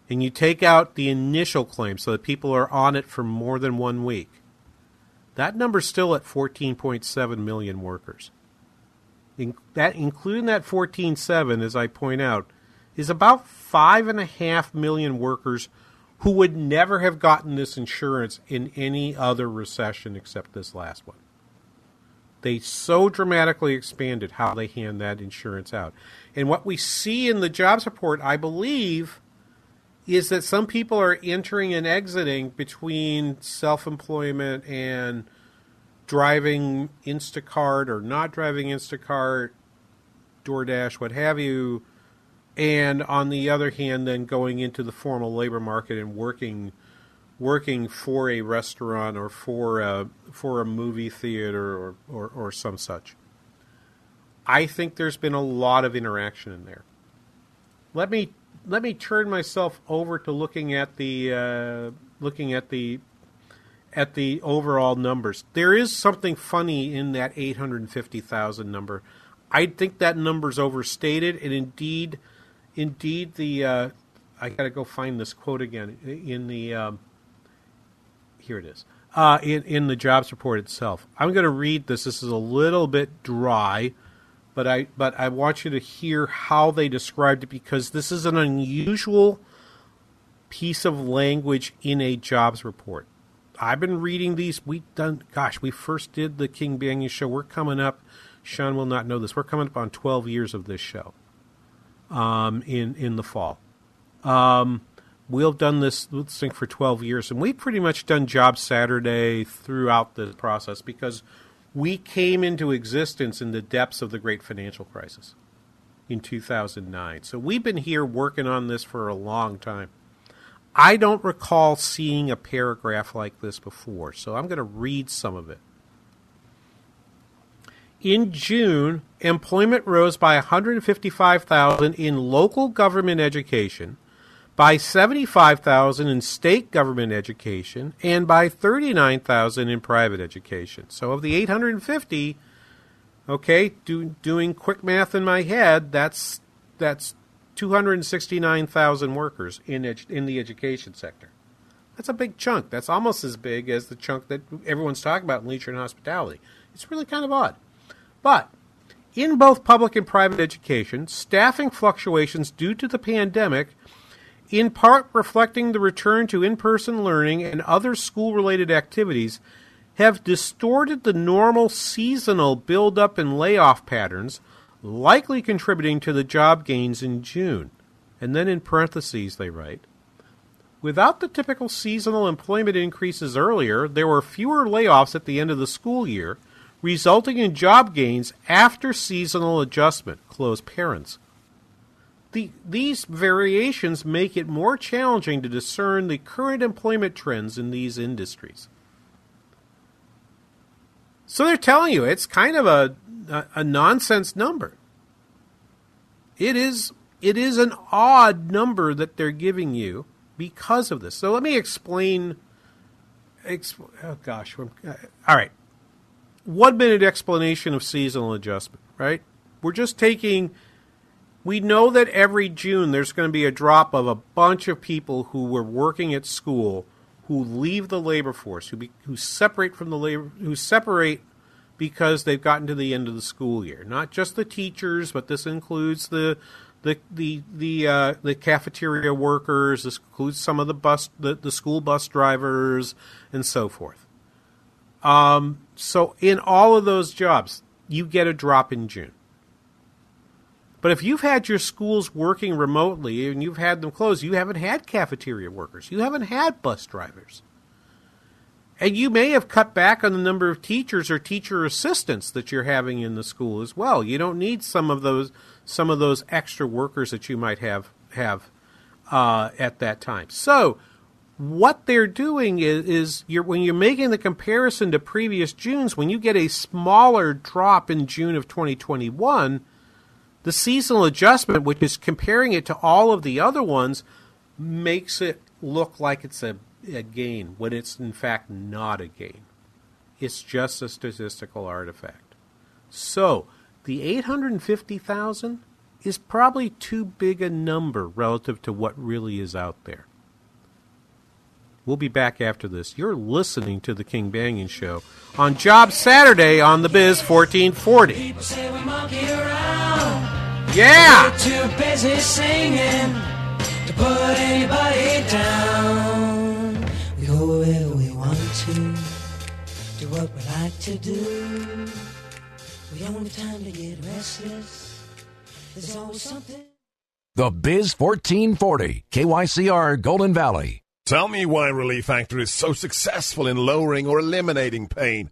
and 0.10 0.24
you 0.24 0.30
take 0.30 0.64
out 0.64 0.96
the 0.96 1.10
initial 1.10 1.66
claim 1.66 1.98
so 1.98 2.12
that 2.12 2.24
people 2.24 2.52
are 2.52 2.70
on 2.72 2.96
it 2.96 3.06
for 3.06 3.24
more 3.24 3.60
than 3.60 3.78
one 3.78 4.04
week, 4.04 4.30
that 5.36 5.56
number's 5.56 5.88
still 5.88 6.16
at 6.16 6.24
14.7 6.24 7.38
million 7.38 7.82
workers. 7.82 8.32
In, 9.38 9.54
that, 9.76 9.96
including 9.96 10.48
that 10.48 10.66
14.7, 10.66 11.64
as 11.64 11.76
I 11.76 11.88
point 11.88 12.22
out, 12.22 12.50
is 12.96 13.10
about 13.10 13.48
five 13.48 14.08
and 14.08 14.20
a 14.20 14.26
half 14.26 14.74
million 14.74 15.20
workers 15.20 15.70
who 16.20 16.32
would 16.32 16.58
never 16.58 17.00
have 17.00 17.20
gotten 17.20 17.56
this 17.56 17.78
insurance 17.78 18.42
in 18.48 18.72
any 18.76 19.16
other 19.16 19.50
recession 19.50 20.16
except 20.18 20.52
this 20.54 20.76
last 20.76 21.08
one. 21.08 21.16
They 22.42 22.60
so 22.60 23.10
dramatically 23.10 23.74
expanded 23.74 24.32
how 24.34 24.54
they 24.54 24.68
hand 24.68 25.02
that 25.02 25.20
insurance 25.20 25.74
out. 25.74 25.94
And 26.36 26.48
what 26.48 26.66
we 26.66 26.78
see 26.78 27.30
in 27.30 27.42
the 27.42 27.50
jobs 27.50 27.86
report, 27.86 28.22
I 28.22 28.38
believe, 28.38 29.20
is 30.08 30.30
that 30.30 30.44
some 30.44 30.66
people 30.66 30.98
are 30.98 31.20
entering 31.22 31.74
and 31.74 31.86
exiting 31.86 32.50
between 32.50 33.40
self 33.42 33.86
employment 33.86 34.66
and 34.66 35.26
driving 36.08 36.90
Instacart 37.06 37.88
or 37.88 38.02
not 38.02 38.32
driving 38.32 38.68
Instacart, 38.68 39.52
DoorDash, 40.44 40.94
what 40.94 41.12
have 41.12 41.40
you. 41.40 41.84
And 42.58 43.04
on 43.04 43.30
the 43.30 43.50
other 43.50 43.70
hand, 43.70 44.08
then 44.08 44.26
going 44.26 44.60
into 44.60 44.82
the 44.82 44.92
formal 44.92 45.34
labor 45.34 45.60
market 45.60 45.98
and 45.98 46.16
working 46.16 46.72
working 47.40 47.88
for 47.88 48.30
a 48.30 48.42
restaurant 48.42 49.18
or 49.18 49.30
for 49.30 49.80
a 49.80 50.10
for 50.32 50.62
a 50.62 50.66
movie 50.66 51.10
theater 51.10 51.78
or, 51.78 51.96
or, 52.12 52.28
or 52.36 52.52
some 52.52 52.78
such. 52.78 53.16
I 54.46 54.66
think 54.66 54.96
there's 54.96 55.18
been 55.18 55.34
a 55.34 55.42
lot 55.42 55.86
of 55.86 55.96
interaction 55.96 56.52
in 56.52 56.66
there. 56.66 56.84
Let 57.94 58.10
me 58.10 58.34
let 58.66 58.82
me 58.82 58.94
turn 58.94 59.30
myself 59.30 59.80
over 59.88 60.20
to 60.20 60.32
looking 60.32 60.74
at 60.74 60.98
the 60.98 61.34
uh, 61.34 61.92
looking 62.20 62.54
at 62.54 62.70
the 62.70 63.00
at 63.94 64.14
the 64.14 64.42
overall 64.42 64.96
numbers. 64.96 65.46
There 65.54 65.74
is 65.74 65.96
something 65.96 66.36
funny 66.36 66.94
in 66.94 67.14
that 67.14 67.34
850,000 67.36 68.72
number. 68.72 69.02
I 69.52 69.66
think 69.66 69.98
that 69.98 70.16
number's 70.16 70.60
overstated, 70.60 71.38
and 71.38 71.52
indeed, 71.52 72.20
indeed 72.76 73.34
the 73.34 73.66
uh, 73.66 73.90
I 74.40 74.50
got 74.50 74.64
to 74.64 74.70
go 74.70 74.84
find 74.84 75.20
this 75.20 75.34
quote 75.34 75.62
again 75.62 75.98
in 76.06 76.48
the 76.48 76.76
um, 76.76 77.00
here 78.50 78.60
it 78.60 78.66
is. 78.66 78.84
Uh, 79.16 79.40
in 79.42 79.64
in 79.64 79.88
the 79.88 79.96
jobs 79.96 80.32
report 80.32 80.60
itself. 80.60 81.08
I'm 81.18 81.34
going 81.34 81.44
to 81.44 81.50
read 81.50 81.88
this. 81.88 82.04
This 82.04 82.22
is 82.22 82.30
a 82.30 82.36
little 82.36 82.88
bit 82.88 83.24
dry, 83.24 83.94
but 84.54 84.68
I 84.68 84.88
but 84.98 85.18
I 85.20 85.30
want 85.30 85.64
you 85.64 85.72
to 85.72 85.80
hear 85.80 86.28
how 86.28 86.72
they 86.72 86.90
described 86.90 87.44
it 87.44 87.48
because 87.48 87.92
this 87.92 88.12
is 88.12 88.26
an 88.26 88.38
unusual 88.38 89.40
piece 90.50 90.84
of 90.84 91.00
language 91.00 91.74
in 91.82 92.02
a 92.02 92.16
jobs 92.16 92.66
report. 92.66 93.08
I've 93.60 93.80
been 93.80 94.02
reading 94.02 94.36
these. 94.36 94.66
We 94.66 94.84
done. 94.96 95.24
Gosh, 95.32 95.62
we 95.62 95.72
first 95.72 96.12
did 96.12 96.38
the 96.38 96.48
King 96.48 96.78
Banaian 96.80 97.10
show. 97.10 97.28
We're 97.28 97.44
coming 97.44 97.80
up. 97.80 98.02
Sean 98.42 98.76
will 98.76 98.86
not 98.86 99.06
know 99.06 99.20
this. 99.20 99.36
We're 99.36 99.44
coming 99.44 99.68
up 99.68 99.78
on 99.78 99.90
12 99.90 100.28
years 100.28 100.54
of 100.54 100.66
this 100.66 100.82
show. 100.82 101.14
Um, 102.10 102.64
in 102.66 102.96
in 102.96 103.16
the 103.16 103.24
fall. 103.24 103.60
Um, 104.24 104.82
we've 105.30 105.58
done 105.58 105.80
this, 105.80 106.06
this 106.06 106.40
thing 106.40 106.52
for 106.52 106.66
12 106.66 107.04
years, 107.04 107.32
and 107.32 107.40
we've 107.40 107.58
pretty 107.58 107.80
much 107.80 108.06
done 108.06 108.26
Job 108.26 108.58
Saturday 108.58 109.44
throughout 109.44 110.16
the 110.16 110.28
process 110.28 110.82
because 110.82 111.22
we 111.74 111.98
came 111.98 112.44
into 112.44 112.72
existence 112.72 113.42
in 113.42 113.52
the 113.52 113.62
depths 113.62 114.02
of 114.02 114.10
the 114.10 114.20
great 114.20 114.42
financial 114.42 114.86
crisis 114.86 115.36
in 116.10 116.20
2009. 116.20 117.24
So 117.24 117.38
we've 117.38 117.64
been 117.64 117.78
here 117.78 118.04
working 118.04 118.48
on 118.48 118.68
this 118.68 118.84
for 118.84 119.08
a 119.08 119.14
long 119.14 119.60
time. 119.60 119.90
I 120.76 120.98
don't 120.98 121.24
recall 121.24 121.76
seeing 121.76 122.32
a 122.32 122.36
paragraph 122.36 123.14
like 123.14 123.40
this 123.42 123.60
before, 123.60 124.14
so 124.14 124.36
I'm 124.36 124.48
going 124.48 124.58
to 124.58 124.64
read 124.64 125.10
some 125.10 125.36
of 125.36 125.50
it. 125.50 125.60
In 128.02 128.32
June, 128.32 129.02
employment 129.20 129.86
rose 129.86 130.16
by 130.16 130.36
155,000 130.36 131.94
in 131.96 132.18
local 132.18 132.70
government 132.70 133.22
education– 133.22 133.98
by 134.60 134.76
75,000 134.76 136.10
in 136.10 136.20
state 136.20 136.70
government 136.70 137.14
education 137.14 137.94
and 138.04 138.28
by 138.28 138.50
39,000 138.50 139.70
in 139.70 139.80
private 139.80 140.20
education. 140.20 140.84
So 140.90 141.14
of 141.14 141.22
the 141.22 141.34
850, 141.34 142.36
okay, 143.30 143.70
do, 143.86 144.18
doing 144.22 144.54
quick 144.54 144.84
math 144.84 145.16
in 145.16 145.24
my 145.24 145.44
head, 145.44 145.94
that's 145.94 146.42
that's 146.78 147.16
269,000 147.56 149.16
workers 149.16 149.62
in 149.66 149.84
edu- 149.84 150.10
in 150.10 150.26
the 150.26 150.38
education 150.38 150.94
sector. 150.94 151.30
That's 151.96 152.10
a 152.10 152.14
big 152.14 152.36
chunk. 152.36 152.70
That's 152.70 152.90
almost 152.90 153.24
as 153.24 153.38
big 153.38 153.70
as 153.70 153.88
the 153.88 153.96
chunk 153.96 154.28
that 154.28 154.42
everyone's 154.66 155.00
talking 155.00 155.24
about 155.24 155.44
in 155.44 155.48
leisure 155.48 155.72
and 155.72 155.80
hospitality. 155.80 156.42
It's 156.74 156.92
really 156.92 157.06
kind 157.06 157.24
of 157.24 157.32
odd. 157.32 157.56
But 158.22 158.52
in 159.16 159.38
both 159.38 159.64
public 159.64 159.96
and 159.96 160.06
private 160.06 160.42
education, 160.42 161.08
staffing 161.08 161.70
fluctuations 161.70 162.52
due 162.52 162.74
to 162.74 162.90
the 162.90 163.00
pandemic 163.00 163.70
in 164.50 164.72
part 164.72 165.10
reflecting 165.14 165.72
the 165.72 165.80
return 165.80 166.28
to 166.28 166.44
in 166.44 166.58
person 166.58 167.04
learning 167.04 167.44
and 167.44 167.62
other 167.62 167.96
school 167.96 168.34
related 168.34 168.72
activities, 168.72 169.40
have 169.96 170.24
distorted 170.24 171.04
the 171.04 171.14
normal 171.14 171.70
seasonal 171.70 172.56
buildup 172.56 173.18
and 173.18 173.38
layoff 173.38 173.86
patterns, 173.86 174.40
likely 174.82 175.42
contributing 175.42 176.00
to 176.00 176.14
the 176.14 176.24
job 176.24 176.66
gains 176.66 177.04
in 177.04 177.22
June. 177.22 177.70
And 178.22 178.36
then 178.36 178.48
in 178.48 178.62
parentheses, 178.62 179.36
they 179.36 179.50
write 179.50 179.82
Without 180.82 181.20
the 181.20 181.28
typical 181.28 181.68
seasonal 181.68 182.28
employment 182.28 182.78
increases 182.78 183.36
earlier, 183.36 183.88
there 183.88 184.08
were 184.08 184.22
fewer 184.22 184.66
layoffs 184.66 185.14
at 185.14 185.26
the 185.26 185.40
end 185.40 185.52
of 185.52 185.58
the 185.58 185.68
school 185.68 186.08
year, 186.08 186.38
resulting 186.82 187.38
in 187.38 187.54
job 187.54 187.94
gains 187.94 188.32
after 188.48 188.94
seasonal 188.94 189.60
adjustment. 189.60 190.22
Close 190.30 190.62
parents. 190.62 191.20
The, 192.32 192.52
these 192.64 193.06
variations 193.06 194.06
make 194.06 194.38
it 194.38 194.48
more 194.48 194.78
challenging 194.78 195.42
to 195.42 195.50
discern 195.50 196.08
the 196.08 196.20
current 196.20 196.62
employment 196.62 197.16
trends 197.16 197.58
in 197.58 197.72
these 197.72 197.98
industries. 197.98 198.70
So 201.26 201.46
they're 201.46 201.58
telling 201.58 201.94
you 201.94 202.04
it's 202.04 202.26
kind 202.26 202.56
of 202.56 202.66
a, 202.66 202.96
a, 203.30 203.46
a 203.56 203.64
nonsense 203.64 204.36
number. 204.36 204.78
It 206.38 206.56
is 206.56 206.92
it 207.22 207.38
is 207.38 207.58
an 207.58 207.74
odd 207.92 208.52
number 208.52 208.94
that 208.94 209.18
they're 209.18 209.32
giving 209.32 209.76
you 209.76 210.06
because 210.38 210.90
of 210.90 211.02
this. 211.02 211.16
So 211.16 211.32
let 211.32 211.44
me 211.44 211.58
explain. 211.58 212.38
Exp- 213.46 213.90
oh 214.04 214.18
gosh, 214.24 214.58
uh, 214.58 214.94
all 215.28 215.36
right. 215.36 215.52
One 216.46 216.78
minute 216.78 217.04
explanation 217.04 217.74
of 217.74 217.84
seasonal 217.84 218.34
adjustment. 218.34 218.82
Right, 218.98 219.22
we're 219.62 219.72
just 219.72 219.98
taking. 219.98 220.52
We 221.44 221.60
know 221.60 221.90
that 221.90 222.10
every 222.10 222.50
June 222.50 222.92
there's 222.92 223.12
going 223.12 223.28
to 223.28 223.34
be 223.34 223.46
a 223.46 223.52
drop 223.52 223.94
of 223.94 224.08
a 224.08 224.16
bunch 224.16 224.68
of 224.68 224.82
people 224.82 225.26
who 225.26 225.46
were 225.46 225.64
working 225.64 226.14
at 226.14 226.26
school 226.26 226.86
who 227.30 227.44
leave 227.44 227.90
the 227.90 228.02
labor 228.02 228.34
force, 228.34 228.70
who 228.70 228.78
be, 228.78 228.92
who 229.04 229.16
separate 229.16 229.76
from 229.76 229.92
the 229.92 229.98
labor, 229.98 230.32
who 230.40 230.56
separate 230.56 231.22
because 231.78 232.24
they've 232.24 232.42
gotten 232.42 232.66
to 232.68 232.76
the 232.76 232.94
end 232.94 233.08
of 233.08 233.14
the 233.14 233.22
school 233.22 233.64
year. 233.64 233.84
Not 233.84 234.10
just 234.10 234.36
the 234.36 234.44
teachers, 234.44 235.12
but 235.12 235.28
this 235.28 235.46
includes 235.46 236.08
the 236.08 236.38
the 236.82 236.98
the 237.12 237.44
the 237.54 237.88
uh, 237.88 238.14
the 238.24 238.34
cafeteria 238.34 239.14
workers. 239.14 239.84
This 239.84 239.98
includes 239.98 240.40
some 240.40 240.60
of 240.60 240.66
the 240.66 240.74
bus 240.74 241.12
the, 241.20 241.36
the 241.36 241.52
school 241.52 241.82
bus 241.82 242.08
drivers 242.08 242.96
and 243.32 243.46
so 243.46 243.70
forth. 243.70 244.08
Um, 245.04 245.60
so 245.76 246.16
in 246.20 246.40
all 246.40 246.76
of 246.76 246.86
those 246.86 247.14
jobs, 247.14 247.62
you 247.88 248.06
get 248.06 248.26
a 248.26 248.34
drop 248.34 248.74
in 248.74 248.88
June. 248.88 249.14
But 250.82 250.92
if 250.92 251.04
you've 251.04 251.22
had 251.22 251.50
your 251.50 251.60
schools 251.60 252.16
working 252.16 252.56
remotely 252.56 253.28
and 253.30 253.44
you've 253.44 253.58
had 253.58 253.82
them 253.82 253.92
closed, 253.92 254.24
you 254.24 254.34
haven't 254.34 254.56
had 254.56 254.88
cafeteria 254.88 255.52
workers. 255.52 255.92
You 255.92 256.00
haven't 256.00 256.24
had 256.24 256.62
bus 256.62 256.86
drivers. 256.86 257.42
And 258.80 258.96
you 258.96 259.10
may 259.10 259.32
have 259.32 259.50
cut 259.50 259.74
back 259.74 260.06
on 260.06 260.14
the 260.14 260.20
number 260.20 260.50
of 260.50 260.62
teachers 260.62 261.12
or 261.12 261.20
teacher 261.20 261.66
assistants 261.66 262.32
that 262.32 262.52
you're 262.52 262.64
having 262.64 263.02
in 263.02 263.16
the 263.16 263.26
school 263.26 263.62
as 263.62 263.76
well. 263.76 264.04
You 264.04 264.18
don't 264.18 264.40
need 264.40 264.64
some 264.64 264.90
of 264.90 265.02
those 265.02 265.32
some 265.66 265.90
of 265.90 266.00
those 266.00 266.24
extra 266.30 266.66
workers 266.66 267.12
that 267.12 267.28
you 267.28 267.36
might 267.36 267.60
have 267.60 267.90
have 268.12 268.50
uh, 269.12 269.50
at 269.60 269.80
that 269.80 270.00
time. 270.00 270.30
So 270.30 270.78
what 271.38 271.86
they're 271.86 272.08
doing 272.08 272.60
is, 272.60 272.86
is 272.86 273.24
you're, 273.28 273.44
when 273.44 273.62
you're 273.62 273.74
making 273.74 274.10
the 274.12 274.18
comparison 274.18 274.92
to 274.92 275.00
previous 275.00 275.54
Junes, 275.54 275.96
when 275.96 276.10
you 276.10 276.20
get 276.20 276.36
a 276.36 276.48
smaller 276.48 277.34
drop 277.34 277.90
in 277.90 278.08
June 278.08 278.36
of 278.36 278.48
2021, 278.48 279.64
the 280.50 280.54
seasonal 280.54 281.06
adjustment, 281.06 281.62
which 281.62 281.84
is 281.84 281.96
comparing 281.96 282.54
it 282.54 282.66
to 282.66 282.76
all 282.78 283.12
of 283.12 283.22
the 283.22 283.40
other 283.40 283.62
ones, 283.62 284.04
makes 284.58 285.22
it 285.22 285.40
look 285.62 286.00
like 286.00 286.24
it's 286.24 286.42
a 286.42 286.58
a 286.92 287.04
gain 287.04 287.54
when 287.60 287.72
it's 287.72 288.00
in 288.00 288.12
fact 288.12 288.50
not 288.50 289.00
a 289.00 289.08
gain. 289.08 289.42
It's 290.20 290.42
just 290.42 290.82
a 290.82 290.90
statistical 290.90 291.66
artifact. 291.66 292.34
So, 292.90 293.46
the 293.84 294.02
850,000 294.02 295.60
is 296.02 296.18
probably 296.18 296.72
too 296.72 297.06
big 297.06 297.44
a 297.44 297.50
number 297.52 298.08
relative 298.08 298.60
to 298.64 298.74
what 298.74 298.98
really 298.98 299.40
is 299.40 299.56
out 299.56 299.84
there. 299.84 300.08
We'll 301.86 301.96
be 301.96 302.08
back 302.08 302.42
after 302.42 302.68
this. 302.68 302.98
You're 302.98 303.16
listening 303.16 303.82
to 303.82 303.94
The 303.94 304.04
King 304.04 304.32
Banaian 304.32 304.68
Show 304.68 305.04
on 305.38 305.56
Job 305.56 305.92
Saturday 305.92 306.60
on 306.60 306.82
The 306.82 306.90
Biz 306.90 307.22
1440. 307.22 309.69
Yeah! 310.74 311.36
too 311.40 311.68
busy 311.78 312.16
singing 312.20 313.16
to 313.88 313.94
put 313.94 314.38
anybody 314.38 315.28
down 315.30 316.86
We 317.20 317.26
go 317.26 317.60
where 317.60 317.90
we 317.90 318.12
want 318.12 318.38
to, 318.38 318.74
do 320.00 320.08
what 320.10 320.30
we 320.36 320.42
like 320.62 320.78
to 320.82 320.98
do. 321.00 321.88
We 322.94 323.00
don't 323.00 323.14
have 323.14 323.36
time 323.36 323.64
to 323.64 323.72
get 323.72 323.98
restless. 324.06 325.04
There's 325.74 325.96
always 325.96 326.22
something. 326.22 326.62
The 327.36 327.50
Biz 327.50 328.00
1440, 328.00 329.06
KYCR 329.12 330.02
Golden 330.02 330.34
Valley. 330.34 330.84
Tell 331.06 331.28
me 331.28 331.46
why 331.46 331.70
Relief 331.70 332.06
Factor 332.06 332.38
is 332.38 332.52
so 332.52 332.74
successful 332.74 333.48
in 333.48 333.58
lowering 333.58 334.06
or 334.06 334.20
eliminating 334.20 334.88
pain. 334.88 335.32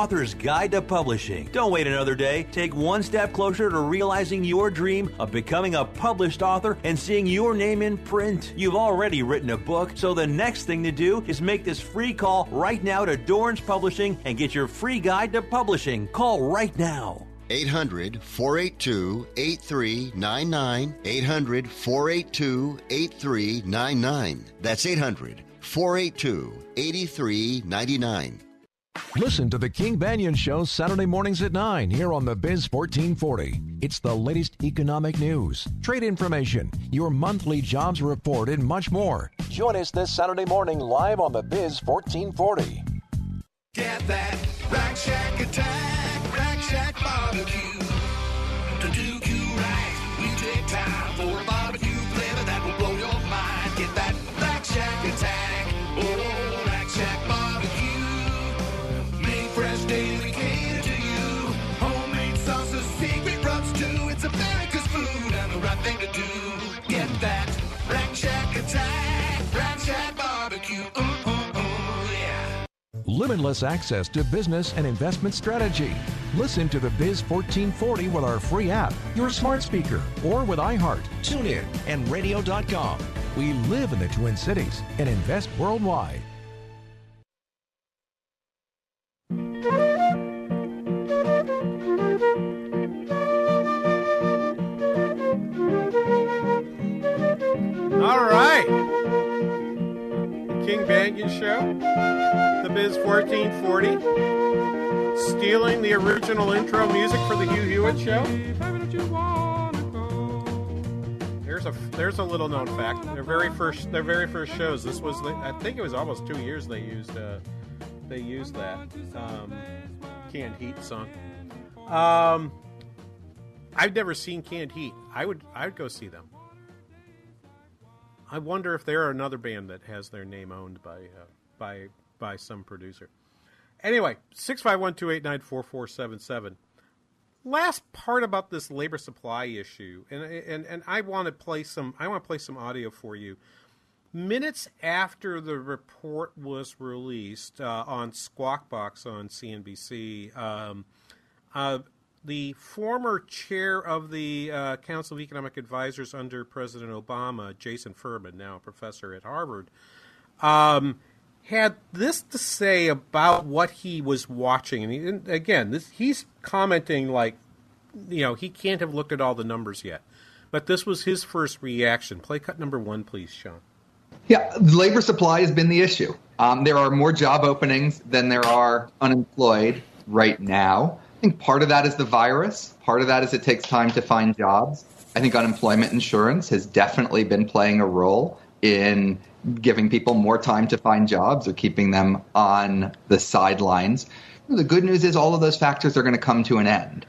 Author's 0.01 0.33
Guide 0.33 0.71
to 0.71 0.81
Publishing. 0.81 1.47
Don't 1.51 1.71
wait 1.71 1.85
another 1.85 2.15
day. 2.15 2.47
Take 2.51 2.73
one 2.73 3.03
step 3.03 3.33
closer 3.33 3.69
to 3.69 3.79
realizing 3.81 4.43
your 4.43 4.71
dream 4.71 5.13
of 5.19 5.29
becoming 5.29 5.75
a 5.75 5.85
published 5.85 6.41
author 6.41 6.75
and 6.83 6.97
seeing 6.97 7.27
your 7.27 7.53
name 7.53 7.83
in 7.83 7.99
print. 7.99 8.51
You've 8.57 8.75
already 8.75 9.21
written 9.21 9.51
a 9.51 9.57
book, 9.57 9.91
so 9.93 10.15
the 10.15 10.25
next 10.25 10.63
thing 10.63 10.81
to 10.85 10.91
do 10.91 11.23
is 11.27 11.39
make 11.39 11.63
this 11.63 11.79
free 11.79 12.13
call 12.15 12.49
right 12.51 12.83
now 12.83 13.05
to 13.05 13.15
Dorrance 13.15 13.59
Publishing 13.59 14.17
and 14.25 14.39
get 14.39 14.55
your 14.55 14.67
free 14.67 14.99
guide 14.99 15.33
to 15.33 15.41
publishing. 15.43 16.07
Call 16.07 16.49
right 16.49 16.75
now. 16.79 17.27
800 17.51 18.23
482 18.23 19.27
8399. 19.37 20.95
800 21.05 21.69
482 21.69 22.79
8399. 22.89 24.45
That's 24.61 24.83
800 24.87 25.43
482 25.59 26.53
8399. 26.75 28.50
Listen 29.17 29.49
to 29.49 29.57
the 29.57 29.69
King 29.69 29.97
Banaian 29.99 30.35
Show 30.35 30.63
Saturday 30.63 31.05
mornings 31.05 31.41
at 31.41 31.51
9 31.51 31.91
here 31.91 32.13
on 32.13 32.25
the 32.25 32.35
Biz 32.35 32.71
1440. 32.71 33.61
It's 33.81 33.99
the 33.99 34.15
latest 34.15 34.55
economic 34.63 35.19
news, 35.19 35.67
trade 35.81 36.03
information, 36.03 36.71
your 36.91 37.09
monthly 37.09 37.61
jobs 37.61 38.01
report, 38.01 38.49
and 38.49 38.63
much 38.63 38.89
more. 38.89 39.31
Join 39.49 39.75
us 39.75 39.91
this 39.91 40.15
Saturday 40.15 40.45
morning 40.45 40.79
live 40.79 41.19
on 41.19 41.33
the 41.33 41.43
Biz 41.43 41.83
1440. 41.83 42.83
Get 43.73 44.07
that 44.07 44.37
Rack 44.69 44.95
Shack 44.95 45.39
attack, 45.39 46.37
Rack 46.37 46.61
Shack 46.61 46.95
barbecue. 47.03 47.79
To 48.79 48.89
do 48.91 49.29
you 49.29 49.55
right, 49.55 50.15
we 50.19 50.27
take 50.37 50.67
time 50.67 51.15
for 51.15 51.41
a 51.41 51.45
barbecue 51.45 51.90
do. 66.13 66.23
Get 66.87 67.07
that 67.21 67.49
Rack 67.89 68.15
Shack 68.15 68.55
attack. 68.55 69.53
Rack 69.53 69.79
Shack 69.79 70.17
barbecue. 70.17 70.83
Ooh, 70.97 71.29
ooh, 71.29 71.59
ooh, 71.59 72.11
yeah. 72.11 72.65
Limitless 73.05 73.63
access 73.63 74.07
to 74.09 74.23
business 74.23 74.73
and 74.75 74.85
investment 74.85 75.35
strategy. 75.35 75.93
Listen 76.35 76.69
to 76.69 76.79
the 76.79 76.89
Biz 76.91 77.21
1440 77.29 78.07
with 78.07 78.23
our 78.23 78.39
free 78.39 78.71
app, 78.71 78.93
your 79.15 79.29
smart 79.29 79.63
speaker, 79.63 80.01
or 80.25 80.43
with 80.43 80.59
iHeart, 80.59 81.03
TuneIn, 81.21 81.65
and 81.87 82.07
Radio.com. 82.09 82.99
We 83.35 83.53
live 83.53 83.93
in 83.93 83.99
the 83.99 84.07
Twin 84.09 84.35
Cities 84.37 84.81
and 84.97 85.07
invest 85.07 85.49
worldwide. 85.57 86.21
All 98.01 98.23
right. 98.23 98.65
The 100.47 100.53
King 100.65 100.79
Banaian 100.87 101.29
Show, 101.29 101.61
The 102.63 102.69
Biz 102.73 102.97
1440, 102.97 105.19
stealing 105.29 105.83
the 105.83 105.93
original 105.93 106.51
intro 106.51 106.91
music 106.91 107.19
for 107.27 107.35
the 107.35 107.45
Hugh 107.53 107.61
Hewitt 107.61 107.99
Show. 107.99 108.23
There's 111.45 111.67
a 111.67 111.71
there's 111.91 112.17
a 112.17 112.23
little 112.23 112.49
known 112.49 112.65
fact. 112.75 113.03
Their 113.13 113.21
very 113.21 113.51
first 113.51 113.91
their 113.91 114.01
very 114.01 114.25
first 114.25 114.55
shows. 114.55 114.83
This 114.83 114.99
was 114.99 115.21
the, 115.21 115.35
I 115.35 115.51
think 115.59 115.77
it 115.77 115.83
was 115.83 115.93
almost 115.93 116.25
two 116.25 116.41
years 116.41 116.67
they 116.67 116.79
used 116.79 117.15
uh, 117.15 117.37
they 118.07 118.17
used 118.17 118.55
that 118.55 118.79
um, 119.13 119.53
canned 120.33 120.55
heat 120.55 120.83
song. 120.83 121.07
Um, 121.87 122.51
I've 123.75 123.93
never 123.93 124.15
seen 124.15 124.41
canned 124.41 124.71
heat. 124.71 124.95
I 125.13 125.27
would 125.27 125.43
I 125.53 125.65
would 125.65 125.75
go 125.75 125.87
see 125.87 126.07
them. 126.07 126.30
I 128.31 128.39
wonder 128.39 128.73
if 128.73 128.85
there 128.85 129.03
are 129.03 129.11
another 129.11 129.37
band 129.37 129.69
that 129.69 129.83
has 129.83 130.09
their 130.09 130.23
name 130.23 130.53
owned 130.53 130.81
by 130.81 130.95
uh, 130.95 131.25
by 131.57 131.87
by 132.17 132.37
some 132.37 132.63
producer. 132.63 133.09
Anyway, 133.83 134.15
six 134.33 134.61
five 134.61 134.79
one 134.79 134.93
two 134.93 135.11
eight 135.11 135.23
nine 135.23 135.41
four 135.41 135.61
four 135.61 135.85
seven 135.85 136.17
seven. 136.17 136.55
Last 137.43 137.91
part 137.91 138.23
about 138.23 138.49
this 138.49 138.71
labor 138.71 138.97
supply 138.97 139.45
issue, 139.45 140.05
and 140.09 140.23
and 140.23 140.65
and 140.65 140.81
I 140.87 141.01
want 141.01 141.25
to 141.25 141.33
play 141.33 141.63
some. 141.63 141.93
I 141.99 142.07
want 142.07 142.23
to 142.23 142.27
play 142.27 142.37
some 142.37 142.57
audio 142.57 142.89
for 142.89 143.17
you. 143.17 143.35
Minutes 144.13 144.69
after 144.81 145.41
the 145.41 145.57
report 145.57 146.37
was 146.37 146.75
released 146.79 147.59
uh, 147.59 147.83
on 147.87 148.11
Squawk 148.11 148.69
Box 148.69 149.05
on 149.05 149.29
CNBC, 149.29 150.35
um, 150.37 150.85
uh, 151.55 151.79
the 152.23 152.53
former 152.53 153.19
chair 153.19 153.79
of 153.79 154.11
the 154.11 154.51
uh, 154.51 154.77
Council 154.77 155.17
of 155.17 155.21
Economic 155.21 155.57
Advisors 155.57 156.13
under 156.13 156.43
President 156.43 156.91
Obama, 156.91 157.57
Jason 157.57 157.93
Furman, 157.93 158.37
now 158.37 158.57
a 158.57 158.59
professor 158.59 159.13
at 159.13 159.23
Harvard, 159.23 159.69
um, 160.41 160.99
had 161.45 161.75
this 161.91 162.21
to 162.21 162.37
say 162.37 162.87
about 162.87 163.45
what 163.45 163.71
he 163.71 164.01
was 164.01 164.29
watching. 164.29 164.83
And, 164.83 164.93
he, 164.93 164.99
and 164.99 165.27
again, 165.27 165.71
this, 165.71 165.89
he's 165.89 166.25
commenting 166.41 167.09
like, 167.09 167.35
you 168.07 168.21
know, 168.21 168.35
he 168.35 168.49
can't 168.49 168.79
have 168.81 168.93
looked 168.93 169.11
at 169.11 169.19
all 169.19 169.35
the 169.35 169.43
numbers 169.43 169.83
yet. 169.83 170.01
But 170.51 170.67
this 170.67 170.85
was 170.85 171.05
his 171.05 171.23
first 171.23 171.57
reaction. 171.61 172.19
Play 172.19 172.39
cut 172.39 172.59
number 172.59 172.77
one, 172.77 173.03
please, 173.03 173.31
Sean. 173.31 173.59
Yeah, 174.27 174.53
labor 174.59 175.01
supply 175.01 175.41
has 175.41 175.51
been 175.51 175.69
the 175.69 175.81
issue. 175.81 176.13
Um, 176.37 176.63
there 176.63 176.77
are 176.77 176.91
more 176.91 177.11
job 177.11 177.43
openings 177.43 177.99
than 177.99 178.29
there 178.29 178.45
are 178.45 178.89
unemployed 179.01 179.81
right 180.07 180.39
now. 180.39 180.99
I 181.21 181.29
think 181.29 181.37
part 181.37 181.61
of 181.61 181.69
that 181.69 181.85
is 181.85 181.97
the 181.97 182.03
virus. 182.03 182.73
Part 182.83 183.01
of 183.01 183.05
that 183.05 183.21
is 183.21 183.31
it 183.31 183.43
takes 183.43 183.63
time 183.63 183.91
to 183.91 184.01
find 184.01 184.35
jobs. 184.35 184.85
I 185.15 185.19
think 185.19 185.35
unemployment 185.35 185.93
insurance 185.93 186.49
has 186.49 186.65
definitely 186.65 187.23
been 187.23 187.45
playing 187.45 187.79
a 187.79 187.85
role 187.85 188.39
in 188.63 189.19
giving 189.61 189.87
people 189.87 190.15
more 190.15 190.39
time 190.39 190.67
to 190.69 190.79
find 190.79 191.07
jobs 191.07 191.47
or 191.47 191.53
keeping 191.53 191.91
them 191.91 192.23
on 192.33 192.93
the 193.07 193.19
sidelines. 193.19 194.07
The 194.49 194.63
good 194.63 194.83
news 194.83 195.03
is 195.03 195.15
all 195.15 195.35
of 195.35 195.41
those 195.41 195.57
factors 195.57 195.95
are 195.95 196.01
going 196.01 196.15
to 196.15 196.19
come 196.19 196.41
to 196.45 196.57
an 196.57 196.65
end. 196.65 197.05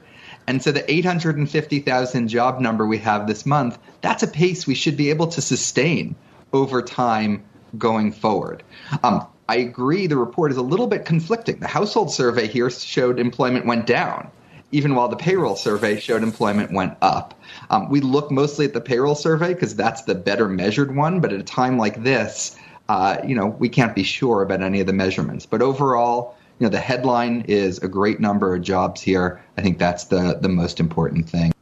And 0.46 0.62
so 0.62 0.72
the 0.72 0.92
850,000 0.92 2.28
job 2.28 2.60
number 2.60 2.86
we 2.86 2.98
have 2.98 3.26
this 3.26 3.46
month, 3.46 3.78
that's 4.02 4.22
a 4.22 4.28
pace 4.28 4.66
we 4.66 4.74
should 4.74 4.98
be 4.98 5.08
able 5.08 5.28
to 5.28 5.40
sustain 5.40 6.14
over 6.52 6.82
time 6.82 7.42
going 7.78 8.12
forward. 8.12 8.62
Um, 9.02 9.26
I 9.48 9.56
agree 9.56 10.06
the 10.06 10.16
report 10.16 10.50
is 10.52 10.56
a 10.56 10.62
little 10.62 10.86
bit 10.86 11.04
conflicting. 11.04 11.58
The 11.58 11.68
household 11.68 12.12
survey 12.12 12.46
here 12.46 12.70
showed 12.70 13.18
employment 13.18 13.66
went 13.66 13.86
down, 13.86 14.30
even 14.70 14.94
while 14.94 15.08
the 15.08 15.16
payroll 15.16 15.56
survey 15.56 15.98
showed 15.98 16.22
employment 16.22 16.72
went 16.72 16.96
up. 17.02 17.38
Um, 17.70 17.88
we 17.88 18.00
look 18.00 18.30
mostly 18.30 18.64
at 18.64 18.72
the 18.72 18.80
payroll 18.80 19.14
survey 19.14 19.52
because 19.54 19.74
that's 19.74 20.02
the 20.02 20.14
better 20.14 20.48
measured 20.48 20.94
one, 20.94 21.20
but 21.20 21.32
at 21.32 21.40
a 21.40 21.44
time 21.44 21.76
like 21.76 22.02
this, 22.02 22.56
uh, 22.88 23.18
you 23.26 23.34
know, 23.34 23.46
we 23.46 23.68
can't 23.68 23.94
be 23.94 24.02
sure 24.02 24.42
about 24.42 24.62
any 24.62 24.80
of 24.80 24.86
the 24.86 24.92
measurements. 24.92 25.46
But 25.46 25.62
overall, 25.62 26.36
you 26.58 26.66
know, 26.66 26.70
the 26.70 26.80
headline 26.80 27.44
is 27.48 27.78
a 27.78 27.88
great 27.88 28.20
number 28.20 28.54
of 28.54 28.62
jobs 28.62 29.00
here. 29.00 29.42
I 29.56 29.62
think 29.62 29.78
that's 29.78 30.04
the 30.04 30.38
the 30.40 30.48
most 30.48 30.78
important 30.80 31.28
thing. 31.28 31.52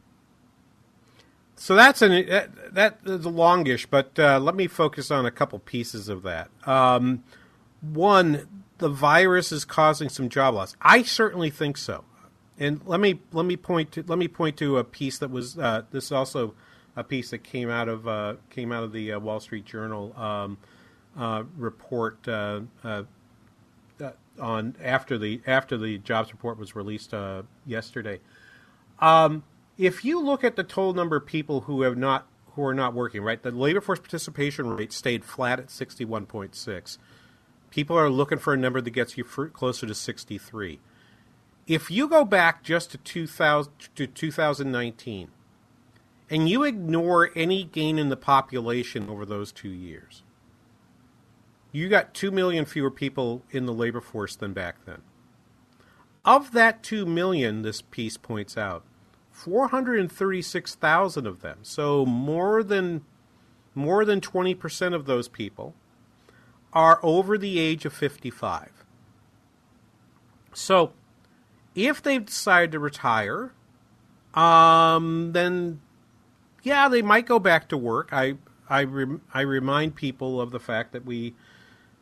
So 1.55 1.75
that's 1.75 2.01
an 2.01 2.11
that, 2.27 2.73
that 2.73 2.99
is 3.05 3.25
longish, 3.25 3.85
but 3.85 4.17
uh, 4.17 4.39
let 4.39 4.55
me 4.55 4.67
focus 4.67 5.11
on 5.11 5.25
a 5.25 5.31
couple 5.31 5.59
pieces 5.59 6.09
of 6.09 6.23
that. 6.23 6.49
Um, 6.65 7.23
one, 7.81 8.47
the 8.77 8.89
virus 8.89 9.51
is 9.51 9.65
causing 9.65 10.09
some 10.09 10.29
job 10.29 10.55
loss. 10.55 10.75
I 10.81 11.03
certainly 11.03 11.49
think 11.49 11.77
so. 11.77 12.05
And 12.57 12.81
let 12.85 12.99
me 12.99 13.19
let 13.31 13.45
me 13.45 13.57
point 13.57 13.91
to 13.93 14.03
let 14.07 14.19
me 14.19 14.27
point 14.27 14.57
to 14.57 14.77
a 14.77 14.83
piece 14.83 15.17
that 15.17 15.31
was 15.31 15.57
uh, 15.57 15.83
this 15.91 16.05
is 16.05 16.11
also 16.11 16.53
a 16.95 17.03
piece 17.03 17.31
that 17.31 17.43
came 17.43 17.69
out 17.69 17.89
of 17.89 18.07
uh, 18.07 18.35
came 18.49 18.71
out 18.71 18.83
of 18.83 18.91
the 18.91 19.13
uh, 19.13 19.19
Wall 19.19 19.39
Street 19.39 19.65
Journal 19.65 20.13
um, 20.15 20.57
uh, 21.17 21.43
report 21.57 22.27
uh, 22.27 22.61
uh, 22.83 23.03
on 24.39 24.75
after 24.83 25.17
the 25.17 25.41
after 25.47 25.77
the 25.77 25.97
jobs 25.99 26.31
report 26.31 26.59
was 26.59 26.75
released 26.75 27.13
yesterday. 27.65 28.19
Um, 28.99 29.43
if 29.77 30.05
you 30.05 30.21
look 30.21 30.43
at 30.43 30.55
the 30.55 30.63
total 30.63 30.93
number 30.93 31.15
of 31.15 31.25
people 31.25 31.61
who 31.61 31.81
have 31.81 31.97
not 31.97 32.27
who 32.53 32.63
are 32.63 32.73
not 32.75 32.93
working, 32.93 33.23
right, 33.23 33.41
the 33.41 33.49
labor 33.49 33.81
force 33.81 33.99
participation 33.99 34.69
rate 34.69 34.93
stayed 34.93 35.25
flat 35.25 35.59
at 35.59 35.71
sixty 35.71 36.05
one 36.05 36.27
point 36.27 36.53
six 36.53 36.99
people 37.71 37.97
are 37.97 38.09
looking 38.09 38.37
for 38.37 38.53
a 38.53 38.57
number 38.57 38.79
that 38.79 38.91
gets 38.91 39.17
you 39.17 39.23
closer 39.23 39.87
to 39.87 39.95
63. 39.95 40.79
If 41.65 41.89
you 41.89 42.07
go 42.07 42.23
back 42.23 42.61
just 42.63 42.91
to 42.91 42.97
2000 42.99 43.71
to 43.95 44.05
2019 44.05 45.29
and 46.29 46.47
you 46.47 46.63
ignore 46.63 47.31
any 47.35 47.63
gain 47.63 47.97
in 47.97 48.09
the 48.09 48.17
population 48.17 49.09
over 49.09 49.25
those 49.25 49.51
2 49.51 49.69
years, 49.69 50.21
you 51.71 51.89
got 51.89 52.13
2 52.13 52.29
million 52.29 52.65
fewer 52.65 52.91
people 52.91 53.41
in 53.49 53.65
the 53.65 53.73
labor 53.73 54.01
force 54.01 54.35
than 54.35 54.53
back 54.53 54.85
then. 54.85 55.01
Of 56.23 56.51
that 56.51 56.83
2 56.83 57.05
million, 57.05 57.61
this 57.61 57.81
piece 57.81 58.17
points 58.17 58.57
out, 58.57 58.83
436,000 59.31 61.25
of 61.25 61.41
them, 61.41 61.59
so 61.63 62.05
more 62.05 62.61
than 62.61 63.05
more 63.73 64.03
than 64.03 64.19
20% 64.19 64.93
of 64.93 65.05
those 65.05 65.29
people 65.29 65.73
are 66.73 66.99
over 67.03 67.37
the 67.37 67.59
age 67.59 67.85
of 67.85 67.93
55. 67.93 68.85
So, 70.53 70.93
if 71.75 72.01
they 72.01 72.19
decide 72.19 72.71
to 72.73 72.79
retire, 72.79 73.53
um, 74.33 75.31
then 75.33 75.81
yeah, 76.63 76.89
they 76.89 77.01
might 77.01 77.25
go 77.25 77.39
back 77.39 77.69
to 77.69 77.77
work. 77.77 78.09
I 78.11 78.35
I 78.69 78.85
I 79.33 79.41
remind 79.41 79.95
people 79.95 80.39
of 80.39 80.51
the 80.51 80.59
fact 80.59 80.91
that 80.93 81.05
we 81.05 81.35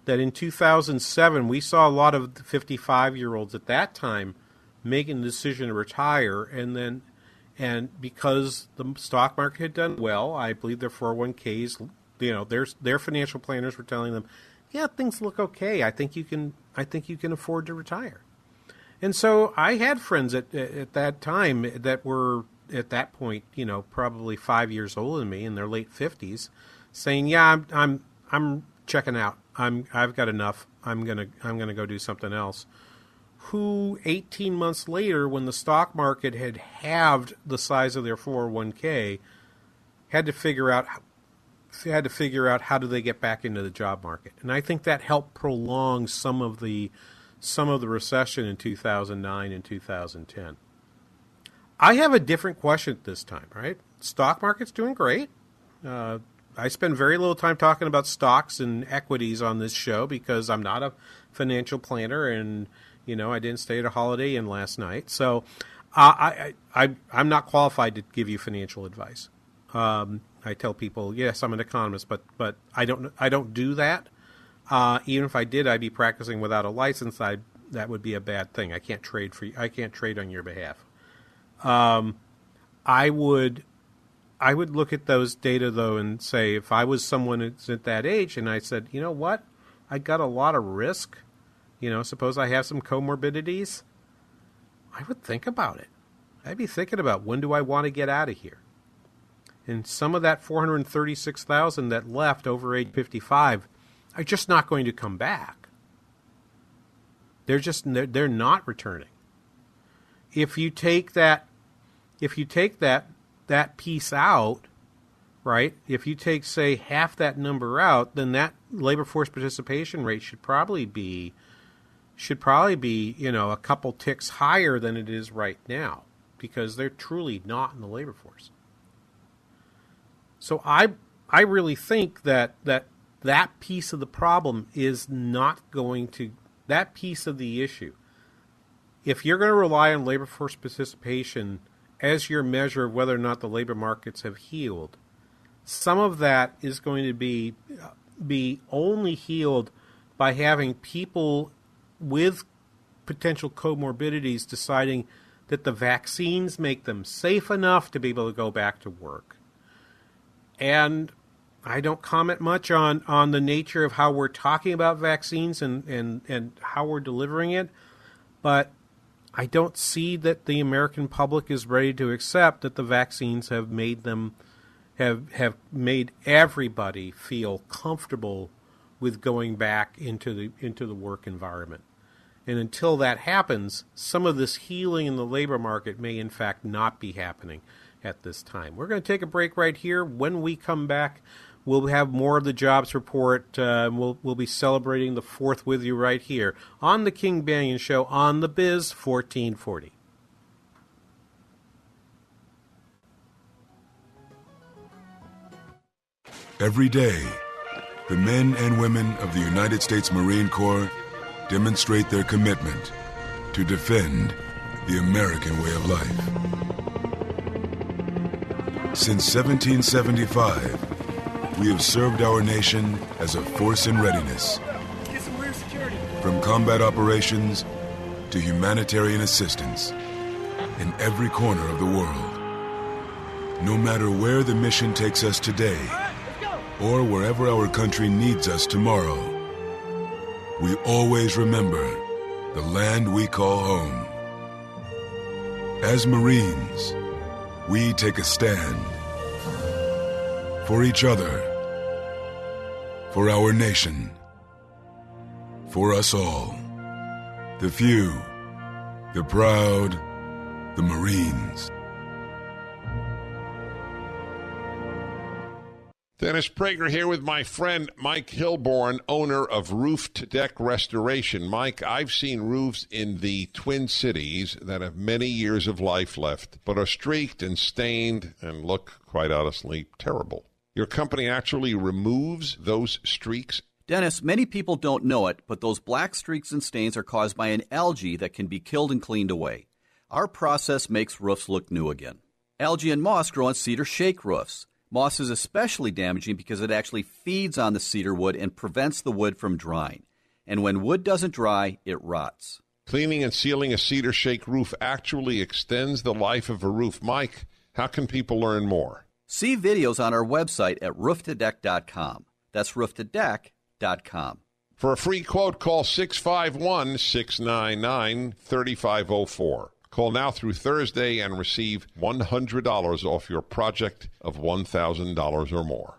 that 0.05 0.19
in 0.19 0.31
2007 0.31 1.47
we 1.47 1.59
saw 1.59 1.87
a 1.87 1.89
lot 1.89 2.15
of 2.15 2.37
55 2.43 3.15
year 3.15 3.35
olds 3.35 3.53
at 3.53 3.65
that 3.67 3.93
time 3.93 4.35
making 4.83 5.21
the 5.21 5.27
decision 5.27 5.67
to 5.67 5.73
retire, 5.73 6.43
and 6.43 6.75
then 6.75 7.01
and 7.57 7.89
because 7.99 8.67
the 8.77 8.93
stock 8.97 9.37
market 9.37 9.61
had 9.61 9.73
done 9.73 9.97
well, 9.97 10.33
I 10.33 10.53
believe 10.53 10.79
their 10.79 10.89
401ks, 10.89 11.89
you 12.19 12.31
know, 12.31 12.43
their 12.43 12.65
their 12.81 12.99
financial 12.99 13.39
planners 13.39 13.77
were 13.77 13.83
telling 13.83 14.13
them 14.13 14.25
yeah, 14.71 14.87
things 14.87 15.21
look 15.21 15.39
okay. 15.39 15.83
I 15.83 15.91
think 15.91 16.15
you 16.15 16.23
can. 16.23 16.53
I 16.75 16.83
think 16.83 17.09
you 17.09 17.17
can 17.17 17.31
afford 17.31 17.65
to 17.67 17.73
retire. 17.73 18.21
And 19.01 19.15
so 19.15 19.53
I 19.57 19.75
had 19.75 19.99
friends 19.99 20.33
at 20.33 20.53
at 20.53 20.93
that 20.93 21.21
time 21.21 21.71
that 21.75 22.05
were 22.05 22.45
at 22.71 22.89
that 22.89 23.13
point, 23.13 23.43
you 23.55 23.65
know, 23.65 23.83
probably 23.83 24.35
five 24.35 24.71
years 24.71 24.95
older 24.95 25.19
than 25.19 25.29
me 25.29 25.45
in 25.45 25.55
their 25.55 25.67
late 25.67 25.91
fifties, 25.91 26.49
saying, 26.91 27.27
"Yeah, 27.27 27.43
I'm 27.43 27.67
I'm 27.71 28.03
I'm 28.31 28.65
checking 28.85 29.15
out. 29.15 29.37
I'm 29.55 29.85
I've 29.93 30.15
got 30.15 30.29
enough. 30.29 30.67
I'm 30.83 31.05
gonna 31.05 31.27
I'm 31.43 31.57
gonna 31.57 31.73
go 31.73 31.85
do 31.85 31.99
something 31.99 32.33
else." 32.33 32.65
Who 33.43 33.99
18 34.03 34.53
months 34.53 34.87
later, 34.87 35.27
when 35.27 35.45
the 35.45 35.53
stock 35.53 35.95
market 35.95 36.35
had 36.35 36.57
halved 36.57 37.33
the 37.45 37.57
size 37.57 37.95
of 37.95 38.03
their 38.03 38.17
401k, 38.17 39.19
had 40.09 40.25
to 40.25 40.33
figure 40.33 40.69
out 40.69 40.85
had 41.85 42.03
to 42.03 42.09
figure 42.09 42.47
out 42.47 42.61
how 42.63 42.77
do 42.77 42.87
they 42.87 43.01
get 43.01 43.21
back 43.21 43.45
into 43.45 43.61
the 43.61 43.69
job 43.69 44.03
market, 44.03 44.33
and 44.41 44.51
I 44.51 44.61
think 44.61 44.83
that 44.83 45.01
helped 45.01 45.33
prolong 45.33 46.07
some 46.07 46.41
of 46.41 46.59
the 46.59 46.91
some 47.39 47.69
of 47.69 47.81
the 47.81 47.87
recession 47.87 48.45
in 48.45 48.57
2009 48.57 49.51
and 49.51 49.63
2010. 49.63 50.57
I 51.79 51.93
have 51.95 52.13
a 52.13 52.19
different 52.19 52.59
question 52.59 52.99
this 53.03 53.23
time, 53.23 53.47
right? 53.55 53.77
Stock 54.01 54.41
market's 54.41 54.71
doing 54.71 54.93
great. 54.93 55.29
Uh, 55.85 56.19
I 56.57 56.67
spend 56.67 56.97
very 56.97 57.17
little 57.17 57.35
time 57.35 57.55
talking 57.55 57.87
about 57.87 58.05
stocks 58.05 58.59
and 58.59 58.85
equities 58.89 59.41
on 59.41 59.59
this 59.59 59.71
show 59.71 60.05
because 60.05 60.49
I'm 60.49 60.61
not 60.61 60.83
a 60.83 60.91
financial 61.31 61.79
planner, 61.79 62.27
and 62.27 62.67
you 63.05 63.15
know 63.15 63.31
I 63.31 63.39
didn't 63.39 63.59
stay 63.59 63.79
at 63.79 63.85
a 63.85 63.91
Holiday 63.91 64.35
Inn 64.35 64.45
last 64.47 64.77
night, 64.77 65.09
so 65.09 65.43
uh, 65.95 66.13
I, 66.17 66.53
I, 66.75 66.83
I 66.83 66.95
I'm 67.13 67.29
not 67.29 67.45
qualified 67.45 67.95
to 67.95 68.03
give 68.13 68.27
you 68.27 68.37
financial 68.37 68.85
advice. 68.85 69.29
Um, 69.73 70.21
I 70.45 70.53
tell 70.53 70.73
people, 70.73 71.13
yes, 71.13 71.43
I'm 71.43 71.53
an 71.53 71.59
economist, 71.59 72.07
but 72.07 72.23
but 72.37 72.55
I 72.75 72.85
don't 72.85 73.11
I 73.19 73.29
don't 73.29 73.53
do 73.53 73.73
that. 73.75 74.07
Uh, 74.69 74.99
even 75.05 75.25
if 75.25 75.35
I 75.35 75.43
did, 75.43 75.67
I'd 75.67 75.81
be 75.81 75.89
practicing 75.89 76.41
without 76.41 76.65
a 76.65 76.69
license. 76.69 77.19
I 77.19 77.37
that 77.71 77.89
would 77.89 78.01
be 78.01 78.13
a 78.13 78.19
bad 78.19 78.53
thing. 78.53 78.73
I 78.73 78.79
can't 78.79 79.03
trade 79.03 79.35
for 79.35 79.45
you. 79.45 79.53
I 79.57 79.67
can't 79.67 79.93
trade 79.93 80.17
on 80.17 80.29
your 80.29 80.43
behalf. 80.43 80.77
Um, 81.63 82.17
I 82.85 83.09
would 83.09 83.63
I 84.39 84.53
would 84.53 84.75
look 84.75 84.93
at 84.93 85.05
those 85.05 85.35
data 85.35 85.69
though 85.69 85.97
and 85.97 86.21
say 86.21 86.55
if 86.55 86.71
I 86.71 86.85
was 86.85 87.03
someone 87.03 87.39
that's 87.39 87.69
at 87.69 87.83
that 87.83 88.05
age 88.05 88.37
and 88.37 88.49
I 88.49 88.59
said, 88.59 88.87
you 88.91 89.01
know 89.01 89.11
what, 89.11 89.43
I 89.89 89.99
got 89.99 90.19
a 90.19 90.25
lot 90.25 90.55
of 90.55 90.63
risk. 90.63 91.17
You 91.79 91.89
know, 91.89 92.03
suppose 92.03 92.37
I 92.37 92.47
have 92.47 92.65
some 92.65 92.81
comorbidities. 92.81 93.83
I 94.97 95.03
would 95.03 95.23
think 95.23 95.47
about 95.47 95.77
it. 95.79 95.87
I'd 96.45 96.57
be 96.57 96.67
thinking 96.67 96.99
about 96.99 97.23
when 97.23 97.41
do 97.41 97.53
I 97.53 97.61
want 97.61 97.85
to 97.85 97.91
get 97.91 98.09
out 98.09 98.29
of 98.29 98.37
here. 98.37 98.59
And 99.69 99.85
some 99.85 100.15
of 100.15 100.23
that 100.23 100.41
436,000 100.41 101.89
that 101.89 102.09
left 102.09 102.47
over 102.47 102.75
age 102.75 102.89
55 102.91 103.67
are 104.17 104.23
just 104.23 104.49
not 104.49 104.65
going 104.65 104.83
to 104.85 104.91
come 104.91 105.15
back. 105.15 105.69
They're 107.45 107.59
just 107.59 107.83
they're, 107.85 108.27
not 108.27 108.67
returning. 108.67 109.09
If 110.33 110.57
you 110.57 110.71
take 110.71 111.13
that 111.13 111.47
if 112.19 112.35
you 112.35 112.45
take 112.45 112.79
that 112.79 113.11
that 113.45 113.77
piece 113.77 114.11
out, 114.11 114.61
right? 115.43 115.75
If 115.87 116.07
you 116.07 116.15
take 116.15 116.45
say 116.45 116.75
half 116.75 117.15
that 117.17 117.37
number 117.37 117.79
out, 117.79 118.15
then 118.15 118.31
that 118.31 118.55
labor 118.71 119.05
force 119.05 119.29
participation 119.29 120.03
rate 120.03 120.23
should 120.23 120.41
probably 120.41 120.85
be 120.85 121.31
should 122.15 122.39
probably 122.39 122.75
be, 122.75 123.13
you 123.19 123.31
know, 123.31 123.51
a 123.51 123.57
couple 123.57 123.93
ticks 123.93 124.29
higher 124.29 124.79
than 124.79 124.97
it 124.97 125.09
is 125.09 125.31
right 125.31 125.59
now 125.67 126.05
because 126.39 126.75
they're 126.75 126.89
truly 126.89 127.43
not 127.45 127.75
in 127.75 127.81
the 127.81 127.87
labor 127.87 128.13
force. 128.13 128.49
So 130.39 130.61
I 130.65 130.89
I 131.29 131.41
really 131.41 131.75
think 131.75 132.23
that 132.23 132.55
that 132.63 132.85
that 133.21 133.59
piece 133.59 133.93
of 133.93 133.99
the 133.99 134.07
problem 134.07 134.67
is 134.73 135.09
not 135.09 135.59
going 135.71 136.07
to 136.07 136.31
that 136.67 136.93
piece 136.93 137.27
of 137.27 137.37
the 137.37 137.61
issue. 137.61 137.93
If 139.03 139.25
you're 139.25 139.37
going 139.37 139.49
to 139.49 139.55
rely 139.55 139.93
on 139.93 140.05
labor 140.05 140.25
force 140.25 140.55
participation 140.55 141.59
as 141.99 142.29
your 142.29 142.43
measure 142.43 142.85
of 142.85 142.93
whether 142.93 143.15
or 143.15 143.19
not 143.19 143.39
the 143.39 143.49
labor 143.49 143.75
markets 143.75 144.21
have 144.21 144.37
healed, 144.37 144.97
some 145.65 145.97
of 145.97 146.17
that 146.19 146.55
is 146.61 146.79
going 146.79 147.05
to 147.05 147.13
be 147.13 147.55
be 148.25 148.59
only 148.71 149.15
healed 149.15 149.71
by 150.17 150.33
having 150.33 150.73
people 150.73 151.51
with 151.99 152.43
potential 153.05 153.49
comorbidities 153.49 154.47
deciding 154.47 155.07
that 155.47 155.63
the 155.63 155.71
vaccines 155.71 156.59
make 156.59 156.83
them 156.83 157.03
safe 157.03 157.49
enough 157.49 157.89
to 157.91 157.99
be 157.99 158.09
able 158.09 158.29
to 158.29 158.35
go 158.35 158.51
back 158.51 158.79
to 158.79 158.89
work. 158.89 159.38
And 160.59 161.11
I 161.63 161.81
don't 161.81 162.01
comment 162.01 162.41
much 162.41 162.71
on, 162.71 163.03
on 163.07 163.31
the 163.31 163.41
nature 163.41 163.83
of 163.83 163.93
how 163.93 164.11
we're 164.11 164.27
talking 164.27 164.73
about 164.73 164.97
vaccines 164.97 165.61
and, 165.61 165.85
and, 165.87 166.21
and 166.27 166.51
how 166.61 166.85
we're 166.85 166.99
delivering 166.99 167.51
it, 167.51 167.69
but 168.41 168.71
I 169.33 169.45
don't 169.45 169.77
see 169.77 170.15
that 170.17 170.45
the 170.45 170.59
American 170.59 171.07
public 171.07 171.51
is 171.51 171.67
ready 171.67 171.93
to 171.93 172.11
accept 172.11 172.61
that 172.61 172.75
the 172.75 172.83
vaccines 172.83 173.49
have 173.49 173.69
made 173.69 174.03
them 174.03 174.35
have 174.97 175.31
have 175.33 175.53
made 175.71 176.11
everybody 176.25 177.11
feel 177.11 177.59
comfortable 177.69 178.49
with 178.99 179.21
going 179.21 179.55
back 179.55 179.95
into 179.97 180.33
the 180.33 180.51
into 180.59 180.85
the 180.85 180.95
work 180.95 181.25
environment. 181.25 181.83
And 182.45 182.57
until 182.57 182.97
that 182.97 183.19
happens, 183.19 183.85
some 183.95 184.25
of 184.25 184.35
this 184.35 184.55
healing 184.55 185.05
in 185.05 185.15
the 185.15 185.25
labor 185.25 185.59
market 185.59 185.99
may 185.99 186.17
in 186.17 186.29
fact 186.29 186.65
not 186.65 186.99
be 186.99 187.13
happening 187.13 187.61
at 188.03 188.23
this 188.23 188.43
time. 188.43 188.75
We're 188.75 188.87
going 188.87 189.01
to 189.01 189.07
take 189.07 189.21
a 189.21 189.27
break 189.27 189.57
right 189.57 189.75
here. 189.75 190.03
When 190.03 190.41
we 190.41 190.55
come 190.55 190.87
back, 190.87 191.21
we'll 191.65 191.87
have 191.87 192.11
more 192.11 192.37
of 192.37 192.43
the 192.43 192.53
jobs 192.53 192.95
report. 192.95 193.57
Uh, 193.57 193.89
we'll 193.91 194.17
we'll 194.23 194.35
be 194.35 194.45
celebrating 194.45 195.15
the 195.15 195.21
fourth 195.21 195.65
with 195.65 195.83
you 195.83 195.95
right 195.95 196.21
here 196.21 196.55
on 196.81 197.03
the 197.03 197.11
King 197.11 197.43
Banaian 197.43 197.79
Show 197.79 198.05
on 198.05 198.39
the 198.39 198.49
Biz 198.49 198.91
1440. 198.91 199.91
Every 206.59 206.89
day, 206.89 207.25
the 208.09 208.17
men 208.17 208.53
and 208.57 208.81
women 208.81 209.13
of 209.17 209.33
the 209.33 209.39
United 209.39 209.81
States 209.81 210.11
Marine 210.11 210.49
Corps 210.49 210.91
demonstrate 211.47 212.09
their 212.09 212.23
commitment 212.23 212.91
to 213.53 213.63
defend 213.63 214.33
the 214.87 214.97
American 214.97 215.61
way 215.63 215.73
of 215.73 215.89
life. 215.89 216.88
Since 218.99 219.31
1775, 219.33 221.57
we 221.57 221.69
have 221.69 221.81
served 221.81 222.21
our 222.21 222.43
nation 222.43 222.99
as 223.19 223.35
a 223.35 223.41
force 223.41 223.87
in 223.87 224.01
readiness. 224.01 224.59
From 226.21 226.41
combat 226.41 226.81
operations 226.81 227.63
to 228.31 228.41
humanitarian 228.41 229.21
assistance 229.21 229.91
in 230.81 230.93
every 230.99 231.29
corner 231.29 231.65
of 231.69 231.79
the 231.79 231.85
world. 231.85 232.33
No 233.63 233.77
matter 233.77 234.11
where 234.11 234.43
the 234.43 234.53
mission 234.53 234.93
takes 234.93 235.23
us 235.23 235.39
today 235.39 235.79
or 236.81 237.01
wherever 237.01 237.47
our 237.47 237.69
country 237.69 238.09
needs 238.09 238.49
us 238.49 238.67
tomorrow, 238.67 239.17
we 240.61 240.75
always 240.83 241.37
remember 241.37 241.89
the 242.53 242.63
land 242.63 243.13
we 243.13 243.27
call 243.27 243.59
home. 243.59 244.05
As 245.83 246.05
Marines, 246.05 246.93
we 247.69 247.93
take 247.93 248.17
a 248.17 248.23
stand 248.23 248.75
for 250.65 250.83
each 250.83 251.03
other, 251.03 251.29
for 253.11 253.29
our 253.29 253.53
nation, 253.53 254.09
for 255.69 255.93
us 255.93 256.15
all. 256.15 256.55
The 257.59 257.69
few, 257.69 258.11
the 259.13 259.23
proud, 259.23 259.91
the 260.75 260.81
Marines. 260.81 261.69
Dennis 266.19 266.49
Prager 266.49 266.89
here 266.89 267.07
with 267.07 267.21
my 267.21 267.43
friend 267.43 267.89
Mike 267.95 268.27
Hilborn, 268.31 268.99
owner 269.07 269.45
of 269.45 269.71
Roof 269.71 270.13
to 270.15 270.25
Deck 270.25 270.51
Restoration. 270.59 271.47
Mike, 271.47 271.81
I've 271.81 272.11
seen 272.11 272.41
roofs 272.41 272.85
in 272.91 273.19
the 273.19 273.45
Twin 273.53 273.87
Cities 273.87 274.57
that 274.61 274.81
have 274.81 274.97
many 274.97 275.27
years 275.27 275.65
of 275.65 275.79
life 275.79 276.17
left, 276.17 276.57
but 276.65 276.77
are 276.77 276.85
streaked 276.85 277.41
and 277.41 277.57
stained 277.57 278.33
and 278.41 278.65
look, 278.65 278.99
quite 279.05 279.31
honestly, 279.31 279.87
terrible. 279.97 280.43
Your 280.75 280.87
company 280.87 281.29
actually 281.29 281.73
removes 281.73 282.57
those 282.59 282.99
streaks? 283.05 283.61
Dennis, 283.87 284.21
many 284.21 284.45
people 284.45 284.75
don't 284.75 285.05
know 285.05 285.27
it, 285.27 285.39
but 285.47 285.61
those 285.61 285.79
black 285.79 286.15
streaks 286.15 286.51
and 286.51 286.61
stains 286.61 286.97
are 286.97 287.01
caused 287.01 287.37
by 287.37 287.47
an 287.47 287.63
algae 287.71 288.17
that 288.17 288.33
can 288.33 288.47
be 288.47 288.59
killed 288.59 288.91
and 288.91 289.01
cleaned 289.01 289.31
away. 289.31 289.67
Our 290.11 290.27
process 290.27 290.89
makes 290.89 291.21
roofs 291.21 291.47
look 291.47 291.71
new 291.71 291.89
again. 291.89 292.17
Algae 292.59 292.91
and 292.91 293.01
moss 293.01 293.31
grow 293.31 293.47
on 293.47 293.55
cedar 293.55 293.85
shake 293.85 294.25
roofs. 294.25 294.65
Moss 294.91 295.19
is 295.19 295.29
especially 295.29 295.91
damaging 295.91 296.35
because 296.35 296.61
it 296.61 296.71
actually 296.71 297.03
feeds 297.03 297.57
on 297.57 297.73
the 297.73 297.79
cedar 297.79 298.13
wood 298.13 298.35
and 298.35 298.55
prevents 298.55 299.01
the 299.01 299.11
wood 299.11 299.37
from 299.37 299.55
drying. 299.55 300.03
And 300.47 300.63
when 300.63 300.81
wood 300.81 301.03
doesn't 301.03 301.33
dry, 301.33 301.77
it 301.85 302.01
rots. 302.01 302.59
Cleaning 302.87 303.23
and 303.23 303.31
sealing 303.31 303.71
a 303.71 303.77
cedar 303.77 304.11
shake 304.11 304.47
roof 304.47 304.73
actually 304.81 305.41
extends 305.41 306.01
the 306.01 306.13
life 306.13 306.49
of 306.49 306.63
a 306.63 306.69
roof. 306.69 307.03
Mike, 307.03 307.45
how 307.73 307.85
can 307.85 308.07
people 308.07 308.39
learn 308.39 308.65
more? 308.65 309.05
See 309.27 309.55
videos 309.55 310.03
on 310.03 310.11
our 310.11 310.25
website 310.25 310.79
at 310.81 310.93
rooftodeck.com. 310.93 312.25
That's 312.51 312.71
rooftodeck.com. 312.71 314.39
For 314.73 314.93
a 314.93 314.97
free 314.97 315.21
quote, 315.21 315.59
call 315.59 315.83
651 315.83 316.97
699 316.97 318.33
3504. 318.39 319.71
Call 319.91 320.11
now 320.11 320.29
through 320.29 320.53
Thursday 320.53 321.19
and 321.19 321.37
receive 321.37 321.87
$100 321.99 323.05
off 323.05 323.29
your 323.29 323.41
project 323.41 324.07
of 324.21 324.37
$1,000 324.37 325.51
or 325.51 325.63
more. 325.63 325.98